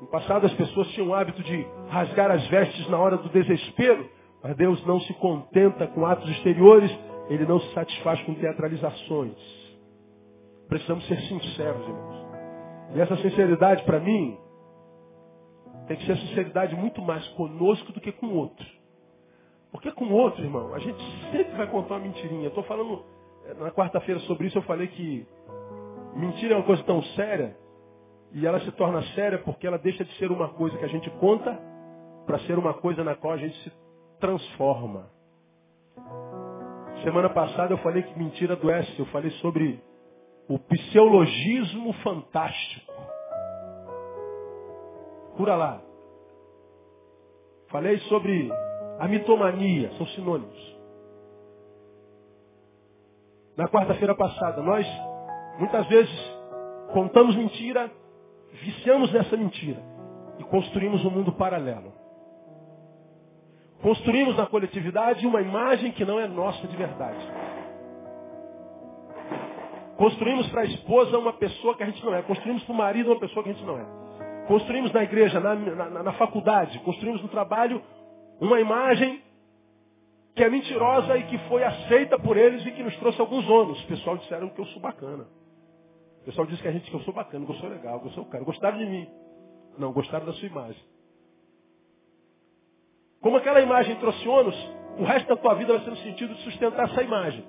No 0.00 0.06
passado 0.08 0.46
as 0.46 0.54
pessoas 0.54 0.88
tinham 0.88 1.08
o 1.08 1.14
hábito 1.14 1.42
de 1.42 1.66
rasgar 1.88 2.30
as 2.30 2.46
vestes 2.48 2.88
na 2.88 2.98
hora 2.98 3.16
do 3.16 3.28
desespero, 3.28 4.08
mas 4.42 4.56
Deus 4.56 4.84
não 4.86 5.00
se 5.00 5.12
contenta 5.14 5.86
com 5.88 6.04
atos 6.06 6.28
exteriores, 6.30 6.90
Ele 7.28 7.46
não 7.46 7.60
se 7.60 7.72
satisfaz 7.72 8.20
com 8.22 8.34
teatralizações. 8.34 9.63
Precisamos 10.74 11.06
ser 11.06 11.20
sinceros, 11.20 11.86
irmãos. 11.86 12.26
E 12.96 13.00
essa 13.00 13.16
sinceridade, 13.18 13.84
para 13.84 14.00
mim, 14.00 14.36
tem 15.86 15.96
que 15.96 16.04
ser 16.04 16.16
sinceridade 16.16 16.74
muito 16.74 17.00
mais 17.00 17.24
conosco 17.34 17.92
do 17.92 18.00
que 18.00 18.10
com 18.10 18.26
o 18.26 18.34
outro. 18.34 18.66
Porque 19.70 19.92
com 19.92 20.06
o 20.06 20.12
outro, 20.12 20.42
irmão, 20.42 20.74
a 20.74 20.80
gente 20.80 20.98
sempre 21.30 21.56
vai 21.56 21.68
contar 21.68 21.94
uma 21.94 22.00
mentirinha. 22.00 22.48
Estou 22.48 22.64
falando, 22.64 23.04
eh, 23.46 23.54
na 23.54 23.70
quarta-feira 23.70 24.18
sobre 24.22 24.48
isso, 24.48 24.58
eu 24.58 24.62
falei 24.62 24.88
que 24.88 25.24
mentira 26.16 26.54
é 26.54 26.56
uma 26.56 26.66
coisa 26.66 26.82
tão 26.82 27.00
séria, 27.14 27.56
e 28.32 28.44
ela 28.44 28.58
se 28.58 28.72
torna 28.72 29.00
séria 29.14 29.38
porque 29.44 29.68
ela 29.68 29.78
deixa 29.78 30.04
de 30.04 30.12
ser 30.18 30.32
uma 30.32 30.48
coisa 30.54 30.76
que 30.76 30.84
a 30.84 30.88
gente 30.88 31.08
conta 31.20 31.56
para 32.26 32.40
ser 32.40 32.58
uma 32.58 32.74
coisa 32.74 33.04
na 33.04 33.14
qual 33.14 33.34
a 33.34 33.38
gente 33.38 33.56
se 33.62 33.72
transforma. 34.18 35.08
Semana 37.04 37.30
passada 37.30 37.72
eu 37.72 37.78
falei 37.78 38.02
que 38.02 38.18
mentira 38.18 38.54
adoece. 38.54 38.98
Eu 38.98 39.06
falei 39.06 39.30
sobre 39.38 39.80
o 40.48 40.58
psiologismo 40.58 41.92
fantástico. 41.94 42.92
Cura 45.36 45.56
lá. 45.56 45.80
Falei 47.68 47.98
sobre 48.00 48.50
a 49.00 49.08
mitomania, 49.08 49.90
são 49.96 50.06
sinônimos. 50.08 50.74
Na 53.56 53.68
quarta-feira 53.68 54.14
passada, 54.14 54.62
nós 54.62 54.86
muitas 55.58 55.86
vezes 55.86 56.34
contamos 56.92 57.34
mentira, 57.36 57.90
viciamos 58.52 59.12
nessa 59.12 59.36
mentira 59.36 59.82
e 60.38 60.44
construímos 60.44 61.04
um 61.04 61.10
mundo 61.10 61.32
paralelo. 61.32 61.92
Construímos 63.82 64.36
na 64.36 64.46
coletividade 64.46 65.26
uma 65.26 65.40
imagem 65.40 65.92
que 65.92 66.04
não 66.04 66.18
é 66.18 66.26
nossa 66.26 66.66
de 66.66 66.76
verdade. 66.76 67.43
Construímos 69.96 70.48
para 70.48 70.62
a 70.62 70.64
esposa 70.64 71.18
uma 71.18 71.32
pessoa 71.34 71.76
que 71.76 71.82
a 71.82 71.86
gente 71.86 72.04
não 72.04 72.14
é. 72.14 72.22
Construímos 72.22 72.62
para 72.64 72.72
o 72.72 72.76
marido 72.76 73.10
uma 73.10 73.20
pessoa 73.20 73.42
que 73.42 73.50
a 73.50 73.52
gente 73.52 73.64
não 73.64 73.78
é. 73.78 73.86
Construímos 74.46 74.92
na 74.92 75.02
igreja, 75.02 75.40
na, 75.40 75.54
na, 75.54 76.02
na 76.02 76.12
faculdade, 76.14 76.78
construímos 76.80 77.22
no 77.22 77.28
trabalho 77.28 77.82
uma 78.40 78.60
imagem 78.60 79.22
que 80.34 80.42
é 80.42 80.50
mentirosa 80.50 81.16
e 81.16 81.22
que 81.24 81.38
foi 81.48 81.62
aceita 81.62 82.18
por 82.18 82.36
eles 82.36 82.66
e 82.66 82.72
que 82.72 82.82
nos 82.82 82.96
trouxe 82.96 83.20
alguns 83.20 83.48
ônus. 83.48 83.82
O 83.84 83.86
pessoal 83.86 84.16
disseram 84.16 84.48
que 84.48 84.60
eu 84.60 84.66
sou 84.66 84.82
bacana. 84.82 85.26
O 86.22 86.24
pessoal 86.24 86.46
disse 86.46 86.60
que 86.60 86.68
a 86.68 86.72
gente 86.72 86.90
que 86.90 86.96
eu 86.96 87.00
sou 87.00 87.14
bacana, 87.14 87.46
que 87.46 87.52
eu 87.52 87.56
sou 87.56 87.68
legal, 87.68 88.00
que 88.00 88.06
eu 88.06 88.12
sou 88.12 88.24
cara. 88.24 88.42
Gostaram 88.42 88.78
de 88.78 88.86
mim. 88.86 89.08
Não, 89.78 89.92
gostaram 89.92 90.26
da 90.26 90.32
sua 90.32 90.48
imagem. 90.48 90.82
Como 93.20 93.36
aquela 93.36 93.60
imagem 93.60 93.96
trouxe 93.96 94.28
ônus, 94.28 94.56
o 94.98 95.04
resto 95.04 95.28
da 95.28 95.36
tua 95.36 95.54
vida 95.54 95.72
vai 95.72 95.84
ser 95.84 95.90
no 95.90 95.96
sentido 95.98 96.34
de 96.34 96.42
sustentar 96.42 96.90
essa 96.90 97.02
imagem. 97.02 97.44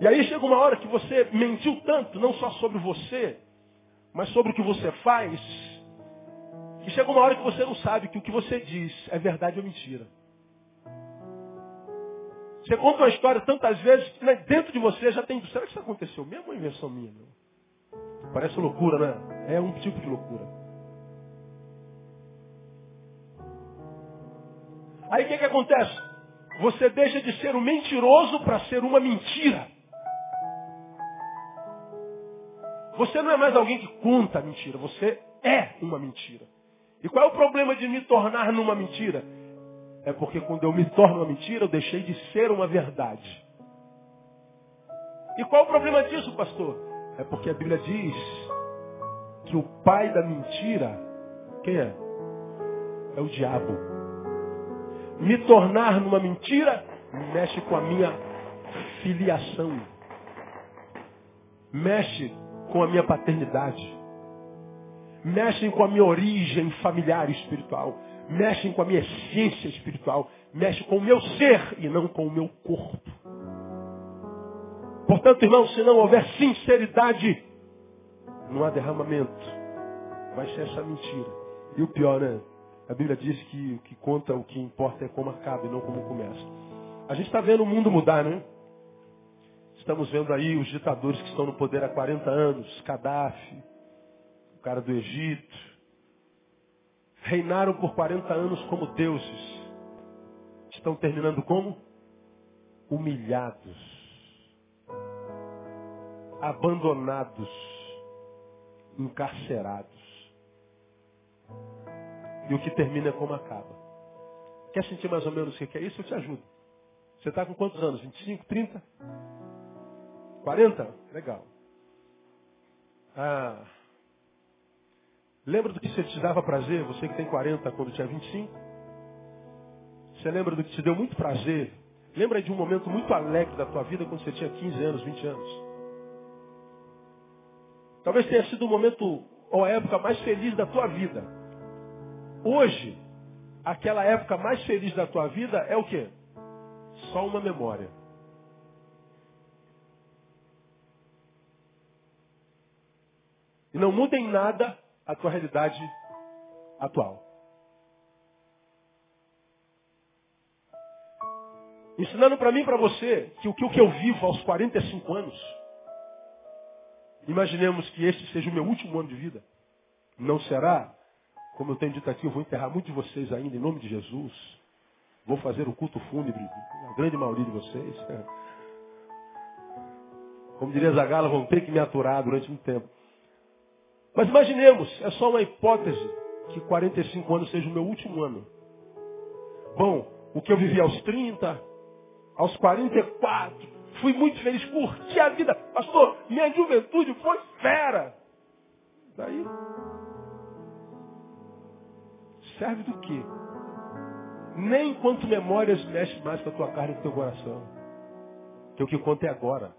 E 0.00 0.06
aí 0.06 0.24
chega 0.24 0.44
uma 0.44 0.58
hora 0.58 0.76
que 0.76 0.86
você 0.86 1.28
mentiu 1.32 1.80
tanto, 1.80 2.20
não 2.20 2.32
só 2.34 2.50
sobre 2.52 2.78
você, 2.78 3.38
mas 4.14 4.28
sobre 4.30 4.52
o 4.52 4.54
que 4.54 4.62
você 4.62 4.92
faz, 5.02 5.40
que 6.84 6.90
chega 6.90 7.10
uma 7.10 7.20
hora 7.20 7.34
que 7.34 7.42
você 7.42 7.64
não 7.64 7.74
sabe 7.76 8.08
que 8.08 8.18
o 8.18 8.22
que 8.22 8.30
você 8.30 8.60
diz 8.60 8.92
é 9.10 9.18
verdade 9.18 9.58
ou 9.58 9.64
mentira. 9.64 10.06
Você 12.64 12.76
conta 12.76 12.98
uma 12.98 13.08
história 13.08 13.40
tantas 13.40 13.78
vezes 13.80 14.08
que 14.10 14.34
dentro 14.46 14.72
de 14.72 14.78
você 14.78 15.10
já 15.10 15.22
tem. 15.22 15.44
Será 15.46 15.64
que 15.64 15.70
isso 15.70 15.80
aconteceu 15.80 16.24
mesmo 16.24 16.48
ou 16.48 16.54
é 16.54 16.56
invenção 16.56 16.90
minha? 16.90 17.10
Meu? 17.10 17.26
Parece 18.32 18.58
loucura, 18.60 18.98
né? 18.98 19.54
É 19.54 19.60
um 19.60 19.72
tipo 19.80 19.98
de 19.98 20.06
loucura. 20.06 20.46
Aí 25.10 25.24
o 25.24 25.28
que, 25.28 25.38
que 25.38 25.44
acontece? 25.44 25.96
Você 26.60 26.90
deixa 26.90 27.22
de 27.22 27.32
ser 27.40 27.56
um 27.56 27.60
mentiroso 27.60 28.40
para 28.40 28.60
ser 28.66 28.84
uma 28.84 29.00
mentira. 29.00 29.77
Você 32.98 33.22
não 33.22 33.30
é 33.30 33.36
mais 33.36 33.54
alguém 33.54 33.78
que 33.78 33.86
conta 34.02 34.40
mentira, 34.40 34.76
você 34.76 35.20
é 35.44 35.76
uma 35.80 36.00
mentira. 36.00 36.44
E 37.02 37.08
qual 37.08 37.26
é 37.26 37.28
o 37.28 37.30
problema 37.30 37.76
de 37.76 37.86
me 37.86 38.00
tornar 38.02 38.52
numa 38.52 38.74
mentira? 38.74 39.22
É 40.04 40.12
porque 40.12 40.40
quando 40.40 40.64
eu 40.64 40.72
me 40.72 40.84
torno 40.90 41.18
uma 41.18 41.26
mentira, 41.26 41.64
eu 41.64 41.68
deixei 41.68 42.02
de 42.02 42.14
ser 42.32 42.50
uma 42.50 42.66
verdade. 42.66 43.46
E 45.38 45.44
qual 45.44 45.62
é 45.62 45.64
o 45.64 45.68
problema 45.68 46.02
disso, 46.02 46.34
pastor? 46.34 46.76
É 47.18 47.24
porque 47.24 47.50
a 47.50 47.54
Bíblia 47.54 47.78
diz 47.78 48.16
que 49.46 49.56
o 49.56 49.62
pai 49.84 50.12
da 50.12 50.22
mentira, 50.22 50.98
quem 51.62 51.76
é? 51.76 51.94
É 53.16 53.20
o 53.20 53.28
diabo. 53.28 53.76
Me 55.20 55.38
tornar 55.46 56.00
numa 56.00 56.18
mentira 56.18 56.84
mexe 57.32 57.60
com 57.60 57.76
a 57.76 57.80
minha 57.80 58.12
filiação. 59.02 59.80
Mexe 61.72 62.47
com 62.68 62.82
a 62.82 62.86
minha 62.86 63.04
paternidade. 63.04 63.98
Mexem 65.24 65.70
com 65.70 65.84
a 65.84 65.88
minha 65.88 66.04
origem 66.04 66.70
familiar 66.82 67.28
e 67.28 67.32
espiritual. 67.32 67.96
Mexem 68.30 68.72
com 68.72 68.82
a 68.82 68.84
minha 68.84 69.00
essência 69.00 69.68
espiritual. 69.68 70.30
Mexem 70.54 70.84
com 70.84 70.98
o 70.98 71.00
meu 71.00 71.20
ser 71.20 71.76
e 71.78 71.88
não 71.88 72.08
com 72.08 72.26
o 72.26 72.30
meu 72.30 72.48
corpo. 72.64 72.98
Portanto, 75.06 75.42
irmão, 75.42 75.66
se 75.68 75.82
não 75.82 75.96
houver 75.96 76.24
sinceridade, 76.36 77.42
não 78.50 78.64
há 78.64 78.70
derramamento. 78.70 79.32
Vai 80.36 80.46
ser 80.54 80.62
essa 80.62 80.82
mentira. 80.82 81.28
E 81.76 81.82
o 81.82 81.88
pior, 81.88 82.20
né? 82.20 82.40
A 82.88 82.94
Bíblia 82.94 83.16
diz 83.16 83.38
que 83.44 83.74
o 83.74 83.78
que 83.80 83.94
conta, 83.96 84.34
o 84.34 84.44
que 84.44 84.58
importa 84.58 85.04
é 85.04 85.08
como 85.08 85.30
acaba 85.30 85.66
e 85.66 85.70
não 85.70 85.80
como 85.80 86.02
começa. 86.02 86.40
A 87.08 87.14
gente 87.14 87.26
está 87.26 87.40
vendo 87.40 87.62
o 87.62 87.66
mundo 87.66 87.90
mudar, 87.90 88.24
né? 88.24 88.42
Estamos 89.88 90.10
vendo 90.10 90.34
aí 90.34 90.54
os 90.54 90.68
ditadores 90.68 91.18
que 91.22 91.30
estão 91.30 91.46
no 91.46 91.54
poder 91.54 91.82
há 91.82 91.88
40 91.88 92.28
anos, 92.28 92.82
Gaddafi, 92.82 93.64
o 94.54 94.58
cara 94.60 94.82
do 94.82 94.92
Egito, 94.92 95.56
reinaram 97.22 97.72
por 97.72 97.94
40 97.94 98.34
anos 98.34 98.62
como 98.66 98.88
deuses. 98.88 99.62
Estão 100.72 100.94
terminando 100.94 101.42
como? 101.42 101.78
Humilhados, 102.90 103.78
abandonados, 106.42 107.48
encarcerados. 108.98 110.30
E 112.50 112.54
o 112.54 112.58
que 112.60 112.70
termina 112.72 113.08
é 113.08 113.12
como 113.12 113.32
acaba. 113.32 113.74
Quer 114.74 114.84
sentir 114.84 115.10
mais 115.10 115.24
ou 115.24 115.32
menos 115.32 115.58
o 115.58 115.66
que 115.66 115.78
é 115.78 115.80
isso? 115.80 115.98
Eu 115.98 116.04
te 116.04 116.12
ajudo. 116.12 116.42
Você 117.22 117.30
está 117.30 117.46
com 117.46 117.54
quantos 117.54 117.82
anos? 117.82 118.02
25, 118.02 118.44
30? 118.44 118.82
40? 120.48 120.88
Legal. 121.12 121.44
Ah, 123.14 123.64
lembra 125.46 125.74
do 125.74 125.80
que 125.80 125.90
você 125.90 126.02
te 126.04 126.20
dava 126.20 126.42
prazer? 126.42 126.84
Você 126.84 127.06
que 127.06 127.16
tem 127.16 127.26
40 127.26 127.70
quando 127.72 127.92
tinha 127.92 128.06
25? 128.06 128.50
Você 130.14 130.30
lembra 130.30 130.56
do 130.56 130.64
que 130.64 130.70
te 130.70 130.80
deu 130.80 130.96
muito 130.96 131.14
prazer? 131.16 131.70
Lembra 132.16 132.40
de 132.40 132.50
um 132.50 132.56
momento 132.56 132.88
muito 132.88 133.12
alegre 133.12 133.54
da 133.56 133.66
tua 133.66 133.82
vida 133.82 134.06
quando 134.06 134.24
você 134.24 134.32
tinha 134.32 134.48
15 134.48 134.82
anos, 134.82 135.02
20 135.02 135.26
anos? 135.26 135.64
Talvez 138.02 138.26
tenha 138.26 138.44
sido 138.46 138.64
o 138.64 138.68
momento 138.68 139.22
ou 139.50 139.64
a 139.64 139.68
época 139.68 139.98
mais 139.98 140.18
feliz 140.20 140.56
da 140.56 140.64
tua 140.64 140.86
vida. 140.86 141.22
Hoje, 142.42 142.96
aquela 143.62 144.02
época 144.02 144.38
mais 144.38 144.64
feliz 144.64 144.94
da 144.94 145.06
tua 145.06 145.28
vida 145.28 145.58
é 145.68 145.76
o 145.76 145.84
quê? 145.84 146.08
Só 147.12 147.26
uma 147.26 147.38
memória. 147.38 147.97
E 153.72 153.78
não 153.78 153.92
muda 153.92 154.16
em 154.16 154.28
nada 154.28 154.78
a 155.06 155.14
tua 155.14 155.30
realidade 155.30 155.80
atual. 156.78 157.24
Ensinando 161.98 162.36
para 162.36 162.52
mim 162.52 162.60
e 162.60 162.64
para 162.64 162.76
você 162.76 163.32
que 163.42 163.48
o 163.48 163.54
que 163.54 163.80
eu 163.80 163.90
vivo 163.90 164.24
aos 164.24 164.40
45 164.42 165.14
anos, 165.14 165.56
imaginemos 167.26 167.88
que 167.90 168.04
este 168.04 168.24
seja 168.32 168.48
o 168.48 168.54
meu 168.54 168.64
último 168.64 169.00
ano 169.00 169.08
de 169.08 169.16
vida. 169.16 169.42
Não 170.16 170.38
será? 170.42 170.94
Como 171.56 171.72
eu 171.72 171.76
tenho 171.76 171.92
dito 171.92 172.08
aqui, 172.08 172.24
eu 172.24 172.30
vou 172.30 172.42
enterrar 172.42 172.70
muitos 172.70 172.94
de 172.94 172.96
vocês 172.96 173.32
ainda 173.32 173.56
em 173.56 173.60
nome 173.60 173.80
de 173.80 173.88
Jesus. 173.88 174.32
Vou 175.26 175.36
fazer 175.38 175.66
o 175.68 175.74
culto 175.74 175.98
fúnebre, 176.08 176.40
a 176.88 176.94
grande 176.94 177.16
maioria 177.16 177.44
de 177.44 177.50
vocês. 177.50 177.96
Como 180.58 180.72
diria 180.72 180.92
Zagala, 180.92 181.28
vão 181.28 181.46
ter 181.46 181.64
que 181.64 181.70
me 181.70 181.80
aturar 181.80 182.22
durante 182.22 182.48
muito 182.48 182.62
tempo. 182.62 182.88
Mas 184.14 184.28
imaginemos, 184.28 185.02
é 185.02 185.10
só 185.12 185.30
uma 185.30 185.42
hipótese, 185.42 186.10
que 186.50 186.60
45 186.60 187.34
anos 187.34 187.50
seja 187.50 187.68
o 187.68 187.72
meu 187.72 187.84
último 187.84 188.22
ano. 188.22 188.46
Bom, 189.76 190.06
o 190.34 190.42
que 190.42 190.52
eu 190.52 190.56
vivi 190.56 190.80
aos 190.80 191.00
30, 191.02 191.60
aos 192.36 192.56
44, 192.56 193.68
fui 194.00 194.12
muito 194.12 194.40
feliz, 194.42 194.64
curti 194.66 195.20
a 195.20 195.28
vida. 195.30 195.54
Pastor, 195.74 196.16
minha 196.28 196.52
juventude 196.52 197.14
foi 197.14 197.38
fera. 197.60 198.14
Daí, 199.16 199.44
serve 202.58 202.82
do 202.84 202.98
quê? 202.98 203.22
Nem 204.56 204.90
enquanto 204.90 205.26
memórias 205.26 205.84
mexe 205.86 206.20
mais 206.22 206.40
com 206.42 206.50
a 206.50 206.52
tua 206.52 206.68
carne 206.72 206.92
e 206.92 206.94
com 206.94 207.00
o 207.00 207.02
teu 207.02 207.12
coração. 207.12 207.62
Que 208.76 208.82
o 208.82 208.86
que 208.86 208.98
conta 208.98 209.26
é 209.26 209.30
agora. 209.30 209.74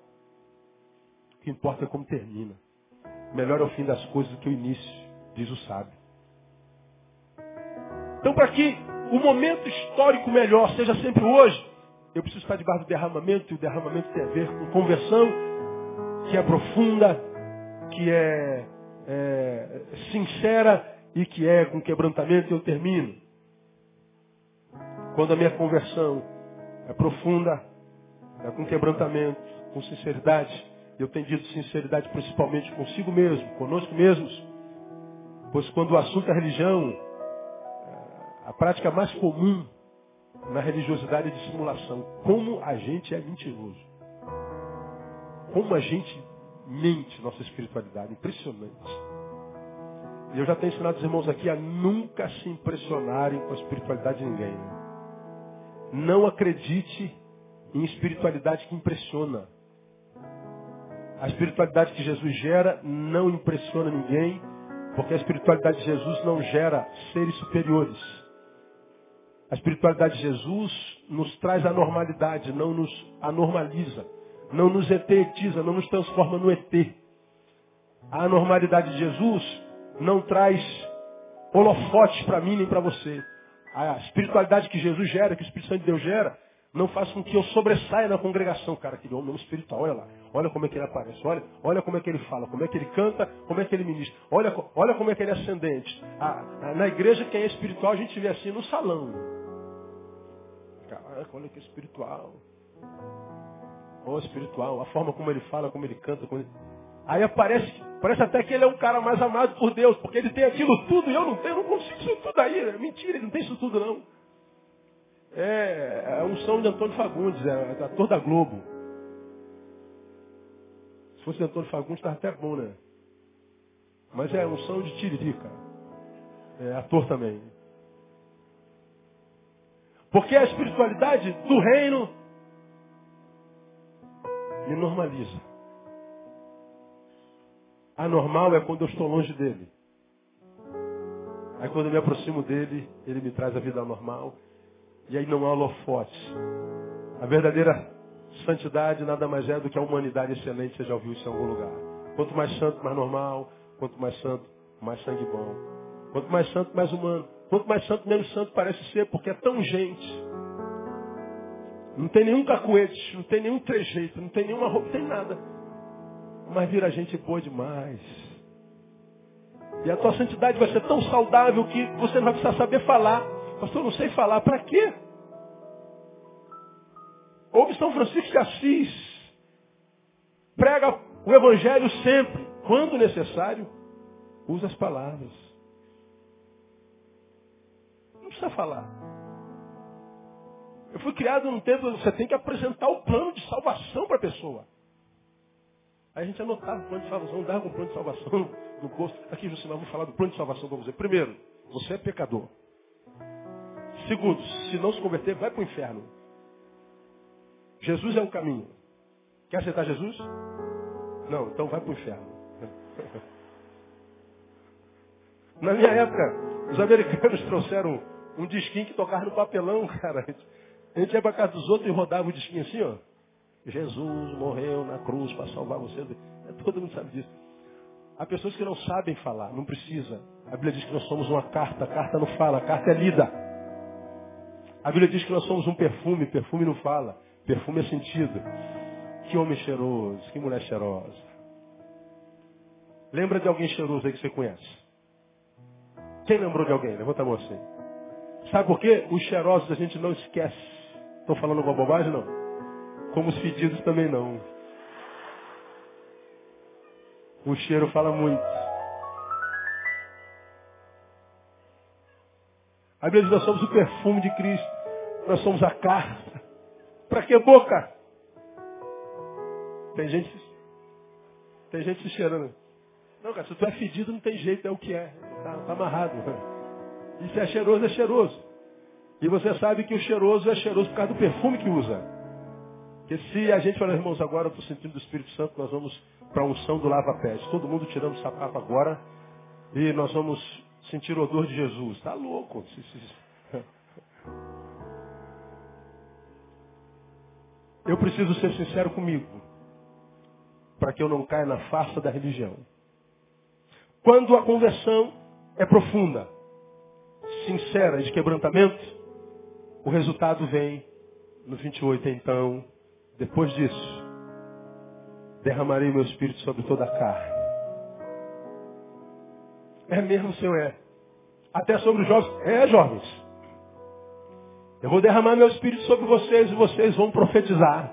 O 1.36 1.44
que 1.44 1.50
importa 1.50 1.86
é 1.86 1.88
como 1.88 2.06
termina. 2.06 2.56
Melhor 3.34 3.62
é 3.62 3.64
o 3.64 3.70
fim 3.70 3.86
das 3.86 4.04
coisas 4.08 4.32
do 4.32 4.40
que 4.40 4.50
o 4.50 4.52
início, 4.52 4.92
diz 5.36 5.50
o 5.50 5.56
sábio. 5.68 5.94
Então, 8.20 8.34
para 8.34 8.48
que 8.50 8.78
o 9.12 9.20
momento 9.20 9.68
histórico 9.68 10.30
melhor 10.30 10.70
seja 10.76 10.94
sempre 10.96 11.24
hoje, 11.24 11.70
eu 12.14 12.22
preciso 12.22 12.44
estar 12.44 12.58
debaixo 12.58 12.84
do 12.84 12.88
derramamento, 12.88 13.54
e 13.54 13.56
o 13.56 13.60
derramamento 13.60 14.10
tem 14.10 14.24
a 14.24 14.28
ver 14.28 14.48
com 14.48 14.66
conversão, 14.72 15.30
que 16.30 16.38
é 16.38 16.42
profunda, 16.42 17.22
que 17.92 18.10
é, 18.10 18.66
é 19.08 19.82
sincera 20.12 20.98
e 21.16 21.26
que 21.26 21.48
é 21.48 21.66
com 21.66 21.82
quebrantamento, 21.82 22.54
eu 22.54 22.60
termino. 22.60 23.16
Quando 25.16 25.34
a 25.34 25.36
minha 25.36 25.52
conversão 25.52 26.24
é 26.88 26.94
profunda, 26.94 27.62
é 28.44 28.52
com 28.52 28.66
quebrantamento, 28.66 29.42
com 29.74 29.82
sinceridade, 29.84 30.66
eu 31.00 31.08
tenho 31.08 31.26
dito 31.26 31.47
sinceridade 31.47 32.10
principalmente 32.10 32.70
consigo 32.74 33.12
mesmo, 33.12 33.47
conosco 33.56 33.95
mesmos. 33.95 34.43
Pois 35.54 35.68
quando 35.70 35.91
o 35.91 35.97
assunto 35.97 36.30
é 36.30 36.34
religião, 36.34 36.93
a 38.45 38.54
prática 38.54 38.91
mais 38.91 39.12
comum 39.14 39.66
na 40.52 40.60
religiosidade 40.60 41.30
é 41.30 41.32
de 41.32 41.52
simulação. 41.52 42.02
Como 42.24 42.62
a 42.64 42.76
gente 42.76 43.16
é 43.16 43.20
mentiroso. 43.20 43.80
Como 45.54 45.74
a 45.74 45.80
gente 45.80 46.24
mente 46.68 47.22
nossa 47.22 47.41
espiritualidade. 47.43 48.12
Impressionante. 48.12 48.91
E 50.34 50.39
eu 50.39 50.45
já 50.45 50.56
tenho 50.56 50.74
ensinado 50.74 50.97
os 50.97 51.04
irmãos 51.04 51.28
aqui 51.28 51.50
a 51.50 51.56
nunca 51.56 52.30
se 52.30 52.50
impressionarem 52.50 53.39
com 53.39 53.52
a 53.52 53.56
espiritualidade 53.56 54.20
de 54.20 54.26
ninguém. 54.26 54.58
Não 55.93 56.28
acredite 56.28 57.16
em 57.74 57.84
espiritualidade 57.86 58.68
que 58.68 58.76
impressiona. 58.76 59.47
A 61.22 61.28
espiritualidade 61.28 61.94
que 61.94 62.04
Jesus 62.04 62.36
gera 62.38 62.80
não 62.82 63.30
impressiona 63.30 63.92
ninguém, 63.92 64.42
porque 64.96 65.14
a 65.14 65.18
espiritualidade 65.18 65.78
de 65.80 65.86
Jesus 65.86 66.24
não 66.24 66.42
gera 66.44 66.88
seres 67.12 67.36
superiores. 67.36 67.98
A 69.52 69.56
espiritualidade 69.56 70.16
de 70.16 70.22
Jesus 70.22 70.98
nos 71.10 71.38
traz 71.40 71.66
a 71.66 71.74
normalidade, 71.74 72.54
não 72.54 72.74
nos 72.74 73.16
anormaliza, 73.22 74.06
não 74.54 74.70
nos 74.70 74.90
etetiza, 74.90 75.62
não 75.62 75.74
nos 75.74 75.88
transforma 75.90 76.38
no 76.38 76.52
ET. 76.52 76.96
A 78.12 78.24
anormalidade 78.24 78.92
de 78.92 79.00
Jesus 79.00 79.64
não 80.00 80.22
traz 80.22 80.62
holofotes 81.54 82.22
para 82.24 82.40
mim 82.40 82.56
nem 82.56 82.66
para 82.66 82.80
você. 82.80 83.22
A 83.76 83.98
espiritualidade 83.98 84.70
que 84.70 84.80
Jesus 84.80 85.10
gera, 85.10 85.36
que 85.36 85.44
o 85.44 85.46
Espírito 85.46 85.68
Santo 85.68 85.82
de 85.82 85.86
Deus 85.86 86.02
gera, 86.02 86.38
não 86.74 86.88
faz 86.90 87.12
com 87.12 87.24
que 87.24 87.36
eu 87.36 87.44
sobressaia 87.46 88.08
na 88.08 88.18
congregação. 88.18 88.76
Cara, 88.76 88.96
aquele 88.96 89.16
homem 89.16 89.34
é 89.34 89.36
espiritual, 89.38 89.82
olha 89.82 89.94
lá. 89.94 90.08
Olha 90.34 90.50
como 90.50 90.66
é 90.66 90.70
que 90.70 90.76
ele 90.76 90.86
aparece, 90.86 91.20
olha, 91.26 91.44
olha 91.64 91.82
como 91.82 91.98
é 91.98 92.02
que 92.02 92.10
ele 92.10 92.20
fala, 92.26 92.48
como 92.48 92.64
é 92.64 92.68
que 92.68 92.78
ele 92.78 92.86
canta, 92.88 93.26
como 93.48 93.60
é 93.60 93.66
que 93.66 93.74
ele 93.74 93.84
ministra. 93.84 94.16
Olha, 94.30 94.54
olha 94.76 94.94
como 94.94 95.10
é 95.10 95.16
que 95.16 95.24
ele 95.24 95.32
é 95.32 95.34
ascendente. 95.34 96.04
na 96.76 96.88
igreja, 96.88 97.26
quem 97.26 97.42
é 97.42 97.46
espiritual, 97.48 97.94
a 97.94 97.96
gente 97.96 98.20
vê 98.20 98.28
assim 98.28 98.52
no 98.52 98.64
salão. 98.66 99.12
Caraca, 100.88 101.30
olha 101.34 101.50
que 101.50 101.60
espiritual. 101.60 102.34
Olha 104.06 104.20
espiritual, 104.24 104.82
a 104.82 104.86
forma 104.86 105.12
como 105.14 105.32
ele 105.32 105.40
fala, 105.52 105.72
como 105.72 105.86
ele 105.86 105.96
canta. 105.96 106.28
Como 106.28 106.42
ele... 106.42 106.50
Aí 107.08 107.24
aparece, 107.24 107.84
parece 108.02 108.22
até 108.22 108.44
que 108.44 108.54
ele 108.54 108.64
é 108.64 108.68
um 108.68 108.78
cara 108.78 109.02
mais 109.02 109.20
amado 109.20 109.58
por 109.58 109.74
Deus, 109.74 109.98
porque 109.98 110.20
ele 110.20 110.30
tem 110.30 110.44
aquilo 110.44 110.86
tudo 110.88 111.10
e 111.10 111.16
eu 111.16 111.26
não 111.26 111.38
tenho, 111.38 111.54
eu 111.54 111.56
não 111.58 111.64
consigo 111.64 112.00
isso 112.00 112.16
tudo 112.18 112.40
aí. 112.40 112.60
É 112.60 112.78
mentira, 112.78 113.18
ele 113.18 113.24
não 113.24 113.32
tem 113.32 113.42
isso 113.42 113.56
tudo 113.58 113.80
não. 113.80 114.19
É, 115.36 116.04
é 116.06 116.20
a 116.22 116.26
unção 116.26 116.62
de 116.62 116.68
Antônio 116.68 116.96
Fagundes, 116.96 117.46
é, 117.46 117.50
é 117.80 117.84
ator 117.84 118.08
da 118.08 118.18
Globo. 118.18 118.62
Se 121.18 121.26
fosse 121.26 121.44
Antônio 121.44 121.70
Fagundes, 121.70 121.98
estava 121.98 122.16
até 122.16 122.32
bom, 122.32 122.56
né? 122.56 122.74
Mas 124.14 124.34
é 124.34 124.44
a 124.44 124.48
unção 124.48 124.82
de 124.82 124.98
Tiririca. 124.98 125.50
É 126.60 126.74
ator 126.74 127.08
também. 127.08 127.42
Porque 130.12 130.36
a 130.36 130.44
espiritualidade 130.44 131.32
do 131.32 131.60
reino 131.60 132.10
me 134.68 134.76
normaliza. 134.76 135.40
Anormal 137.96 138.56
é 138.56 138.62
quando 138.62 138.82
eu 138.82 138.88
estou 138.88 139.08
longe 139.08 139.32
dele. 139.34 139.68
Aí 141.60 141.70
quando 141.70 141.88
eu 141.88 141.92
me 141.92 141.98
aproximo 141.98 142.42
dele, 142.42 142.90
ele 143.06 143.22
me 143.22 143.32
traz 143.32 143.56
a 143.56 143.60
vida 143.60 143.84
normal. 143.84 144.34
E 145.10 145.18
aí 145.18 145.26
não 145.26 145.45
há 145.45 145.51
holofotes. 145.51 146.36
A 147.22 147.26
verdadeira 147.26 147.91
santidade 148.45 149.03
nada 149.03 149.28
mais 149.28 149.47
é 149.49 149.60
do 149.60 149.70
que 149.70 149.78
a 149.78 149.82
humanidade 149.82 150.34
excelente. 150.34 150.78
Você 150.78 150.84
já 150.84 150.93
ouviu 150.93 151.14
isso 151.14 151.28
em 151.28 151.32
algum 151.32 151.47
lugar. 151.47 151.72
Quanto 152.16 152.36
mais 152.36 152.57
santo, 152.60 152.84
mais 152.84 152.95
normal. 152.95 153.49
Quanto 153.80 153.99
mais 153.99 154.20
santo, 154.22 154.43
mais 154.82 155.01
sangue 155.03 155.26
bom. 155.26 155.55
Quanto 156.12 156.32
mais 156.32 156.51
santo, 156.51 156.76
mais 156.76 156.91
humano. 156.91 157.28
Quanto 157.49 157.68
mais 157.68 157.86
santo, 157.88 158.07
menos 158.07 158.32
santo 158.34 158.51
parece 158.53 158.84
ser, 158.91 159.05
porque 159.07 159.30
é 159.30 159.34
tão 159.36 159.62
gente. 159.64 160.24
Não 161.97 162.07
tem 162.10 162.24
nenhum 162.24 162.45
cacuete, 162.45 163.16
não 163.16 163.24
tem 163.24 163.41
nenhum 163.41 163.60
trejeito, 163.60 164.22
não 164.22 164.30
tem 164.30 164.45
nenhuma 164.45 164.68
roupa, 164.70 164.86
não 164.86 164.91
tem 164.91 165.07
nada. 165.07 165.38
Mas 166.53 166.70
vira 166.70 166.89
gente 166.91 167.18
boa 167.18 167.41
demais. 167.41 167.99
E 169.84 169.91
a 169.91 169.97
tua 169.97 170.14
santidade 170.14 170.60
vai 170.60 170.70
ser 170.70 170.82
tão 170.82 171.01
saudável 171.03 171.66
que 171.66 171.86
você 171.99 172.16
não 172.16 172.26
vai 172.26 172.34
precisar 172.34 172.57
saber 172.57 172.86
falar. 172.86 173.39
Pastor, 173.60 173.84
não 173.84 173.91
sei 173.91 174.10
falar. 174.12 174.41
Para 174.41 174.60
quê? 174.60 174.93
Ouve 177.51 177.76
São 177.76 177.91
Francisco 177.93 178.32
de 178.32 178.38
Assis. 178.38 179.10
Prega 180.55 180.99
o 181.26 181.34
Evangelho 181.34 181.89
sempre. 182.03 182.47
Quando 182.68 182.97
necessário, 182.97 183.68
usa 184.47 184.68
as 184.68 184.76
palavras. 184.76 185.32
Não 188.14 188.28
precisa 188.28 188.49
falar. 188.51 188.88
Eu 190.91 190.99
fui 190.99 191.14
criado 191.14 191.49
num 191.49 191.60
tempo 191.60 191.91
que 191.91 192.03
você 192.03 192.12
tem 192.14 192.28
que 192.28 192.34
apresentar 192.34 192.88
o 192.88 193.03
plano 193.03 193.34
de 193.34 193.47
salvação 193.47 194.07
para 194.07 194.18
a 194.18 194.22
pessoa. 194.22 194.68
Aí 196.16 196.24
a 196.24 196.28
gente 196.28 196.41
anotava 196.41 196.84
o 196.84 196.88
plano 196.88 197.03
de 197.03 197.10
salvação, 197.10 197.43
dava 197.43 197.68
um 197.68 197.72
plano 197.72 197.88
de 197.88 197.93
salvação 197.93 198.49
no 198.82 198.89
posto. 198.89 199.18
Aqui, 199.32 199.49
Jusimar, 199.49 199.78
vou 199.78 199.88
falar 199.88 200.05
do 200.05 200.14
plano 200.14 200.32
de 200.32 200.38
salvação 200.38 200.68
para 200.68 200.78
você. 200.78 200.91
Primeiro, 200.91 201.36
você 201.72 201.93
é 201.93 201.97
pecador. 201.97 202.47
Segundo, 204.08 204.41
se 204.41 204.78
não 204.78 204.93
se 204.93 205.02
converter, 205.02 205.36
vai 205.36 205.52
para 205.52 205.60
o 205.60 205.64
inferno. 205.64 206.04
Jesus 207.82 208.16
é 208.16 208.22
o 208.22 208.30
caminho. 208.30 208.68
Quer 209.50 209.58
aceitar 209.58 209.86
Jesus? 209.86 210.18
Não, 211.30 211.50
então 211.50 211.68
vai 211.68 211.80
para 211.80 211.89
o 211.89 211.93
inferno. 211.93 212.28
Na 215.62 215.74
minha 215.74 215.89
época, 215.89 216.36
os 216.72 216.80
americanos 216.80 217.41
trouxeram 217.47 218.02
um 218.38 218.45
disquinho 218.47 218.86
que 218.86 218.93
tocava 218.93 219.26
no 219.26 219.32
papelão, 219.32 219.86
cara. 219.88 220.26
A 220.95 221.00
gente 221.00 221.14
ia 221.14 221.22
para 221.22 221.34
casa 221.34 221.54
dos 221.54 221.68
outros 221.70 221.89
e 221.89 221.91
rodava 221.91 222.30
o 222.30 222.34
disquinho 222.34 222.62
assim, 222.62 222.82
ó. 222.82 222.95
Jesus 223.66 224.38
morreu 224.38 224.86
na 224.86 225.00
cruz 225.00 225.32
para 225.34 225.47
salvar 225.50 225.78
você. 225.80 226.06
Todo 226.64 226.82
mundo 226.82 226.93
sabe 226.93 227.10
disso. 227.12 227.30
Há 228.18 228.26
pessoas 228.26 228.56
que 228.56 228.66
não 228.66 228.76
sabem 228.76 229.16
falar, 229.16 229.54
não 229.54 229.64
precisa. 229.64 230.22
A 230.47 230.52
Bíblia 230.52 230.74
diz 230.74 230.84
que 230.84 230.93
nós 230.93 231.04
somos 231.04 231.30
uma 231.30 231.43
carta, 231.43 231.84
a 231.84 231.88
carta 231.88 232.18
não 232.18 232.28
fala, 232.38 232.58
a 232.58 232.62
carta 232.62 232.91
é 232.91 232.93
lida. 232.93 233.49
A 234.84 234.92
Bíblia 234.92 235.10
diz 235.10 235.24
que 235.24 235.32
nós 235.32 235.44
somos 235.46 235.68
um 235.68 235.76
perfume, 235.76 236.26
perfume 236.28 236.66
não 236.66 236.76
fala, 236.76 237.18
perfume 237.46 237.82
é 237.82 237.84
sentido. 237.84 238.42
Que 239.30 239.38
homem 239.38 239.58
cheiroso, 239.58 240.32
que 240.32 240.40
mulher 240.40 240.62
cheirosa. 240.62 241.30
Lembra 243.12 243.40
de 243.40 243.48
alguém 243.48 243.68
cheiroso 243.70 244.06
aí 244.06 244.14
que 244.14 244.20
você 244.20 244.30
conhece? 244.30 244.80
Quem 246.26 246.38
lembrou 246.38 246.66
de 246.66 246.72
alguém? 246.72 246.96
Levanta 246.96 247.22
a 247.22 247.26
mão 247.26 247.36
assim. 247.36 247.60
Sabe 248.52 248.68
por 248.68 248.80
quê? 248.80 249.08
Os 249.12 249.22
cheirosos 249.24 249.70
a 249.72 249.76
gente 249.76 249.98
não 250.00 250.12
esquece. 250.12 250.56
Estou 251.22 251.36
falando 251.38 251.58
alguma 251.58 251.76
bobagem? 251.76 252.12
Não. 252.12 252.24
Como 253.14 253.30
os 253.30 253.38
fedidos 253.40 253.82
também 253.82 254.10
não. 254.10 254.40
O 257.46 257.56
cheiro 257.56 257.90
fala 257.92 258.12
muito. 258.12 258.42
A 263.02 263.06
Bíblia 263.06 263.24
diz, 263.24 263.32
nós 263.32 263.43
somos 263.43 263.64
o 263.64 263.68
perfume 263.68 264.22
de 264.22 264.30
Cristo. 264.36 264.68
Nós 265.28 265.39
somos 265.41 265.64
a 265.64 265.72
carta. 265.72 266.41
Para 267.08 267.24
que 267.24 267.38
boca? 267.39 267.93
Tem 269.95 270.08
gente, 270.10 270.41
tem 271.72 271.82
gente 271.84 272.02
se 272.04 272.10
cheirando. 272.10 272.54
Não, 273.24 273.34
cara, 273.34 273.47
se 273.47 273.56
tu 273.56 273.66
é 273.66 273.72
fedido, 273.72 274.12
não 274.12 274.20
tem 274.20 274.38
jeito, 274.38 274.68
é 274.68 274.72
o 274.72 274.78
que 274.78 274.93
é. 274.93 275.14
Está 275.38 275.54
tá 275.58 275.74
amarrado. 275.74 276.14
E 277.22 277.30
se 277.30 277.39
é 277.39 277.47
cheiroso, 277.47 277.86
é 277.86 277.89
cheiroso. 277.89 278.43
E 279.22 279.28
você 279.28 279.54
sabe 279.56 279.84
que 279.84 279.93
o 279.93 280.00
cheiroso 280.00 280.50
é 280.50 280.56
cheiroso 280.56 280.89
por 280.89 280.95
causa 280.95 281.14
do 281.14 281.20
perfume 281.20 281.58
que 281.58 281.70
usa. 281.70 282.02
Porque 283.00 283.18
se 283.32 283.52
a 283.52 283.60
gente 283.60 283.78
falar, 283.80 283.93
irmãos, 283.95 284.22
agora 284.22 284.47
eu 284.47 284.52
estou 284.52 284.64
sentindo 284.66 284.93
do 284.93 285.00
Espírito 285.00 285.30
Santo, 285.32 285.54
nós 285.58 285.72
vamos 285.72 285.91
para 286.32 286.43
a 286.43 286.45
unção 286.45 286.78
do 286.78 286.88
lava-pés. 286.88 287.41
Todo 287.47 287.68
mundo 287.68 287.86
tirando 287.88 288.14
o 288.14 288.22
sapato 288.22 288.58
agora 288.58 289.00
e 289.74 289.91
nós 289.93 290.14
vamos 290.14 290.39
sentir 290.90 291.18
o 291.18 291.24
odor 291.24 291.48
de 291.48 291.56
Jesus. 291.56 291.98
Está 291.98 292.14
louco. 292.14 292.64
Eu 297.86 297.98
preciso 297.98 298.34
ser 298.36 298.54
sincero 298.54 298.92
comigo, 298.92 299.42
para 300.80 300.94
que 300.94 301.02
eu 301.02 301.10
não 301.10 301.26
caia 301.26 301.46
na 301.46 301.58
farsa 301.70 302.00
da 302.00 302.12
religião. 302.12 302.58
Quando 304.04 304.36
a 304.36 304.44
conversão 304.44 305.14
é 305.58 305.66
profunda, 305.66 306.28
sincera, 307.48 308.02
de 308.04 308.12
quebrantamento, 308.12 308.80
o 309.84 309.90
resultado 309.90 310.46
vem 310.48 310.86
no 311.46 311.56
28. 311.56 312.08
Então, 312.10 312.64
depois 313.18 313.52
disso, 313.54 314.04
derramarei 315.44 315.92
meu 315.92 316.04
espírito 316.04 316.40
sobre 316.42 316.64
toda 316.64 316.84
a 316.84 317.00
carne. 317.00 317.39
É 319.90 320.02
mesmo, 320.02 320.34
Senhor, 320.34 320.58
é. 320.58 320.76
Até 321.54 321.78
sobre 321.80 322.04
os 322.04 322.08
jovens. 322.08 322.48
É, 322.48 322.68
jovens. 322.68 323.26
Eu 324.82 324.90
vou 324.90 325.02
derramar 325.02 325.36
meu 325.36 325.48
espírito 325.48 325.84
sobre 325.84 326.06
vocês 326.06 326.52
e 326.52 326.56
vocês 326.56 326.96
vão 326.96 327.12
profetizar. 327.12 327.92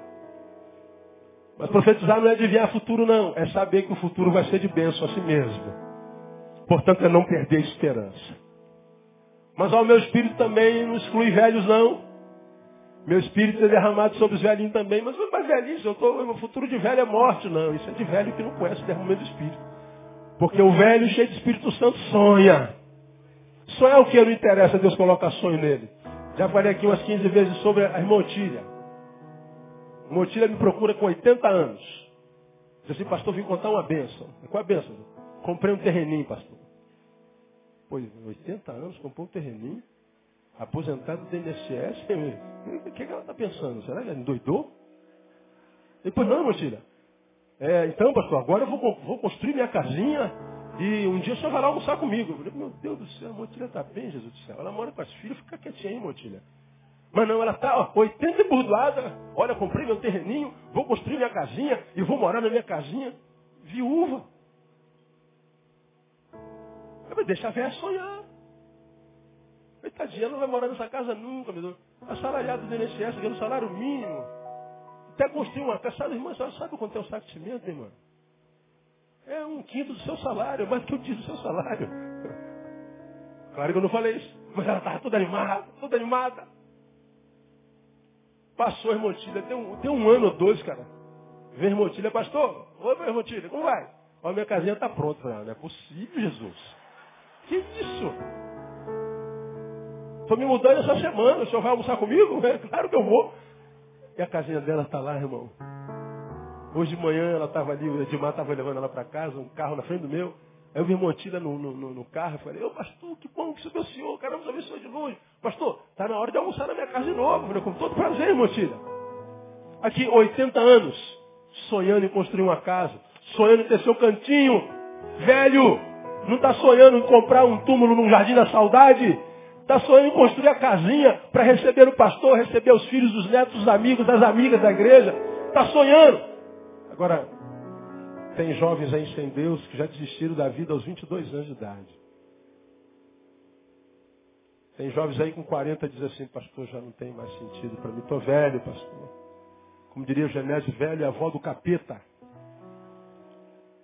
Mas 1.59 1.71
profetizar 1.71 2.21
não 2.21 2.29
é 2.29 2.33
adivinhar 2.33 2.71
futuro, 2.71 3.07
não. 3.07 3.33
É 3.35 3.47
saber 3.47 3.83
que 3.83 3.93
o 3.93 3.97
futuro 3.97 4.31
vai 4.31 4.45
ser 4.45 4.59
de 4.59 4.69
bênção 4.69 5.07
a 5.07 5.09
si 5.09 5.21
mesmo. 5.21 5.87
Portanto, 6.69 7.05
é 7.05 7.09
não 7.09 7.25
perder 7.25 7.57
a 7.57 7.61
esperança. 7.61 8.37
Mas 9.57 9.73
ao 9.73 9.85
meu 9.85 9.99
espírito 9.99 10.37
também 10.37 10.87
não 10.87 10.97
exclui 10.97 11.31
velhos, 11.31 11.67
não. 11.67 12.05
Meu 13.07 13.21
espírito 13.21 13.65
é 13.65 13.69
derramado 13.69 14.17
sobre 14.17 14.37
os 14.37 14.43
velhinhos 14.43 14.73
também. 14.73 15.01
Mas, 15.01 15.17
mas 15.33 15.47
velhinhos, 15.47 15.85
eu 15.85 15.95
tô, 15.95 16.31
o 16.31 16.39
futuro 16.39 16.69
de 16.69 16.77
velho 16.77 17.01
é 17.01 17.05
morte. 17.05 17.49
Não, 17.49 17.75
isso 17.75 17.89
é 17.89 17.93
de 17.93 18.05
velho 18.05 18.33
que 18.33 18.43
não 18.43 18.51
conhece 18.57 18.83
o 18.83 18.87
derramamento 18.87 19.23
do 19.23 19.29
espírito. 19.29 19.76
Porque 20.39 20.61
o 20.61 20.73
velho 20.73 21.09
cheio 21.09 21.29
de 21.29 21.35
Espírito 21.35 21.71
Santo 21.73 21.99
sonha. 22.11 22.75
Sonhar 23.79 24.01
o 24.01 24.07
que 24.07 24.23
não 24.23 24.31
interessa, 24.31 24.79
Deus 24.79 24.95
coloca 24.97 25.31
sonho 25.33 25.59
nele. 25.59 25.89
Já 26.37 26.49
falei 26.49 26.73
aqui 26.73 26.87
umas 26.87 27.03
15 27.03 27.29
vezes 27.29 27.57
sobre 27.59 27.85
a 27.85 27.99
irmã 27.99 28.17
Otília. 28.17 28.63
Motilha 30.11 30.47
me 30.47 30.57
procura 30.57 30.95
com 30.95 31.07
80 31.07 31.49
anos. 31.49 32.07
Diz 32.83 32.93
assim, 32.93 33.05
pastor, 33.05 33.35
vim 33.35 33.43
contar 33.43 33.71
uma 33.71 33.83
benção. 33.83 34.29
Qual 34.51 34.61
é 34.61 34.65
a 34.65 34.67
benção? 34.67 34.95
Comprei 35.43 35.75
um 35.75 35.79
terreninho, 35.79 36.25
pastor. 36.25 36.57
Pois, 37.89 38.05
80 38.27 38.71
anos, 38.73 38.99
comprou 38.99 39.27
um 39.27 39.31
terreninho. 39.31 39.83
Aposentado 40.59 41.25
do 41.25 41.37
INSS. 41.37 42.07
O 42.67 42.91
que, 42.91 43.05
é 43.05 43.07
que 43.07 43.13
ela 43.13 43.21
está 43.21 43.33
pensando? 43.33 43.81
Será 43.85 44.03
que 44.03 44.09
ela 44.09 44.19
endoidou? 44.19 44.73
Depois, 46.03 46.27
não, 46.27 46.43
Motilha. 46.43 46.81
É, 47.59 47.87
então, 47.87 48.13
pastor, 48.13 48.41
agora 48.41 48.65
eu 48.65 48.67
vou, 48.67 48.79
vou, 48.79 49.19
construir 49.19 49.55
minha 49.55 49.69
casinha 49.69 50.33
e 50.79 51.07
um 51.07 51.19
dia 51.21 51.33
o 51.33 51.37
senhor 51.39 51.51
vai 51.51 51.63
lá 51.63 51.69
almoçar 51.69 51.97
comigo. 51.97 52.33
Eu 52.33 52.37
falei, 52.37 52.53
meu 52.55 52.71
Deus 52.71 52.99
do 52.99 53.07
céu, 53.13 53.31
a 53.31 53.33
Motilha 53.33 53.65
está 53.65 53.83
bem, 53.83 54.11
Jesus 54.11 54.31
do 54.31 54.39
céu. 54.41 54.57
Ela 54.59 54.71
mora 54.71 54.93
com 54.93 55.01
as 55.01 55.11
filhas, 55.15 55.39
fica 55.39 55.57
quietinha 55.57 55.95
aí, 55.95 55.99
Motilha. 55.99 56.43
Mas 57.13 57.27
não, 57.27 57.41
ela 57.41 57.53
está 57.53 57.93
80 57.95 58.43
e 58.43 58.49
burdoada. 58.49 59.19
Olha, 59.35 59.55
comprei 59.55 59.87
meu 59.87 59.97
terreninho, 60.01 60.53
vou 60.75 60.85
construir 60.85 61.17
minha 61.17 61.31
casinha 61.31 61.83
e 61.95 62.03
vou 62.03 62.19
morar 62.19 62.43
na 62.43 62.51
minha 62.51 62.63
casinha. 62.63 63.15
Viúva. 63.65 64.25
Eu 67.09 67.25
deixa 67.25 67.49
a 67.49 67.51
velha 67.51 67.71
sonhar. 67.73 68.23
Coitadinha, 69.81 70.25
ela 70.25 70.33
não 70.33 70.41
vai 70.41 70.49
morar 70.49 70.69
nessa 70.69 70.89
casa 70.89 71.15
nunca, 71.15 71.53
meu 71.53 71.63
Deus. 71.63 71.77
Assalariado 72.07 72.67
do 72.67 72.75
INSS, 72.75 73.17
ganhando 73.17 73.39
salário 73.39 73.71
mínimo. 73.71 74.36
Até 75.17 75.31
construir 75.31 75.63
uma 75.63 75.79
casa. 75.79 75.97
Sabe, 75.97 76.15
irmã, 76.15 76.35
sabe 76.35 76.77
quanto 76.77 76.97
é 76.97 77.01
o 77.01 77.05
saco 77.05 77.27
de 77.27 77.33
cimento, 77.33 77.67
irmã? 77.67 77.89
É 79.27 79.45
um 79.47 79.63
quinto 79.63 79.95
do 79.95 80.01
seu 80.01 80.17
salário, 80.19 80.69
mais 80.69 80.85
que 80.85 80.93
eu 80.93 80.99
disse 80.99 81.21
do 81.21 81.25
seu 81.25 81.37
salário. 81.39 81.89
Claro 83.57 83.73
que 83.73 83.79
eu 83.79 83.83
não 83.83 83.89
falei 83.89 84.17
isso. 84.17 84.39
Mas 84.55 84.69
ela 84.69 84.77
estava 84.77 84.99
toda 84.99 85.17
animada, 85.17 85.65
toda 85.81 85.97
animada. 85.97 86.47
Passou 88.55 88.91
a 88.91 88.95
Irmotilha, 88.95 89.43
tem 89.45 89.57
um, 89.57 89.77
tem 89.77 89.91
um 89.91 90.11
ano 90.11 90.27
ou 90.27 90.33
dois, 90.35 90.63
cara. 90.63 90.87
Vem 91.55 91.71
Irmotilha, 91.71 92.11
pastor, 92.11 92.67
oi, 92.79 93.07
Irmotilha, 93.07 93.49
como 93.49 93.63
vai? 93.63 93.89
Ó, 94.23 94.31
minha 94.33 94.45
casinha 94.45 94.75
está 94.75 94.91
pronta. 94.91 95.23
Falei, 95.23 95.39
ah, 95.39 95.45
não 95.45 95.53
é 95.53 95.55
possível, 95.55 96.21
Jesus. 96.21 96.77
Que 97.49 97.57
isso? 97.57 98.13
Estou 100.21 100.37
me 100.37 100.45
mudando 100.45 100.81
essa 100.81 101.01
semana, 101.01 101.43
o 101.43 101.47
senhor 101.47 101.63
vai 101.63 101.71
almoçar 101.71 101.97
comigo? 101.97 102.41
É 102.47 102.59
claro 102.59 102.91
que 102.91 102.97
eu 102.97 103.05
vou. 103.05 103.33
E 104.19 104.23
a 104.23 104.27
casinha 104.27 104.61
dela 104.61 104.83
está 104.83 104.99
lá, 104.99 105.17
irmão. 105.17 105.51
Hoje 106.75 106.97
de 106.97 107.03
manhã 107.03 107.33
ela 107.33 107.45
estava 107.45 107.73
ali, 107.73 107.87
o 107.87 108.03
Edmar 108.03 108.31
estava 108.31 108.55
levando 108.55 108.79
ela 108.79 108.89
para 108.89 109.05
casa, 109.05 109.37
um 109.39 109.49
carro 109.51 109.77
na 109.77 109.83
frente 109.83 110.03
do 110.03 110.09
meu. 110.09 110.33
Aí 110.75 110.81
eu 110.81 110.85
vi 110.87 110.95
Montilha 110.95 111.39
no, 111.39 111.59
no, 111.59 111.73
no 111.73 112.05
carro, 112.07 112.37
e 112.37 112.39
falei, 112.39 112.63
ô 112.63 112.71
pastor, 112.71 113.17
que 113.19 113.29
bom 113.29 113.53
que 113.53 113.63
você 113.63 113.77
é 113.77 113.81
o 113.81 113.85
senhor, 113.85 114.19
caramba, 114.19 114.49
abençoe 114.49 114.81
de 114.81 114.89
longe. 114.89 115.19
Pastor, 115.43 115.81
está 115.91 116.09
na 116.09 116.19
hora 116.19 116.33
de 116.33 116.39
almoçar 116.39 116.67
na 116.67 116.73
minha 116.73 116.87
casa 116.87 117.05
de 117.05 117.15
novo. 117.15 117.47
falei, 117.47 117.63
com 117.63 117.73
todo 117.75 117.95
prazer, 117.95 118.35
Montilha. 118.35 118.77
Aqui, 119.83 120.09
80 120.09 120.59
anos, 120.59 121.19
sonhando 121.69 122.07
em 122.07 122.09
construir 122.09 122.43
uma 122.43 122.57
casa, 122.57 122.95
sonhando 123.37 123.63
em 123.65 123.69
ter 123.69 123.81
seu 123.81 123.95
cantinho, 123.97 124.63
velho, 125.27 125.79
não 126.27 126.37
está 126.37 126.55
sonhando 126.55 126.99
em 126.99 127.03
comprar 127.03 127.45
um 127.45 127.59
túmulo 127.65 127.95
num 127.95 128.09
jardim 128.09 128.35
da 128.35 128.47
saudade, 128.47 129.19
está 129.67 129.81
sonhando 129.81 130.07
em 130.07 130.11
construir 130.13 130.49
a 130.49 130.55
casinha 130.55 131.21
para 131.33 131.43
receber 131.43 131.89
o 131.89 131.97
pastor, 131.97 132.39
receber 132.39 132.73
os 132.73 132.85
filhos, 132.87 133.13
os 133.17 133.29
netos, 133.31 133.61
os 133.61 133.67
amigos, 133.67 134.09
as 134.09 134.23
amigas 134.23 134.63
da 134.63 134.71
igreja. 134.71 135.13
Está 135.49 135.67
sonhando. 135.67 136.21
Agora, 136.93 137.29
tem 138.37 138.55
jovens 138.55 138.95
aí 138.95 139.07
sem 139.15 139.29
Deus 139.31 139.61
que 139.67 139.77
já 139.77 139.87
desistiram 139.87 140.35
da 140.35 140.49
vida 140.49 140.73
aos 140.73 140.85
22 140.85 141.35
anos 141.35 141.47
de 141.47 141.53
idade. 141.53 142.07
Tem 144.77 144.91
jovens 144.91 145.21
aí 145.21 145.33
com 145.33 145.43
40 145.43 145.89
dizem 145.89 146.07
assim, 146.07 146.27
pastor, 146.27 146.67
já 146.67 146.81
não 146.81 146.93
tem 146.93 147.11
mais 147.11 147.31
sentido 147.39 147.77
para 147.79 147.91
mim. 147.91 148.01
Estou 148.01 148.21
velho, 148.21 148.61
pastor. 148.61 149.11
Como 149.91 150.07
diria 150.07 150.27
o 150.27 150.29
Genésio, 150.29 150.73
velho 150.75 151.03
é 151.03 151.07
avó 151.09 151.29
do 151.31 151.41
capeta. 151.41 152.01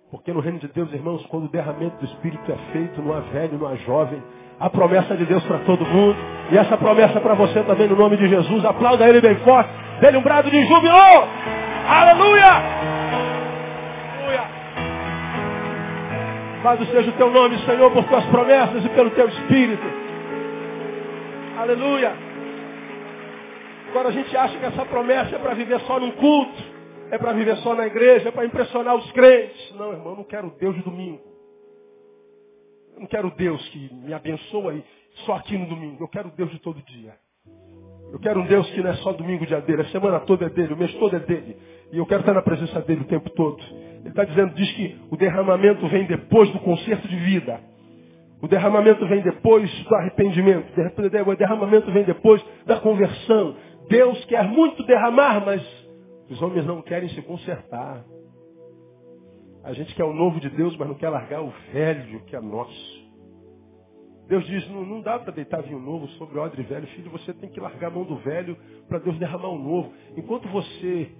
Porque 0.09 0.31
no 0.31 0.39
reino 0.39 0.59
de 0.59 0.67
Deus, 0.67 0.93
irmãos, 0.93 1.25
quando 1.25 1.45
o 1.45 1.49
derramamento 1.49 1.97
do 1.97 2.05
Espírito 2.05 2.49
é 2.49 2.71
feito, 2.71 3.01
não 3.01 3.13
há 3.13 3.19
velho, 3.19 3.57
não 3.57 3.67
há 3.67 3.75
jovem. 3.77 4.21
Há 4.59 4.69
promessa 4.69 5.15
de 5.15 5.25
Deus 5.25 5.43
para 5.43 5.59
todo 5.59 5.85
mundo. 5.85 6.17
E 6.51 6.57
essa 6.57 6.77
promessa 6.77 7.19
para 7.19 7.33
você 7.33 7.61
também 7.63 7.87
no 7.87 7.95
nome 7.95 8.17
de 8.17 8.27
Jesus. 8.27 8.63
Aplauda 8.65 9.07
ele 9.07 9.21
bem 9.21 9.35
forte. 9.37 9.69
Dê-lhe 10.01 10.17
um 10.17 10.21
brado 10.21 10.49
de 10.49 10.65
júbilo. 10.65 10.95
Aleluia! 11.87 12.93
Louvado 16.63 16.85
seja 16.85 17.09
o 17.09 17.13
teu 17.13 17.29
nome, 17.29 17.57
Senhor, 17.65 17.91
por 17.91 18.05
tuas 18.05 18.25
promessas 18.27 18.85
e 18.85 18.89
pelo 18.89 19.11
teu 19.11 19.27
Espírito. 19.27 19.83
Aleluia. 21.57 22.13
Agora 23.89 24.07
a 24.07 24.11
gente 24.11 24.35
acha 24.35 24.57
que 24.57 24.65
essa 24.65 24.85
promessa 24.85 25.35
é 25.35 25.39
para 25.39 25.53
viver 25.55 25.79
só 25.81 25.99
num 25.99 26.11
culto, 26.11 26.63
é 27.11 27.17
para 27.17 27.33
viver 27.33 27.57
só 27.57 27.75
na 27.75 27.85
igreja, 27.85 28.29
é 28.29 28.31
para 28.31 28.45
impressionar 28.45 28.95
os 28.95 29.11
crentes. 29.11 29.75
Não, 29.75 29.91
irmão, 29.91 30.13
eu 30.13 30.15
não 30.15 30.23
quero 30.23 30.53
Deus 30.57 30.73
de 30.73 30.81
domingo. 30.83 31.19
Eu 32.95 33.01
não 33.01 33.07
quero 33.07 33.31
Deus 33.31 33.67
que 33.69 33.93
me 33.93 34.13
abençoa 34.13 34.75
só 35.25 35.35
aqui 35.35 35.57
no 35.57 35.65
domingo. 35.67 36.03
Eu 36.03 36.07
quero 36.07 36.29
Deus 36.31 36.51
de 36.51 36.59
todo 36.59 36.81
dia. 36.83 37.15
Eu 38.11 38.19
quero 38.19 38.41
um 38.41 38.45
Deus 38.45 38.69
que 38.69 38.81
não 38.81 38.91
é 38.91 38.93
só 38.97 39.11
domingo 39.11 39.43
dia 39.43 39.59
dele, 39.59 39.81
a 39.81 39.85
semana 39.85 40.19
toda 40.19 40.45
é 40.45 40.49
dele, 40.49 40.73
o 40.73 40.77
mês 40.77 40.93
todo 40.95 41.15
é 41.15 41.19
dele. 41.19 41.57
E 41.91 41.97
eu 41.97 42.05
quero 42.05 42.19
estar 42.19 42.33
na 42.33 42.43
presença 42.43 42.79
dele 42.81 43.01
o 43.01 43.05
tempo 43.05 43.27
todo. 43.31 43.59
Ele 44.01 44.09
está 44.09 44.23
dizendo, 44.23 44.53
diz 44.53 44.71
que 44.73 44.99
o 45.09 45.17
derramamento 45.17 45.87
vem 45.87 46.05
depois 46.05 46.47
do 46.51 46.59
concerto 46.59 47.07
de 47.07 47.15
vida. 47.15 47.59
O 48.39 48.47
derramamento 48.47 49.07
vem 49.07 49.21
depois 49.21 49.67
do 49.85 49.95
arrependimento. 49.95 50.67
O 51.25 51.35
derramamento 51.35 51.91
vem 51.91 52.03
depois 52.03 52.45
da 52.67 52.79
conversão. 52.79 53.55
Deus 53.89 54.23
quer 54.25 54.43
muito 54.43 54.83
derramar, 54.83 55.43
mas 55.43 55.63
os 56.29 56.39
homens 56.39 56.67
não 56.67 56.83
querem 56.83 57.09
se 57.09 57.21
consertar. 57.23 58.03
A 59.63 59.71
gente 59.71 59.95
quer 59.95 60.03
o 60.03 60.13
novo 60.13 60.39
de 60.39 60.49
Deus, 60.49 60.75
mas 60.75 60.87
não 60.87 60.95
quer 60.95 61.09
largar 61.09 61.41
o 61.41 61.53
velho 61.71 62.19
que 62.25 62.35
é 62.35 62.41
nosso. 62.41 63.03
Deus 64.27 64.45
diz, 64.45 64.69
não, 64.69 64.85
não 64.85 65.01
dá 65.01 65.19
para 65.19 65.33
deitar 65.33 65.61
vinho 65.61 65.79
novo 65.79 66.07
sobre 66.09 66.37
odre 66.37 66.63
velho. 66.63 66.87
Filho, 66.87 67.11
você 67.11 67.33
tem 67.33 67.49
que 67.49 67.59
largar 67.59 67.87
a 67.87 67.91
mão 67.91 68.03
do 68.03 68.17
velho 68.17 68.57
para 68.87 68.99
Deus 68.99 69.17
derramar 69.17 69.49
o 69.49 69.57
novo. 69.57 69.93
Enquanto 70.17 70.47
você, 70.49 71.11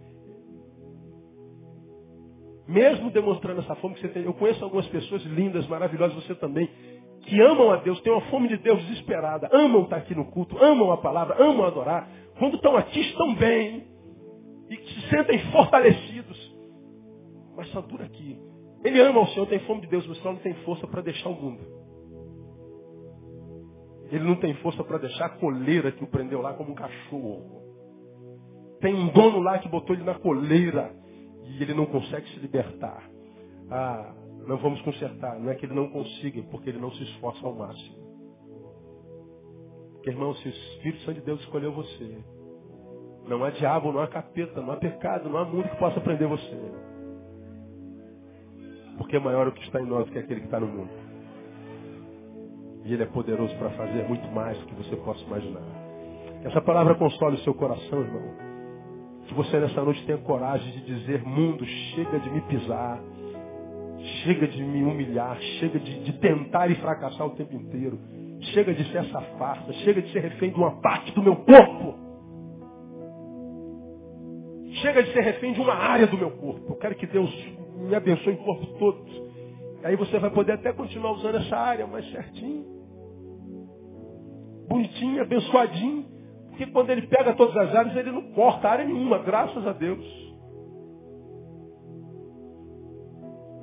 mesmo 2.68 3.12
demonstrando 3.12 3.62
essa 3.62 3.76
fome 3.76 3.96
que 3.96 4.02
você 4.02 4.10
tem, 4.10 4.24
eu 4.24 4.34
conheço 4.34 4.64
algumas 4.64 4.88
pessoas 4.88 5.24
lindas, 5.24 5.68
maravilhosas, 5.68 6.16
você 6.24 6.36
também, 6.36 6.70
que 7.22 7.40
amam 7.42 7.72
a 7.72 7.78
Deus, 7.78 8.02
têm 8.02 8.12
uma 8.12 8.22
fome 8.30 8.50
de 8.50 8.58
Deus 8.58 8.82
desesperada, 8.88 9.50
amam 9.54 9.84
estar 9.84 9.98
aqui 9.98 10.16
no 10.16 10.26
culto, 10.26 10.58
amam 10.62 10.92
a 10.92 10.98
palavra, 10.98 11.42
amam 11.42 11.66
adorar. 11.66 12.10
Quando 12.38 12.56
estão 12.56 12.76
aqui, 12.76 13.00
estão 13.00 13.36
bem 13.36 13.88
e 14.70 14.78
se 14.78 15.10
sentem 15.10 15.40
fortalecidos. 15.52 16.13
Mas 17.56 17.70
só 17.70 17.82
dura 17.82 18.06
aqui. 18.06 18.40
Ele 18.84 19.00
ama 19.00 19.22
o 19.22 19.28
Senhor, 19.28 19.48
tem 19.48 19.60
fome 19.60 19.82
de 19.82 19.88
Deus, 19.88 20.06
mas 20.08 20.18
só 20.18 20.32
não 20.32 20.40
tem 20.40 20.54
força 20.66 20.86
para 20.88 21.02
deixar 21.02 21.30
o 21.30 21.42
mundo. 21.42 21.62
Ele 24.12 24.24
não 24.24 24.36
tem 24.36 24.54
força 24.56 24.84
para 24.84 24.98
deixar 24.98 25.26
a 25.26 25.30
coleira 25.30 25.92
que 25.92 26.04
o 26.04 26.08
prendeu 26.08 26.42
lá 26.42 26.54
como 26.54 26.72
um 26.72 26.76
cachorro. 26.76 27.62
Tem 28.80 28.94
um 28.94 29.08
dono 29.08 29.40
lá 29.40 29.60
que 29.60 29.70
botou 29.70 29.96
ele 29.96 30.04
na 30.04 30.16
coleira 30.16 30.94
e 31.46 31.64
ele 31.64 31.74
não 31.74 31.86
consegue 31.86 32.28
se 32.30 32.40
libertar. 32.40 33.10
Ah, 33.72 34.14
não 34.46 34.58
vamos 34.58 34.82
consertar. 34.82 35.40
Não 35.40 35.50
é 35.50 35.56
que 35.56 35.66
ele 35.66 35.74
não 35.74 35.90
consiga, 35.90 36.44
porque 36.44 36.70
ele 36.70 36.80
não 36.80 36.92
se 36.92 37.04
esforça 37.04 37.46
ao 37.46 37.56
máximo. 37.56 38.04
Porque, 39.94 40.10
irmão, 40.10 40.36
se 40.36 40.48
o 40.48 40.52
Espírito 40.52 41.04
Santo 41.04 41.20
de 41.20 41.26
Deus 41.26 41.40
escolheu 41.40 41.72
você, 41.72 42.18
não 43.26 43.42
há 43.44 43.52
diabo, 43.52 43.92
não 43.92 44.02
há 44.02 44.08
capeta, 44.08 44.62
não 44.62 44.74
há 44.74 44.76
pecado, 44.76 45.30
não 45.30 45.38
há 45.38 45.46
mundo 45.46 45.70
que 45.70 45.78
possa 45.78 46.02
prender 46.02 46.28
você. 46.28 46.93
Porque 48.98 49.16
é 49.16 49.20
maior 49.20 49.48
o 49.48 49.52
que 49.52 49.64
está 49.64 49.82
em 49.82 49.86
nós 49.86 50.06
do 50.06 50.12
que 50.12 50.20
aquele 50.20 50.42
que 50.42 50.46
está 50.46 50.60
no 50.60 50.68
mundo. 50.68 50.90
E 52.86 52.94
Ele 52.94 53.04
é 53.04 53.06
poderoso 53.06 53.56
para 53.56 53.70
fazer 53.72 54.08
muito 54.08 54.28
mais 54.32 54.58
do 54.60 54.66
que 54.66 54.76
você 54.76 54.96
possa 54.98 55.24
imaginar. 55.24 55.62
Que 56.42 56.48
essa 56.48 56.62
palavra 56.62 56.96
console 56.96 57.36
o 57.36 57.40
seu 57.40 57.54
coração, 57.54 58.02
irmão. 58.02 58.34
Que 59.28 59.34
você 59.34 59.58
nessa 59.60 59.82
noite 59.82 60.06
tenha 60.06 60.18
coragem 60.18 60.70
de 60.72 60.82
dizer, 60.82 61.24
mundo, 61.24 61.66
chega 61.66 62.20
de 62.20 62.30
me 62.30 62.42
pisar. 62.42 63.02
Chega 64.24 64.48
de 64.48 64.62
me 64.62 64.84
humilhar. 64.84 65.38
Chega 65.60 65.80
de, 65.80 66.04
de 66.04 66.14
tentar 66.20 66.70
e 66.70 66.76
fracassar 66.76 67.26
o 67.26 67.32
tempo 67.32 67.56
inteiro. 67.56 67.98
Chega 68.54 68.74
de 68.74 68.84
ser 68.92 68.98
essa 68.98 69.22
farsa. 69.38 69.72
Chega 69.74 70.02
de 70.02 70.12
ser 70.12 70.20
refém 70.20 70.52
de 70.52 70.58
uma 70.58 70.82
parte 70.82 71.14
do 71.14 71.24
meu 71.24 71.38
corpo. 71.38 71.96
Chega 74.82 75.04
de 75.04 75.14
ser 75.14 75.22
refém 75.22 75.54
de 75.54 75.62
uma 75.62 75.74
área 75.74 76.08
do 76.08 76.18
meu 76.18 76.32
corpo. 76.32 76.74
Eu 76.74 76.76
quero 76.76 76.96
que 76.96 77.08
Deus 77.08 77.32
me 77.84 77.96
abençoe 77.96 78.34
o 78.34 78.38
corpo 78.38 78.66
todo. 78.80 79.06
Aí 79.84 79.96
você 79.96 80.18
vai 80.18 80.30
poder 80.30 80.54
até 80.54 80.72
continuar 80.72 81.12
usando 81.12 81.36
essa 81.36 81.58
área 81.58 81.86
mais 81.86 82.10
certinho. 82.12 82.66
Bonitinho, 84.68 85.22
abençoadinho. 85.22 86.06
Porque 86.50 86.68
quando 86.68 86.90
ele 86.90 87.08
pega 87.08 87.34
todas 87.34 87.56
as 87.58 87.76
áreas, 87.76 87.96
ele 87.96 88.12
não 88.12 88.32
corta 88.34 88.70
área 88.70 88.86
nenhuma, 88.86 89.18
graças 89.20 89.66
a 89.68 89.74
Deus. 89.74 90.06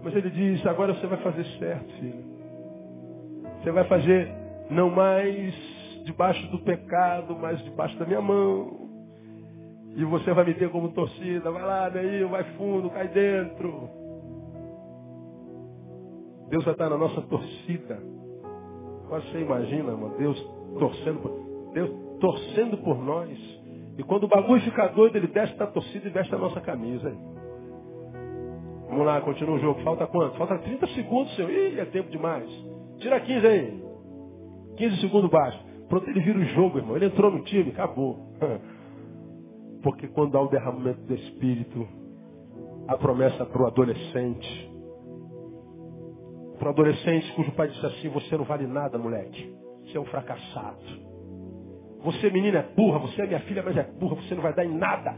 Mas 0.02 0.14
ele 0.14 0.30
diz, 0.30 0.66
agora 0.66 0.94
você 0.94 1.06
vai 1.06 1.18
fazer 1.18 1.44
certo, 1.58 1.92
filho. 1.94 2.24
Você 3.62 3.70
vai 3.70 3.84
fazer 3.84 4.30
não 4.70 4.90
mais 4.90 5.54
debaixo 6.04 6.46
do 6.48 6.58
pecado, 6.60 7.36
mas 7.38 7.62
debaixo 7.64 7.98
da 7.98 8.06
minha 8.06 8.20
mão. 8.20 8.88
E 9.96 10.04
você 10.04 10.32
vai 10.32 10.44
me 10.44 10.54
ter 10.54 10.70
como 10.70 10.92
torcida. 10.92 11.50
Vai 11.50 11.62
lá, 11.62 11.88
daí, 11.88 12.24
vai 12.24 12.44
fundo, 12.54 12.90
cai 12.90 13.08
dentro. 13.08 13.99
Deus 16.50 16.64
vai 16.64 16.74
estar 16.74 16.90
na 16.90 16.98
nossa 16.98 17.22
torcida. 17.22 18.02
Você 19.08 19.38
imagina, 19.38 19.96
mano, 19.96 20.16
Deus 20.18 20.38
torcendo 20.78 21.20
por, 21.20 21.72
Deus 21.72 21.90
torcendo 22.20 22.76
por 22.78 23.02
nós. 23.02 23.38
E 23.96 24.02
quando 24.02 24.24
o 24.24 24.28
bagulho 24.28 24.60
fica 24.62 24.88
doido, 24.88 25.16
ele 25.16 25.28
desce 25.28 25.56
da 25.56 25.66
torcida 25.66 26.08
e 26.08 26.10
veste 26.10 26.34
a 26.34 26.38
nossa 26.38 26.60
camisa. 26.60 27.10
Vamos 28.88 29.06
lá, 29.06 29.20
continua 29.20 29.56
o 29.56 29.58
jogo. 29.60 29.80
Falta 29.82 30.06
quanto? 30.06 30.36
Falta 30.36 30.58
30 30.58 30.86
segundos, 30.88 31.34
senhor. 31.36 31.50
Ih, 31.50 31.78
é 31.78 31.84
tempo 31.84 32.10
demais. 32.10 32.48
Tira 32.98 33.20
15 33.20 33.46
aí. 33.46 33.84
15 34.76 35.00
segundos 35.00 35.30
baixo. 35.30 35.58
Pronto, 35.88 36.08
ele 36.08 36.20
vira 36.20 36.38
o 36.38 36.44
jogo, 36.46 36.78
irmão. 36.78 36.96
Ele 36.96 37.06
entrou 37.06 37.30
no 37.30 37.44
time, 37.44 37.70
acabou. 37.70 38.18
Porque 39.82 40.08
quando 40.08 40.36
há 40.36 40.42
o 40.42 40.48
derramamento 40.48 41.00
do 41.02 41.14
Espírito, 41.14 41.86
a 42.88 42.96
promessa 42.96 43.46
para 43.46 43.62
o 43.62 43.66
adolescente, 43.66 44.69
para 46.60 46.70
adolescentes 46.70 47.30
cujo 47.30 47.50
pai 47.52 47.68
disse 47.68 47.84
assim, 47.84 48.08
você 48.10 48.36
não 48.36 48.44
vale 48.44 48.66
nada, 48.66 48.98
moleque. 48.98 49.50
Você 49.82 49.96
é 49.96 50.00
um 50.00 50.04
fracassado. 50.04 50.84
Você, 52.04 52.30
menina, 52.30 52.58
é 52.58 52.62
burra, 52.62 52.98
você 52.98 53.22
é 53.22 53.26
minha 53.26 53.40
filha, 53.40 53.62
mas 53.62 53.76
é 53.76 53.82
burra, 53.82 54.16
você 54.16 54.34
não 54.34 54.42
vai 54.42 54.52
dar 54.52 54.64
em 54.64 54.76
nada. 54.76 55.14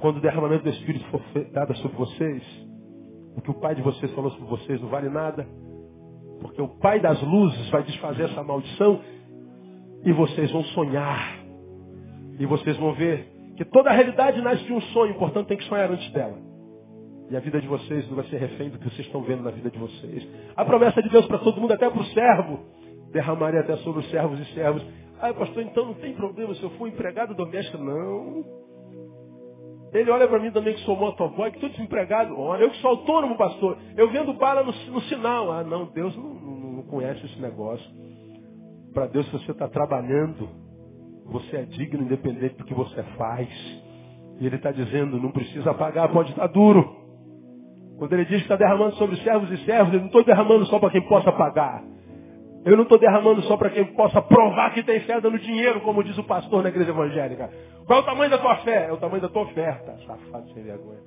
Quando 0.00 0.16
o 0.16 0.20
derramamento 0.20 0.64
do 0.64 0.70
Espírito 0.70 1.04
for 1.10 1.20
dado 1.52 1.76
sobre 1.76 1.96
vocês, 1.98 2.42
o 3.36 3.42
que 3.42 3.50
o 3.50 3.54
pai 3.54 3.74
de 3.74 3.82
vocês 3.82 4.10
falou 4.12 4.30
sobre 4.30 4.46
vocês 4.46 4.80
não 4.80 4.88
vale 4.88 5.10
nada. 5.10 5.46
Porque 6.40 6.60
o 6.60 6.68
pai 6.78 6.98
das 6.98 7.20
luzes 7.22 7.70
vai 7.70 7.82
desfazer 7.82 8.24
essa 8.24 8.42
maldição 8.42 9.00
e 10.02 10.12
vocês 10.12 10.50
vão 10.50 10.64
sonhar. 10.64 11.38
E 12.38 12.46
vocês 12.46 12.76
vão 12.78 12.94
ver 12.94 13.28
que 13.56 13.66
toda 13.66 13.90
a 13.90 13.92
realidade 13.92 14.40
nasce 14.40 14.64
de 14.64 14.72
um 14.72 14.80
sonho, 14.80 15.14
portanto 15.14 15.46
tem 15.46 15.58
que 15.58 15.64
sonhar 15.64 15.90
antes 15.90 16.10
dela. 16.12 16.38
E 17.30 17.36
a 17.36 17.40
vida 17.40 17.60
de 17.60 17.66
vocês 17.66 18.06
não 18.08 18.16
vai 18.16 18.26
ser 18.26 18.36
refém 18.36 18.68
do 18.68 18.78
que 18.78 18.84
vocês 18.84 19.06
estão 19.06 19.22
vendo 19.22 19.42
na 19.42 19.50
vida 19.50 19.70
de 19.70 19.78
vocês. 19.78 20.26
A 20.56 20.64
promessa 20.64 21.02
de 21.02 21.08
Deus 21.08 21.26
para 21.26 21.38
todo 21.38 21.60
mundo, 21.60 21.72
até 21.72 21.88
para 21.88 22.00
o 22.00 22.04
servo, 22.06 22.60
derramaria 23.12 23.60
até 23.60 23.76
sobre 23.78 24.00
os 24.00 24.10
servos 24.10 24.38
e 24.40 24.54
servos. 24.54 24.84
Ah, 25.20 25.32
pastor, 25.32 25.62
então 25.62 25.86
não 25.86 25.94
tem 25.94 26.12
problema 26.14 26.54
se 26.54 26.62
eu 26.62 26.70
for 26.70 26.86
empregado 26.86 27.34
doméstico. 27.34 27.78
Não. 27.78 28.44
Ele 29.92 30.10
olha 30.10 30.26
para 30.26 30.40
mim 30.40 30.50
também 30.50 30.74
que 30.74 30.80
sou 30.80 30.96
motoboy, 30.96 31.50
que 31.50 31.56
estou 31.56 31.70
desempregado. 31.70 32.38
Olha, 32.38 32.64
eu 32.64 32.70
que 32.70 32.76
sou 32.78 32.90
autônomo, 32.90 33.36
pastor. 33.36 33.78
Eu 33.96 34.10
vendo 34.10 34.34
bala 34.34 34.62
no, 34.62 34.72
no 34.92 35.00
sinal. 35.02 35.52
Ah, 35.52 35.62
não, 35.62 35.86
Deus 35.86 36.14
não, 36.16 36.34
não, 36.34 36.72
não 36.72 36.82
conhece 36.82 37.24
esse 37.24 37.40
negócio. 37.40 37.88
Para 38.92 39.06
Deus, 39.06 39.24
se 39.26 39.32
você 39.32 39.52
está 39.52 39.68
trabalhando, 39.68 40.48
você 41.26 41.58
é 41.58 41.62
digno, 41.62 42.02
independente 42.02 42.56
do 42.56 42.64
que 42.64 42.74
você 42.74 43.02
faz. 43.16 43.48
E 44.40 44.46
Ele 44.46 44.56
está 44.56 44.72
dizendo, 44.72 45.18
não 45.18 45.30
precisa 45.30 45.72
pagar, 45.72 46.12
pode 46.12 46.30
estar 46.30 46.48
duro. 46.48 47.03
Quando 47.98 48.12
ele 48.12 48.24
diz 48.24 48.38
que 48.38 48.42
está 48.42 48.56
derramando 48.56 48.94
sobre 48.96 49.16
servos 49.16 49.50
e 49.50 49.64
servos, 49.64 49.92
ele 49.92 50.00
não 50.00 50.06
estou 50.06 50.24
derramando 50.24 50.66
só 50.66 50.78
para 50.78 50.90
quem 50.90 51.02
possa 51.02 51.30
pagar. 51.32 51.82
Eu 52.64 52.76
não 52.76 52.84
estou 52.84 52.98
derramando 52.98 53.42
só 53.42 53.56
para 53.56 53.70
quem 53.70 53.84
possa 53.94 54.22
provar 54.22 54.72
que 54.72 54.82
tem 54.82 55.00
fé 55.00 55.20
dando 55.20 55.38
dinheiro, 55.38 55.80
como 55.82 56.02
diz 56.02 56.16
o 56.16 56.24
pastor 56.24 56.62
na 56.62 56.70
igreja 56.70 56.90
evangélica. 56.90 57.50
Qual 57.86 57.98
é 57.98 58.02
o 58.02 58.04
tamanho 58.04 58.30
da 58.30 58.38
tua 58.38 58.56
fé? 58.56 58.86
É 58.88 58.92
o 58.92 58.96
tamanho 58.96 59.20
da 59.20 59.28
tua 59.28 59.42
oferta. 59.42 59.96
Safado 60.06 60.48
sem 60.54 60.62
vergonha. 60.62 61.00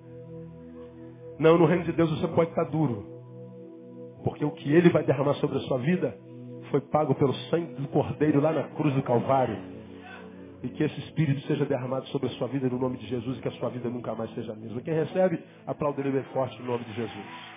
Não, 1.40 1.58
no 1.58 1.66
reino 1.66 1.84
de 1.84 1.92
Deus 1.92 2.12
você 2.12 2.28
pode 2.28 2.52
estar 2.52 2.66
duro. 2.66 3.06
Porque 4.24 4.46
o 4.46 4.52
que 4.52 4.72
ele 4.72 4.90
vai 4.90 5.04
derramar 5.04 5.34
sobre 5.36 5.58
a 5.58 5.62
sua 5.62 5.80
vida 5.80 6.16
foi 6.70 6.82
pago 6.82 7.16
pelo 7.16 7.34
sangue 7.50 7.74
do 7.74 7.88
Cordeiro 7.88 8.40
lá 8.40 8.52
na 8.52 8.64
cruz 8.64 8.94
do 8.94 9.02
Calvário. 9.02 9.58
E 10.68 10.69
que 10.69 10.84
esse 10.84 10.99
Espírito 10.99 11.39
seja 11.48 11.65
derramado 11.65 12.06
sobre 12.07 12.27
a 12.27 12.31
sua 12.31 12.48
vida 12.49 12.68
no 12.68 12.77
nome 12.77 12.98
de 12.98 13.07
Jesus 13.07 13.38
e 13.38 13.41
que 13.41 13.48
a 13.48 13.52
sua 13.52 13.69
vida 13.69 13.89
nunca 13.89 14.14
mais 14.14 14.30
seja 14.35 14.52
a 14.52 14.56
mesma. 14.56 14.81
Quem 14.81 14.94
recebe, 14.94 15.39
aplaude 15.65 16.02
ele 16.02 16.11
bem 16.11 16.23
forte 16.34 16.61
no 16.61 16.68
nome 16.68 16.84
de 16.84 16.94
Jesus. 16.94 17.57